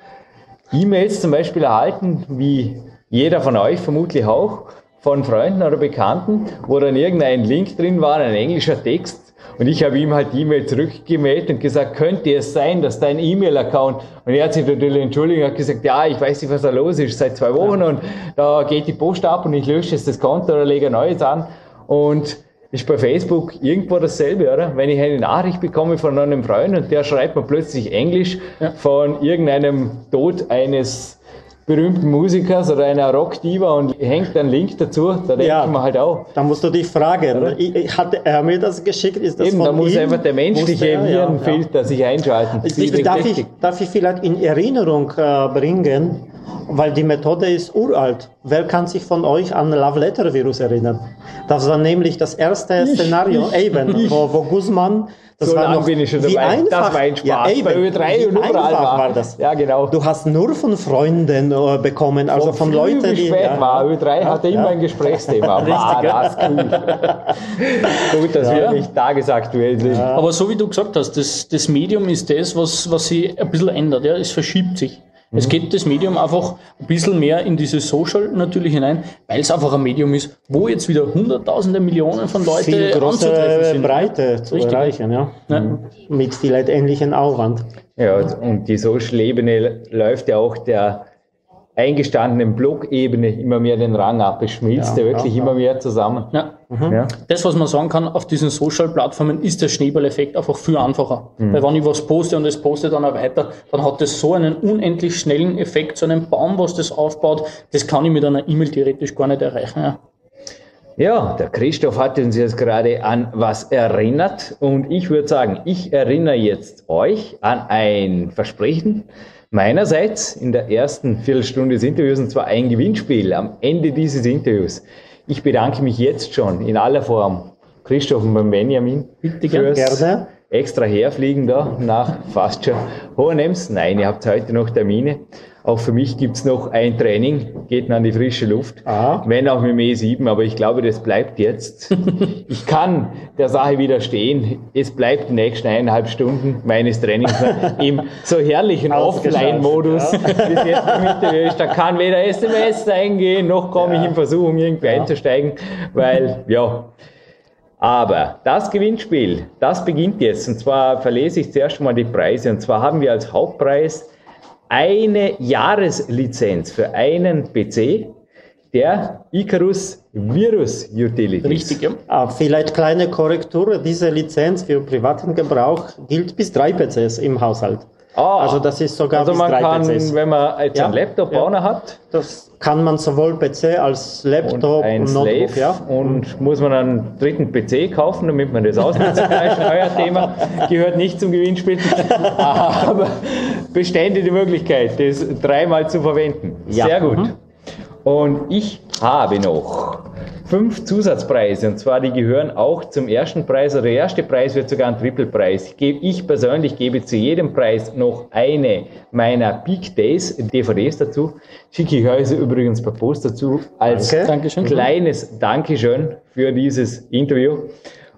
E-Mails 0.72 1.22
zum 1.22 1.32
Beispiel 1.32 1.64
erhalten, 1.64 2.26
wie 2.30 2.82
jeder 3.10 3.42
von 3.42 3.56
euch 3.58 3.80
vermutlich 3.80 4.26
auch, 4.26 4.64
von 5.04 5.26
Freunden 5.26 5.62
oder 5.62 5.76
Bekannten, 5.76 6.46
wo 6.66 6.80
dann 6.80 6.96
irgendein 6.96 7.44
Link 7.44 7.76
drin 7.76 8.00
war, 8.00 8.16
ein 8.18 8.34
englischer 8.34 8.82
Text, 8.82 9.24
und 9.60 9.68
ich 9.68 9.84
habe 9.84 10.00
ihm 10.00 10.14
halt 10.14 10.34
die 10.34 10.42
E-Mail 10.42 10.66
zurückgemeldet 10.66 11.50
und 11.52 11.60
gesagt, 11.60 11.96
könnte 11.96 12.34
es 12.34 12.54
sein, 12.54 12.82
dass 12.82 13.00
dein 13.00 13.20
E-Mail-Account, 13.20 14.02
und 14.26 14.34
er 14.34 14.46
hat 14.46 14.54
sich 14.54 14.66
natürlich 14.66 15.04
entschuldigt, 15.04 15.46
hat 15.46 15.56
gesagt, 15.56 15.84
ja, 15.84 16.08
ich 16.08 16.20
weiß 16.20 16.42
nicht, 16.42 16.52
was 16.52 16.64
da 16.64 16.72
los 16.72 16.98
ist, 16.98 17.20
seit 17.20 17.38
zwei 17.38 17.54
Wochen 17.54 17.84
und 17.84 18.00
da 18.36 18.64
geht 18.64 18.88
die 18.88 18.94
Post 18.94 19.26
ab 19.26 19.46
und 19.46 19.54
ich 19.54 19.68
lösche 19.68 19.92
jetzt 19.92 20.08
das 20.08 20.20
Konto 20.20 20.54
oder 20.54 20.66
lege 20.66 20.88
ein 20.88 20.94
neues 20.94 21.22
an. 21.22 21.48
Und 21.86 22.38
ist 22.72 22.88
bei 22.88 22.98
Facebook 22.98 23.54
irgendwo 23.62 24.00
dasselbe, 24.00 24.52
oder? 24.52 24.76
Wenn 24.76 24.90
ich 24.90 25.00
eine 25.00 25.20
Nachricht 25.20 25.62
bekomme 25.62 26.00
von 26.00 26.18
einem 26.18 26.44
Freund 26.44 26.76
und 26.76 26.90
der 26.90 27.04
schreibt 27.04 27.36
mir 27.36 27.44
plötzlich 27.44 27.94
Englisch 27.94 28.40
ja. 28.60 28.72
von 28.72 29.22
irgendeinem 29.22 29.92
Tod 30.10 30.50
eines 30.50 31.20
berühmten 31.66 32.10
Musikers 32.12 32.70
oder 32.70 32.86
einer 32.86 33.14
Rockdiva 33.14 33.72
und 33.74 33.96
hängt 34.00 34.36
einen 34.36 34.50
Link 34.50 34.78
dazu, 34.78 35.14
da 35.14 35.36
denkt 35.36 35.46
ja, 35.46 35.66
man 35.66 35.82
halt 35.82 35.98
auch. 35.98 36.26
Da 36.34 36.44
musst 36.44 36.64
du 36.64 36.70
dich 36.70 36.88
fragen, 36.88 37.56
ich, 37.58 37.98
hat 37.98 38.20
er 38.24 38.44
mir 38.44 38.60
das 38.60 38.84
geschickt? 38.84 39.18
Ist 39.18 39.40
das 39.40 39.48
Eben, 39.48 39.58
von 39.58 39.66
da 39.68 39.72
muss 39.72 39.94
ihm? 39.94 40.00
einfach 40.00 40.22
der 40.22 40.34
menschliche 40.34 41.02
Virenfilter 41.04 41.80
ja, 41.80 41.84
sich 41.84 42.04
einschalten. 42.04 42.62
Darf 43.04 43.26
ich, 43.26 43.46
darf 43.62 43.82
ich 43.82 43.90
vielleicht 43.90 44.24
in 44.24 44.42
Erinnerung 44.42 45.12
äh, 45.16 45.48
bringen, 45.54 46.28
weil 46.68 46.92
die 46.92 47.04
Methode 47.04 47.50
ist 47.50 47.74
uralt. 47.74 48.30
Wer 48.44 48.64
kann 48.68 48.88
sich 48.88 49.04
von 49.04 49.24
euch 49.24 49.56
an 49.56 49.72
Love 49.72 50.00
Letter 50.00 50.34
Virus 50.34 50.60
erinnern? 50.60 51.00
Das 51.48 51.68
war 51.70 51.78
nämlich 51.78 52.18
das 52.18 52.34
erste 52.34 52.84
ich, 52.84 53.00
Szenario, 53.00 53.48
ich, 53.54 53.66
eben, 53.66 53.96
ich. 53.96 54.12
Wo, 54.12 54.30
wo 54.34 54.44
Guzman 54.44 55.08
das 55.40 55.50
so 55.50 55.56
war 55.56 55.74
noch, 55.74 55.86
bin 55.86 56.00
ich 56.00 56.10
schon 56.10 56.22
dabei. 56.22 56.38
Einfach, 56.40 56.70
das 56.70 56.94
war 56.94 57.00
ein 57.02 57.16
Spaß. 57.16 57.28
Ja, 57.28 57.50
eben, 57.50 57.64
Bei 57.64 57.76
Ö3 57.76 58.28
und 58.28 58.38
überall 58.38 58.54
war. 58.54 58.98
war. 58.98 59.14
das. 59.14 59.38
Ja, 59.38 59.54
genau. 59.54 59.88
Du 59.88 60.04
hast 60.04 60.26
nur 60.26 60.54
von 60.56 60.78
Freunden 60.78 61.52
äh, 61.52 61.78
bekommen, 61.82 62.30
also 62.30 62.48
von, 62.48 62.72
von 62.72 62.74
Leuten, 62.74 63.16
die. 63.16 63.28
spät 63.28 63.42
ja, 63.44 63.60
war. 63.60 63.84
Ö3 63.86 64.22
ja, 64.22 64.26
hatte 64.26 64.50
immer 64.50 64.68
ein 64.68 64.80
Gesprächsthema. 64.80 65.68
war 65.68 66.02
das 66.02 66.38
cool. 66.50 66.56
Gut, 68.22 68.36
dass 68.36 68.52
wir 68.52 68.72
nicht 68.72 68.94
tagesaktuell 68.94 69.80
sind. 69.80 70.00
Aber 70.00 70.32
so 70.32 70.50
wie 70.50 70.56
du 70.56 70.68
gesagt 70.68 70.96
hast, 70.96 71.18
das, 71.18 71.48
das 71.48 71.68
Medium 71.68 72.08
ist 72.10 72.30
das, 72.30 72.56
was, 72.56 72.90
was 72.90 73.08
sich 73.08 73.40
ein 73.40 73.50
bisschen 73.50 73.70
ändert. 73.70 74.06
Ja? 74.06 74.16
Es 74.16 74.32
verschiebt 74.32 74.78
sich. 74.78 75.02
Es 75.36 75.50
geht 75.50 75.74
das 75.74 75.86
Medium 75.86 76.18
einfach 76.18 76.56
ein 76.80 76.86
bisschen 76.86 77.20
mehr 77.20 77.44
in 77.44 77.58
dieses 77.58 77.88
Social 77.88 78.30
natürlich 78.34 78.74
hinein, 78.74 79.04
weil 79.28 79.40
es 79.40 79.50
einfach 79.50 79.74
ein 79.74 79.82
Medium 79.82 80.14
ist, 80.14 80.38
wo 80.48 80.68
jetzt 80.68 80.88
wieder 80.88 81.12
hunderttausende 81.12 81.80
Millionen 81.80 82.28
von 82.28 82.46
Leuten 82.46 82.66
viel 82.66 82.92
größere 82.92 83.66
sind. 83.66 83.82
Breite 83.82 84.44
zu 84.44 84.56
Richtig. 84.56 84.74
erreichen, 84.74 85.12
ja. 85.12 85.32
ja. 85.48 85.60
Mhm. 85.60 85.80
Mit 86.10 86.36
vielleicht 86.36 86.70
ähnlichen 86.70 87.14
Aufwand. 87.14 87.66
Ja, 87.96 88.18
und 88.18 88.66
die 88.66 88.78
Social-Ebene 88.78 89.84
läuft 89.90 90.28
ja 90.28 90.38
auch 90.38 90.58
der 90.58 91.06
eingestandenen 91.76 92.56
Blockebene 92.56 93.30
immer 93.30 93.60
mehr 93.60 93.78
den 93.78 93.96
Rang 93.96 94.22
ab. 94.22 94.42
Es 94.44 94.52
schmilzt 94.52 94.98
ja, 94.98 95.04
ja 95.04 95.10
wirklich 95.12 95.36
ja, 95.36 95.42
immer 95.42 95.56
mehr 95.56 95.80
zusammen. 95.80 96.26
Ja. 96.32 96.54
Mhm. 96.80 96.94
ja. 96.94 97.08
Das, 97.28 97.46
was 97.46 97.56
man 97.56 97.68
sagen 97.68 97.90
kann, 97.90 98.08
auf 98.08 98.28
diesen 98.28 98.50
Social-Plattformen 98.50 99.42
ist 99.42 99.62
der 99.62 99.68
Schneeballeffekt 99.68 100.36
einfach 100.36 100.58
viel 100.58 100.78
einfacher. 100.78 101.32
Mhm. 101.38 101.54
Weil 101.54 101.64
wenn 101.64 101.76
ich 101.76 101.86
was 101.86 102.06
poste 102.06 102.38
und 102.38 102.46
es 102.46 102.62
poste 102.62 102.90
dann 102.90 103.06
auch 103.06 103.14
weiter, 103.14 103.52
dann 103.72 103.84
hat 103.84 104.02
das 104.02 104.20
so 104.20 104.34
einen 104.34 104.56
unendlich 104.56 105.20
schnellen 105.20 105.58
Effekt, 105.58 105.98
so 105.98 106.06
einen 106.06 106.30
Baum, 106.30 106.58
was 106.58 106.76
das 106.76 106.92
aufbaut, 106.92 107.44
das 107.72 107.88
kann 107.88 108.06
ich 108.06 108.12
mit 108.12 108.26
einer 108.26 108.48
E-Mail 108.48 108.70
theoretisch 108.70 109.16
gar 109.16 109.28
nicht 109.28 109.42
erreichen. 109.42 109.80
Ja. 109.80 110.00
Ja, 110.96 111.36
der 111.40 111.50
Christoph 111.50 111.98
hat 111.98 112.20
uns 112.20 112.38
jetzt 112.38 112.56
gerade 112.56 113.04
an 113.04 113.30
was 113.34 113.64
erinnert 113.64 114.56
und 114.60 114.92
ich 114.92 115.10
würde 115.10 115.28
sagen, 115.28 115.62
ich 115.66 115.92
erinnere 115.92 116.36
jetzt 116.36 116.88
euch 116.88 117.36
an 117.42 117.66
ein 117.68 118.30
Versprechen 118.30 119.06
meinerseits 119.50 120.36
in 120.36 120.52
der 120.52 120.70
ersten 120.70 121.18
Viertelstunde 121.18 121.76
des 121.76 121.84
Interviews 121.84 122.20
und 122.20 122.30
zwar 122.30 122.46
ein 122.46 122.70
Gewinnspiel 122.70 123.34
am 123.34 123.58
Ende 123.62 123.92
dieses 123.92 124.24
Interviews. 124.28 124.84
Ich 125.28 125.44
bedanke 125.44 125.82
mich 125.82 125.98
jetzt 125.98 126.34
schon 126.34 126.66
in 126.68 126.78
aller 126.78 127.02
Form, 127.02 127.52
Christoph 127.84 128.24
und 128.24 128.52
Benjamin, 128.52 129.06
Bitte 129.22 129.48
gerne. 129.48 130.28
Extra 130.54 130.86
herfliegen 130.86 131.48
da 131.48 131.78
nach 131.80 132.20
fast 132.30 132.66
schon 132.66 132.76
Hohenems. 133.18 133.70
Nein, 133.70 134.00
ihr 134.00 134.08
habt 134.08 134.26
heute 134.26 134.54
noch 134.54 134.70
Termine. 134.70 135.20
Auch 135.64 135.80
für 135.80 135.94
mich 135.94 136.18
gibt's 136.18 136.44
noch 136.44 136.72
ein 136.72 136.98
Training, 136.98 137.68
geht 137.70 137.90
an 137.90 138.04
die 138.04 138.12
frische 138.12 138.46
Luft, 138.46 138.86
Aha. 138.86 139.24
wenn 139.26 139.48
auch 139.48 139.62
mit 139.62 139.72
dem 139.72 139.78
E7, 139.78 140.30
aber 140.30 140.44
ich 140.44 140.58
glaube, 140.58 140.82
das 140.82 141.02
bleibt 141.02 141.40
jetzt. 141.40 141.96
ich 142.50 142.66
kann 142.66 143.14
der 143.38 143.48
Sache 143.48 143.78
widerstehen. 143.78 144.60
Es 144.74 144.92
bleibt 144.92 145.30
die 145.30 145.34
nächsten 145.34 145.70
eineinhalb 145.70 146.10
Stunden 146.10 146.62
meines 146.66 147.00
Trainings 147.00 147.34
im 147.80 148.02
so 148.26 148.40
herrlichen 148.40 148.92
Offline-Modus, 148.92 150.12
ja. 150.12 151.32
jetzt. 151.32 151.60
Da 151.62 151.68
kann 151.68 151.98
weder 151.98 152.26
SMS 152.26 152.86
eingehen, 152.90 153.48
noch 153.48 153.72
komme 153.72 153.96
ja. 153.96 154.02
ich 154.02 154.10
in 154.10 154.16
Versuchung, 154.16 154.58
irgendwie 154.58 154.88
ja. 154.88 154.94
einzusteigen, 154.94 155.54
weil, 155.94 156.44
ja, 156.50 156.90
aber 157.84 158.40
das 158.46 158.72
Gewinnspiel, 158.72 159.46
das 159.60 159.84
beginnt 159.84 160.22
jetzt. 160.22 160.48
Und 160.48 160.58
zwar 160.58 161.02
verlese 161.02 161.42
ich 161.42 161.52
zuerst 161.52 161.82
mal 161.82 161.94
die 161.94 162.06
Preise. 162.06 162.50
Und 162.50 162.62
zwar 162.62 162.82
haben 162.82 163.02
wir 163.02 163.12
als 163.12 163.34
Hauptpreis 163.34 164.10
eine 164.70 165.34
Jahreslizenz 165.42 166.72
für 166.72 166.94
einen 166.94 167.52
PC 167.52 168.08
der 168.74 169.26
Icarus 169.34 170.02
Virus 170.14 170.90
Utilities. 170.94 171.50
Richtig, 171.50 171.82
ja. 171.82 171.90
Ah, 172.08 172.28
vielleicht 172.28 172.74
kleine 172.74 173.10
Korrektur. 173.10 173.78
Diese 173.80 174.10
Lizenz 174.10 174.64
für 174.64 174.80
privaten 174.80 175.36
Gebrauch 175.36 175.90
gilt 176.08 176.38
bis 176.38 176.54
drei 176.54 176.72
PCs 176.72 177.18
im 177.18 177.42
Haushalt. 177.42 177.86
Ah, 178.16 178.40
also 178.42 178.60
das 178.60 178.80
ist 178.80 178.96
sogar 178.96 179.22
also 179.22 179.32
bis 179.32 179.40
man 179.40 179.52
drei 179.52 179.62
kann, 179.62 179.82
PCs. 179.82 180.14
wenn 180.14 180.30
man 180.30 180.60
jetzt 180.62 180.78
Ja, 180.78 180.86
einen 180.86 180.94
Laptop 180.94 181.34
ja. 181.34 181.40
bauen 181.40 181.62
hat 181.62 182.00
Das 182.12 182.52
kann 182.60 182.84
man 182.84 182.98
sowohl 182.98 183.38
PC 183.40 183.80
als 183.80 184.24
und 184.24 184.32
Laptop 184.32 184.84
ein 184.84 185.02
und, 185.02 185.14
Notebook, 185.14 185.50
Slave 185.50 185.60
ja. 185.60 185.76
und 185.88 186.40
muss 186.40 186.62
man 186.62 186.74
einen 186.74 187.18
dritten 187.20 187.52
PC 187.52 187.92
kaufen, 187.94 188.28
damit 188.28 188.54
man 188.54 188.64
das 188.64 188.78
ist 188.78 188.96
euer 188.98 189.96
Thema, 189.98 190.36
gehört 190.70 190.96
nicht 190.96 191.20
zum 191.20 191.32
Gewinnspiel, 191.32 191.80
aber 192.38 193.08
bestände 193.74 194.22
die 194.22 194.32
Möglichkeit, 194.32 195.00
das 195.00 195.26
dreimal 195.42 195.90
zu 195.90 196.02
verwenden. 196.02 196.56
Ja. 196.68 196.86
Sehr 196.86 197.02
gut. 197.02 197.18
Mhm. 197.18 197.34
Und 198.04 198.40
ich 198.50 198.82
habe 199.02 199.40
noch 199.40 200.00
fünf 200.54 200.86
Zusatzpreise 200.86 201.68
und 201.68 201.80
zwar 201.80 202.00
die 202.00 202.12
gehören 202.12 202.52
auch 202.52 202.86
zum 202.92 203.08
ersten 203.08 203.44
Preis. 203.44 203.74
Also 203.74 203.86
der 203.86 203.94
erste 203.94 204.22
Preis 204.22 204.54
wird 204.54 204.70
sogar 204.70 204.90
ein 204.90 205.00
Trippelpreis. 205.00 205.70
Ich, 205.70 205.78
gebe, 205.78 205.98
ich 206.06 206.28
persönlich 206.28 206.76
gebe 206.76 207.04
zu 207.04 207.16
jedem 207.16 207.54
Preis 207.54 207.96
noch 207.96 208.28
eine 208.30 208.86
meiner 209.10 209.52
Peak 209.54 209.96
Days 209.96 210.38
DVDs 210.38 210.98
dazu. 210.98 211.34
Schicke 211.72 211.98
ich 211.98 212.08
euch 212.08 212.30
übrigens 212.30 212.84
per 212.84 212.92
Post 212.92 213.26
dazu 213.26 213.62
als 213.80 214.12
Danke. 214.12 214.28
Dankeschön. 214.28 214.66
kleines 214.66 215.40
Dankeschön 215.40 216.18
für 216.36 216.52
dieses 216.52 217.00
Interview. 217.10 217.58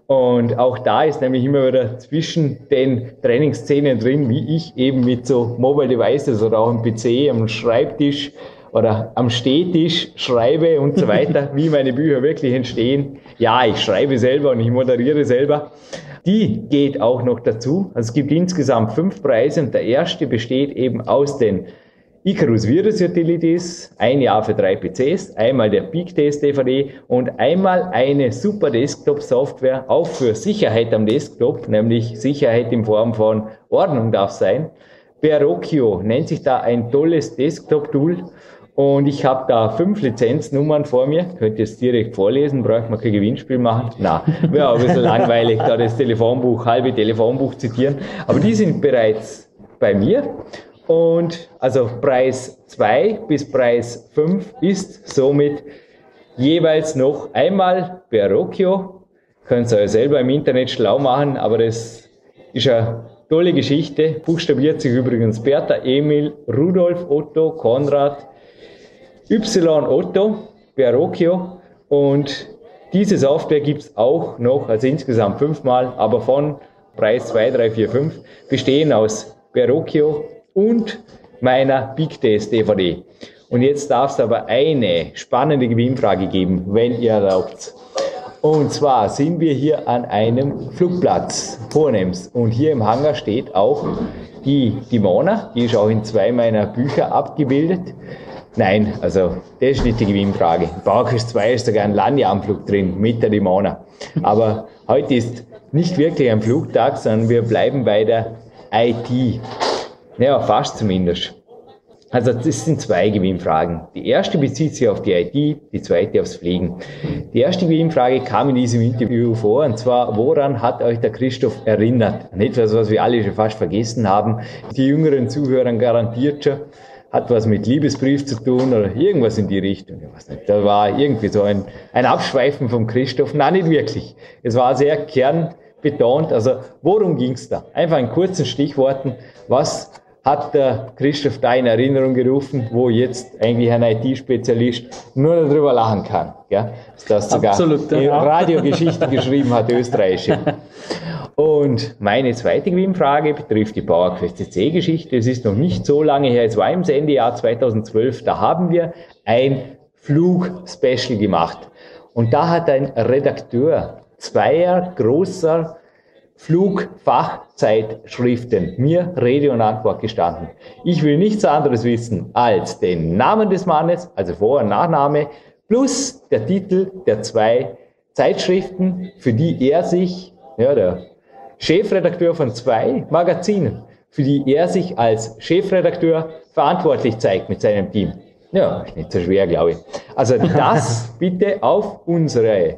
Und 0.08 0.60
auch 0.60 0.80
da 0.80 1.04
ist 1.04 1.22
nämlich 1.22 1.46
immer 1.46 1.66
wieder 1.68 1.98
zwischen 2.00 2.68
den 2.68 3.14
Trainingsszenen 3.22 3.98
drin, 3.98 4.28
wie 4.28 4.58
ich 4.58 4.76
eben 4.76 5.06
mit 5.06 5.26
so 5.26 5.56
Mobile 5.58 5.88
Devices 5.88 6.44
oder 6.44 6.60
auch 6.60 6.68
am 6.68 6.84
PC, 6.84 7.30
am 7.30 7.48
Schreibtisch 7.48 8.34
oder 8.76 9.14
am 9.16 9.30
Stehtisch 9.30 10.10
schreibe 10.18 10.82
und 10.82 10.98
so 10.98 11.08
weiter, 11.08 11.50
wie 11.56 11.70
meine 11.70 11.94
Bücher 11.94 12.22
wirklich 12.22 12.54
entstehen. 12.54 13.20
Ja, 13.38 13.66
ich 13.66 13.78
schreibe 13.78 14.20
selber 14.20 14.52
und 14.52 14.60
ich 14.60 14.70
moderiere 14.70 15.24
selber. 15.24 15.72
Die 16.26 16.62
geht 16.70 17.00
auch 17.00 17.24
noch 17.24 17.40
dazu. 17.40 17.92
Also 17.94 18.10
es 18.10 18.14
gibt 18.14 18.32
insgesamt 18.32 18.92
fünf 18.92 19.22
Preise 19.22 19.62
und 19.62 19.74
der 19.74 19.84
erste 19.84 20.28
besteht 20.28 20.72
eben 20.72 21.00
aus 21.02 21.38
den 21.38 21.68
Icarus 22.26 22.68
Virus 22.68 23.02
Utilities, 23.02 23.94
ein 23.98 24.20
Jahr 24.20 24.44
für 24.44 24.56
drei 24.56 24.76
PCs, 24.76 25.38
einmal 25.38 25.70
der 25.70 25.84
Peak 25.84 26.14
Test 26.14 26.44
DVD 26.44 26.90
und 27.08 27.40
einmal 27.40 27.92
eine 27.94 28.32
super 28.32 28.72
Desktop 28.72 29.22
Software, 29.22 29.86
auch 29.88 30.08
für 30.08 30.36
Sicherheit 30.36 30.94
am 30.94 31.06
Desktop, 31.06 31.70
nämlich 31.70 32.20
Sicherheit 32.20 32.74
in 32.74 32.84
Form 32.84 33.14
von 33.14 33.44
Ordnung 33.70 34.12
darf 34.12 34.32
sein. 34.32 34.72
Verrocchio 35.22 36.02
nennt 36.04 36.28
sich 36.28 36.42
da 36.42 36.60
ein 36.60 36.92
tolles 36.92 37.36
Desktop 37.36 37.92
Tool 37.92 38.24
und 38.76 39.08
ich 39.08 39.24
habe 39.24 39.46
da 39.48 39.70
fünf 39.70 40.02
Lizenznummern 40.02 40.84
vor 40.84 41.08
mir. 41.08 41.26
Könnt 41.40 41.58
ihr 41.60 41.64
es 41.64 41.78
direkt 41.78 42.16
vorlesen, 42.16 42.62
braucht 42.62 42.90
man 42.90 43.00
kein 43.00 43.14
Gewinnspiel 43.14 43.58
machen. 43.58 43.92
Na, 44.00 44.24
wäre 44.52 44.74
ein 44.74 44.82
bisschen 44.82 45.02
langweilig, 45.02 45.60
da 45.60 45.78
das 45.78 45.96
Telefonbuch, 45.96 46.66
halbe 46.66 46.94
Telefonbuch 46.94 47.56
zitieren. 47.56 47.96
Aber 48.28 48.40
die 48.42 48.54
sind 48.54 48.82
bereits 48.82 49.50
bei 49.80 49.94
mir. 49.94 50.30
Und 50.88 51.50
also 51.60 51.90
Preis 52.02 52.66
2 52.68 53.22
bis 53.30 53.50
Preis 53.50 54.10
5 54.14 54.54
ist 54.60 55.08
somit 55.08 55.64
jeweils 56.36 56.96
noch 56.96 57.34
einmal 57.34 58.02
Verrocchio. 58.10 59.06
Könnt 59.46 59.72
ihr 59.72 59.78
euch 59.78 59.92
selber 59.92 60.20
im 60.20 60.30
Internet 60.30 60.70
schlau 60.70 61.00
machen, 61.00 61.38
aber 61.38 61.60
das 61.60 62.10
ist 62.52 62.68
eine 62.68 63.06
tolle 63.30 63.54
Geschichte. 63.54 64.22
Buchstabiert 64.26 64.82
sich 64.82 64.94
übrigens 64.94 65.42
Bertha, 65.42 65.76
Emil, 65.76 66.34
Rudolf, 66.48 67.10
Otto, 67.10 67.52
Konrad, 67.52 68.28
Y 69.30 69.68
Otto, 69.68 70.50
Verrocchio 70.76 71.60
und 71.90 72.48
diese 72.94 73.18
Software 73.18 73.62
gibt 73.62 73.82
es 73.82 73.98
auch 73.98 74.38
noch, 74.38 74.70
also 74.70 74.86
insgesamt 74.86 75.40
fünfmal, 75.40 75.94
aber 75.98 76.22
von 76.22 76.58
Preis 76.96 77.28
2, 77.28 77.52
3, 77.52 77.72
4, 77.72 77.90
5, 77.90 78.20
bestehen 78.50 78.94
aus 78.94 79.36
Verrocchio 79.52 80.26
und 80.54 81.00
meiner 81.42 81.94
Big 81.96 82.22
Days 82.22 82.50
DVD. 82.50 83.04
Und 83.50 83.64
jetzt 83.64 83.90
darf 83.90 84.12
es 84.12 84.20
aber 84.20 84.46
eine 84.46 85.12
spannende 85.16 85.68
Gewinnfrage 85.68 86.28
geben, 86.28 86.64
wenn 86.68 87.02
ihr 87.02 87.14
erlaubt. 87.14 87.74
Und 88.42 88.72
zwar 88.72 89.10
sind 89.10 89.40
wir 89.40 89.54
hier 89.54 89.88
an 89.88 90.06
einem 90.06 90.70
Flugplatz 90.72 91.60
Hohenems 91.74 92.28
und 92.28 92.52
hier 92.52 92.72
im 92.72 92.86
Hangar 92.86 93.16
steht 93.16 93.56
auch 93.56 93.88
die 94.46 94.78
Dimona, 94.92 95.52
die 95.56 95.66
ist 95.66 95.76
auch 95.76 95.90
in 95.90 96.04
zwei 96.04 96.32
meiner 96.32 96.68
Bücher 96.68 97.12
abgebildet. 97.12 97.82
Nein, 98.58 98.94
also 99.02 99.38
das 99.60 99.72
ist 99.72 99.86
nicht 99.86 100.00
die 100.00 100.06
Gewinnfrage. 100.06 100.66
In 100.66 100.84
Bauerküste 100.86 101.32
2 101.34 101.54
ist 101.54 101.66
sogar 101.66 101.84
ein 101.84 101.94
Landeanflug 101.94 102.66
drin 102.66 102.98
mit 103.00 103.22
der 103.22 103.30
Dimona. 103.30 103.84
Aber 104.24 104.70
heute 104.88 105.16
ist 105.16 105.44
nicht 105.74 105.98
wirklich 105.98 106.32
ein 106.32 106.42
Flugtag, 106.42 106.98
sondern 106.98 107.28
wir 107.28 107.42
bleiben 107.42 107.84
bei 107.84 108.06
der 108.06 108.36
IT. 108.72 109.42
Ja, 110.18 110.40
fast 110.40 110.78
zumindest. 110.78 111.36
Also 112.12 112.32
das 112.32 112.64
sind 112.64 112.80
zwei 112.80 113.10
Gewinnfragen. 113.10 113.82
Die 113.94 114.08
erste 114.08 114.38
bezieht 114.38 114.74
sich 114.74 114.88
auf 114.88 115.02
die 115.02 115.12
IT, 115.12 115.34
die 115.74 115.82
zweite 115.82 116.22
aufs 116.22 116.38
Fliegen. 116.38 116.76
Die 117.34 117.42
erste 117.42 117.66
Gewinnfrage 117.66 118.22
kam 118.22 118.48
in 118.48 118.56
diesem 118.56 118.80
Interview 118.80 119.36
vor, 119.36 119.66
und 119.66 119.78
zwar, 119.78 120.16
woran 120.16 120.62
hat 120.62 120.82
euch 120.82 121.02
der 121.02 121.12
Christoph 121.12 121.60
erinnert? 121.66 122.32
An 122.32 122.40
etwas, 122.40 122.74
was 122.74 122.90
wir 122.90 123.04
alle 123.04 123.22
schon 123.22 123.34
fast 123.34 123.58
vergessen 123.58 124.08
haben. 124.08 124.40
Die 124.78 124.86
jüngeren 124.86 125.28
Zuhörer 125.30 125.74
garantiert 125.74 126.46
schon 126.46 126.62
hat 127.16 127.30
was 127.30 127.46
mit 127.46 127.66
Liebesbrief 127.66 128.26
zu 128.26 128.36
tun 128.36 128.74
oder 128.74 128.94
irgendwas 128.94 129.38
in 129.38 129.48
die 129.48 129.60
Richtung. 129.60 130.02
Ich 130.02 130.14
weiß 130.14 130.30
nicht. 130.30 130.50
Da 130.50 130.64
war 130.66 131.00
irgendwie 131.00 131.30
so 131.30 131.44
ein, 131.44 131.64
ein 131.94 132.06
Abschweifen 132.06 132.68
vom 132.68 132.88
Christoph. 132.88 133.34
Nein, 133.34 133.54
nicht 133.54 133.70
wirklich. 133.70 134.16
Es 134.44 134.56
war 134.56 134.76
sehr 134.76 134.98
kernbetont. 135.06 136.34
Also 136.34 136.58
worum 136.82 137.16
ging's 137.16 137.48
da? 137.48 137.64
Einfach 137.74 138.00
in 138.00 138.10
kurzen 138.10 138.46
Stichworten. 138.46 139.16
Was 139.48 139.92
hat 140.26 140.54
der 140.56 140.88
Christoph 140.98 141.40
da 141.40 141.54
in 141.54 141.68
Erinnerung 141.68 142.16
gerufen, 142.16 142.68
wo 142.72 142.90
jetzt 142.90 143.40
eigentlich 143.42 143.72
ein 143.72 143.84
IT-Spezialist 143.84 145.16
nur 145.16 145.36
darüber 145.36 145.72
lachen 145.72 146.04
kann. 146.04 146.34
Ja? 146.50 146.72
Dass 146.96 147.06
das 147.06 147.30
sogar 147.30 147.52
Absolut, 147.52 147.92
ja. 147.92 148.00
die 148.00 148.08
Radiogeschichte 148.08 149.08
geschrieben 149.08 149.54
hat, 149.54 149.72
österreichische. 149.72 150.40
Und 151.36 151.98
meine 152.00 152.34
zweite 152.34 152.72
Gewinnfrage 152.72 153.34
betrifft 153.34 153.76
die 153.76 153.82
PowerQuest 153.82 154.38
CC-Geschichte. 154.38 155.18
Es 155.18 155.28
ist 155.28 155.44
noch 155.44 155.56
nicht 155.56 155.86
so 155.86 156.02
lange 156.02 156.30
her, 156.30 156.46
es 156.46 156.56
war 156.56 156.72
im 156.72 156.86
Sendejahr 156.86 157.36
2012, 157.36 158.24
da 158.24 158.40
haben 158.40 158.70
wir 158.70 158.94
ein 159.26 159.76
Flug-Special 159.96 161.20
gemacht. 161.20 161.70
Und 162.14 162.34
da 162.34 162.48
hat 162.50 162.70
ein 162.70 162.86
Redakteur 162.86 164.04
zweier 164.18 164.94
großer 164.96 165.76
Flugfachzeitschriften 166.38 168.76
mir 168.78 169.14
Rede 169.18 169.52
und 169.52 169.60
Antwort 169.62 170.00
gestanden. 170.02 170.50
Ich 170.84 171.02
will 171.04 171.18
nichts 171.18 171.44
anderes 171.44 171.84
wissen 171.84 172.30
als 172.34 172.80
den 172.80 173.18
Namen 173.18 173.50
des 173.50 173.66
Mannes, 173.66 174.10
also 174.16 174.36
Vor- 174.36 174.62
und 174.62 174.70
Nachname, 174.70 175.28
plus 175.68 176.26
der 176.30 176.46
Titel 176.46 176.92
der 177.06 177.24
zwei 177.24 177.76
Zeitschriften, 178.14 179.12
für 179.18 179.34
die 179.34 179.70
er 179.70 179.84
sich, 179.84 180.32
ja, 180.58 180.74
der 180.76 181.15
Chefredakteur 181.58 182.36
von 182.36 182.52
zwei 182.52 183.06
Magazinen, 183.10 183.84
für 184.10 184.24
die 184.24 184.44
er 184.54 184.68
sich 184.68 184.98
als 184.98 185.36
Chefredakteur 185.40 186.30
verantwortlich 186.54 187.18
zeigt 187.18 187.50
mit 187.50 187.62
seinem 187.62 187.92
Team. 187.92 188.14
Ja, 188.52 188.86
nicht 188.96 189.12
so 189.12 189.20
schwer, 189.20 189.48
glaube 189.48 189.72
ich. 189.72 189.78
Also 190.16 190.38
das 190.38 191.14
bitte 191.20 191.62
auf 191.62 192.08
unsere 192.08 192.78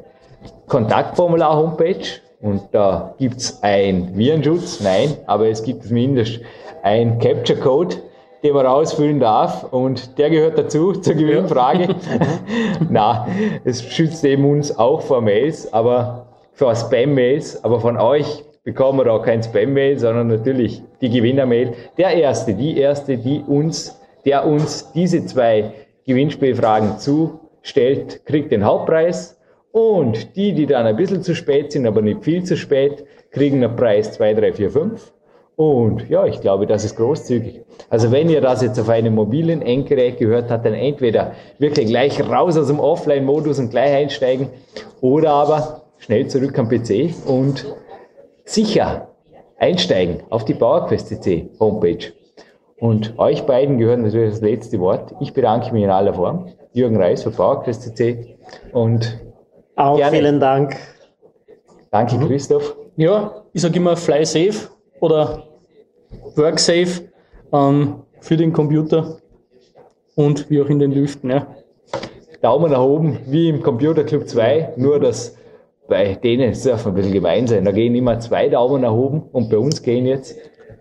Kontaktformular-Homepage 0.66 2.20
und 2.40 2.62
da 2.72 3.14
gibt 3.18 3.38
es 3.38 3.62
ein 3.62 4.16
Virenschutz, 4.16 4.80
nein, 4.80 5.16
aber 5.26 5.48
es 5.48 5.62
gibt 5.62 5.84
zumindest 5.84 6.40
ein 6.82 7.18
Capture 7.18 7.58
Code, 7.58 7.96
den 8.42 8.54
man 8.54 8.66
ausfüllen 8.66 9.18
darf 9.18 9.64
und 9.72 10.18
der 10.18 10.30
gehört 10.30 10.58
dazu 10.58 10.92
zur 11.00 11.14
Gewinnfrage. 11.14 11.94
Na, 12.90 13.26
es 13.64 13.82
schützt 13.82 14.24
eben 14.24 14.48
uns 14.48 14.76
auch 14.76 15.00
vor 15.00 15.20
Mails, 15.20 15.72
aber 15.72 16.26
vor 16.52 16.74
Spam-Mails, 16.74 17.64
aber 17.64 17.80
von 17.80 17.96
euch 17.96 18.44
bekommen 18.68 18.98
wir 18.98 19.10
auch 19.10 19.22
kein 19.22 19.42
Spam-Mail, 19.42 19.98
sondern 19.98 20.26
natürlich 20.26 20.82
die 21.00 21.08
Gewinner-Mail. 21.08 21.72
Der 21.96 22.12
erste, 22.12 22.52
die 22.52 22.76
erste, 22.76 23.16
die 23.16 23.42
uns, 23.46 23.98
der 24.26 24.46
uns 24.46 24.92
diese 24.92 25.24
zwei 25.24 25.72
Gewinnspielfragen 26.06 26.98
zustellt, 26.98 28.26
kriegt 28.26 28.52
den 28.52 28.66
Hauptpreis 28.66 29.40
und 29.72 30.36
die, 30.36 30.52
die 30.52 30.66
dann 30.66 30.84
ein 30.84 30.96
bisschen 30.96 31.22
zu 31.22 31.34
spät 31.34 31.72
sind, 31.72 31.86
aber 31.86 32.02
nicht 32.02 32.22
viel 32.22 32.44
zu 32.44 32.58
spät, 32.58 33.06
kriegen 33.30 33.64
einen 33.64 33.74
Preis 33.74 34.12
2, 34.12 34.34
3, 34.34 34.52
4, 34.52 34.70
5. 34.70 35.12
Und 35.56 36.06
ja, 36.10 36.26
ich 36.26 36.42
glaube, 36.42 36.66
das 36.66 36.84
ist 36.84 36.96
großzügig. 36.96 37.62
Also 37.88 38.12
wenn 38.12 38.28
ihr 38.28 38.42
das 38.42 38.60
jetzt 38.60 38.78
auf 38.78 38.90
einem 38.90 39.14
mobilen 39.14 39.62
Endgerät 39.62 40.18
gehört 40.18 40.50
habt, 40.50 40.66
dann 40.66 40.74
entweder 40.74 41.32
wirklich 41.58 41.86
gleich 41.86 42.20
raus 42.20 42.58
aus 42.58 42.66
dem 42.66 42.80
Offline-Modus 42.80 43.60
und 43.60 43.70
gleich 43.70 43.94
einsteigen 43.94 44.50
oder 45.00 45.30
aber 45.30 45.84
schnell 45.96 46.26
zurück 46.26 46.58
am 46.58 46.68
PC 46.68 47.14
und 47.26 47.64
sicher 48.48 49.08
einsteigen 49.58 50.22
auf 50.30 50.44
die 50.44 50.54
PowerQuest.cc 50.54 51.50
Homepage. 51.60 52.12
Und 52.78 53.18
euch 53.18 53.42
beiden 53.42 53.78
gehört 53.78 54.00
natürlich 54.00 54.30
das 54.30 54.40
letzte 54.40 54.78
Wort. 54.80 55.14
Ich 55.20 55.34
bedanke 55.34 55.72
mich 55.72 55.82
in 55.82 55.90
aller 55.90 56.14
Form. 56.14 56.48
Jürgen 56.72 56.96
Reis 56.96 57.22
von 57.22 57.32
PowerQuest.cc 57.32 58.36
und 58.72 59.20
auch 59.76 59.96
Gerne. 59.96 60.16
vielen 60.16 60.40
Dank. 60.40 60.76
Danke, 61.90 62.16
mhm. 62.16 62.26
Christoph. 62.26 62.76
Ja, 62.96 63.42
ich 63.52 63.62
sage 63.62 63.76
immer 63.76 63.96
Fly 63.96 64.24
Safe 64.24 64.68
oder 65.00 65.44
Work 66.36 66.58
Safe 66.58 67.08
ähm, 67.52 68.02
für 68.20 68.36
den 68.36 68.52
Computer 68.52 69.18
und 70.14 70.48
wie 70.50 70.60
auch 70.60 70.68
in 70.68 70.78
den 70.78 70.92
Lüften. 70.92 71.30
Ja. 71.30 71.46
Daumen 72.40 72.70
nach 72.70 72.82
oben, 72.82 73.18
wie 73.26 73.48
im 73.48 73.62
Computer 73.62 74.04
Club 74.04 74.28
2, 74.28 74.74
nur 74.76 75.00
dass 75.00 75.37
bei 75.88 76.14
denen 76.14 76.50
es 76.50 76.62
darf 76.62 76.86
ein 76.86 76.94
bisschen 76.94 77.12
gemein 77.12 77.46
sein. 77.46 77.64
Da 77.64 77.72
gehen 77.72 77.94
immer 77.94 78.20
zwei 78.20 78.48
Daumen 78.48 78.82
nach 78.82 78.92
oben 78.92 79.22
und 79.32 79.50
bei 79.50 79.58
uns 79.58 79.82
gehen 79.82 80.06
jetzt 80.06 80.36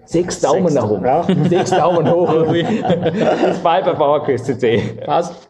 sechs 0.05 0.41
Daumen 0.41 0.67
sechs, 0.67 0.75
nach 0.75 0.89
oben. 0.89 1.05
Ja. 1.05 1.25
Sechs 1.49 1.71
Daumen 1.71 2.11
hoch. 2.11 2.31
Bis 2.51 3.59
bald 3.63 3.85
bei 3.85 3.93
PowerQuest.de. 3.93 5.05
Passt. 5.05 5.49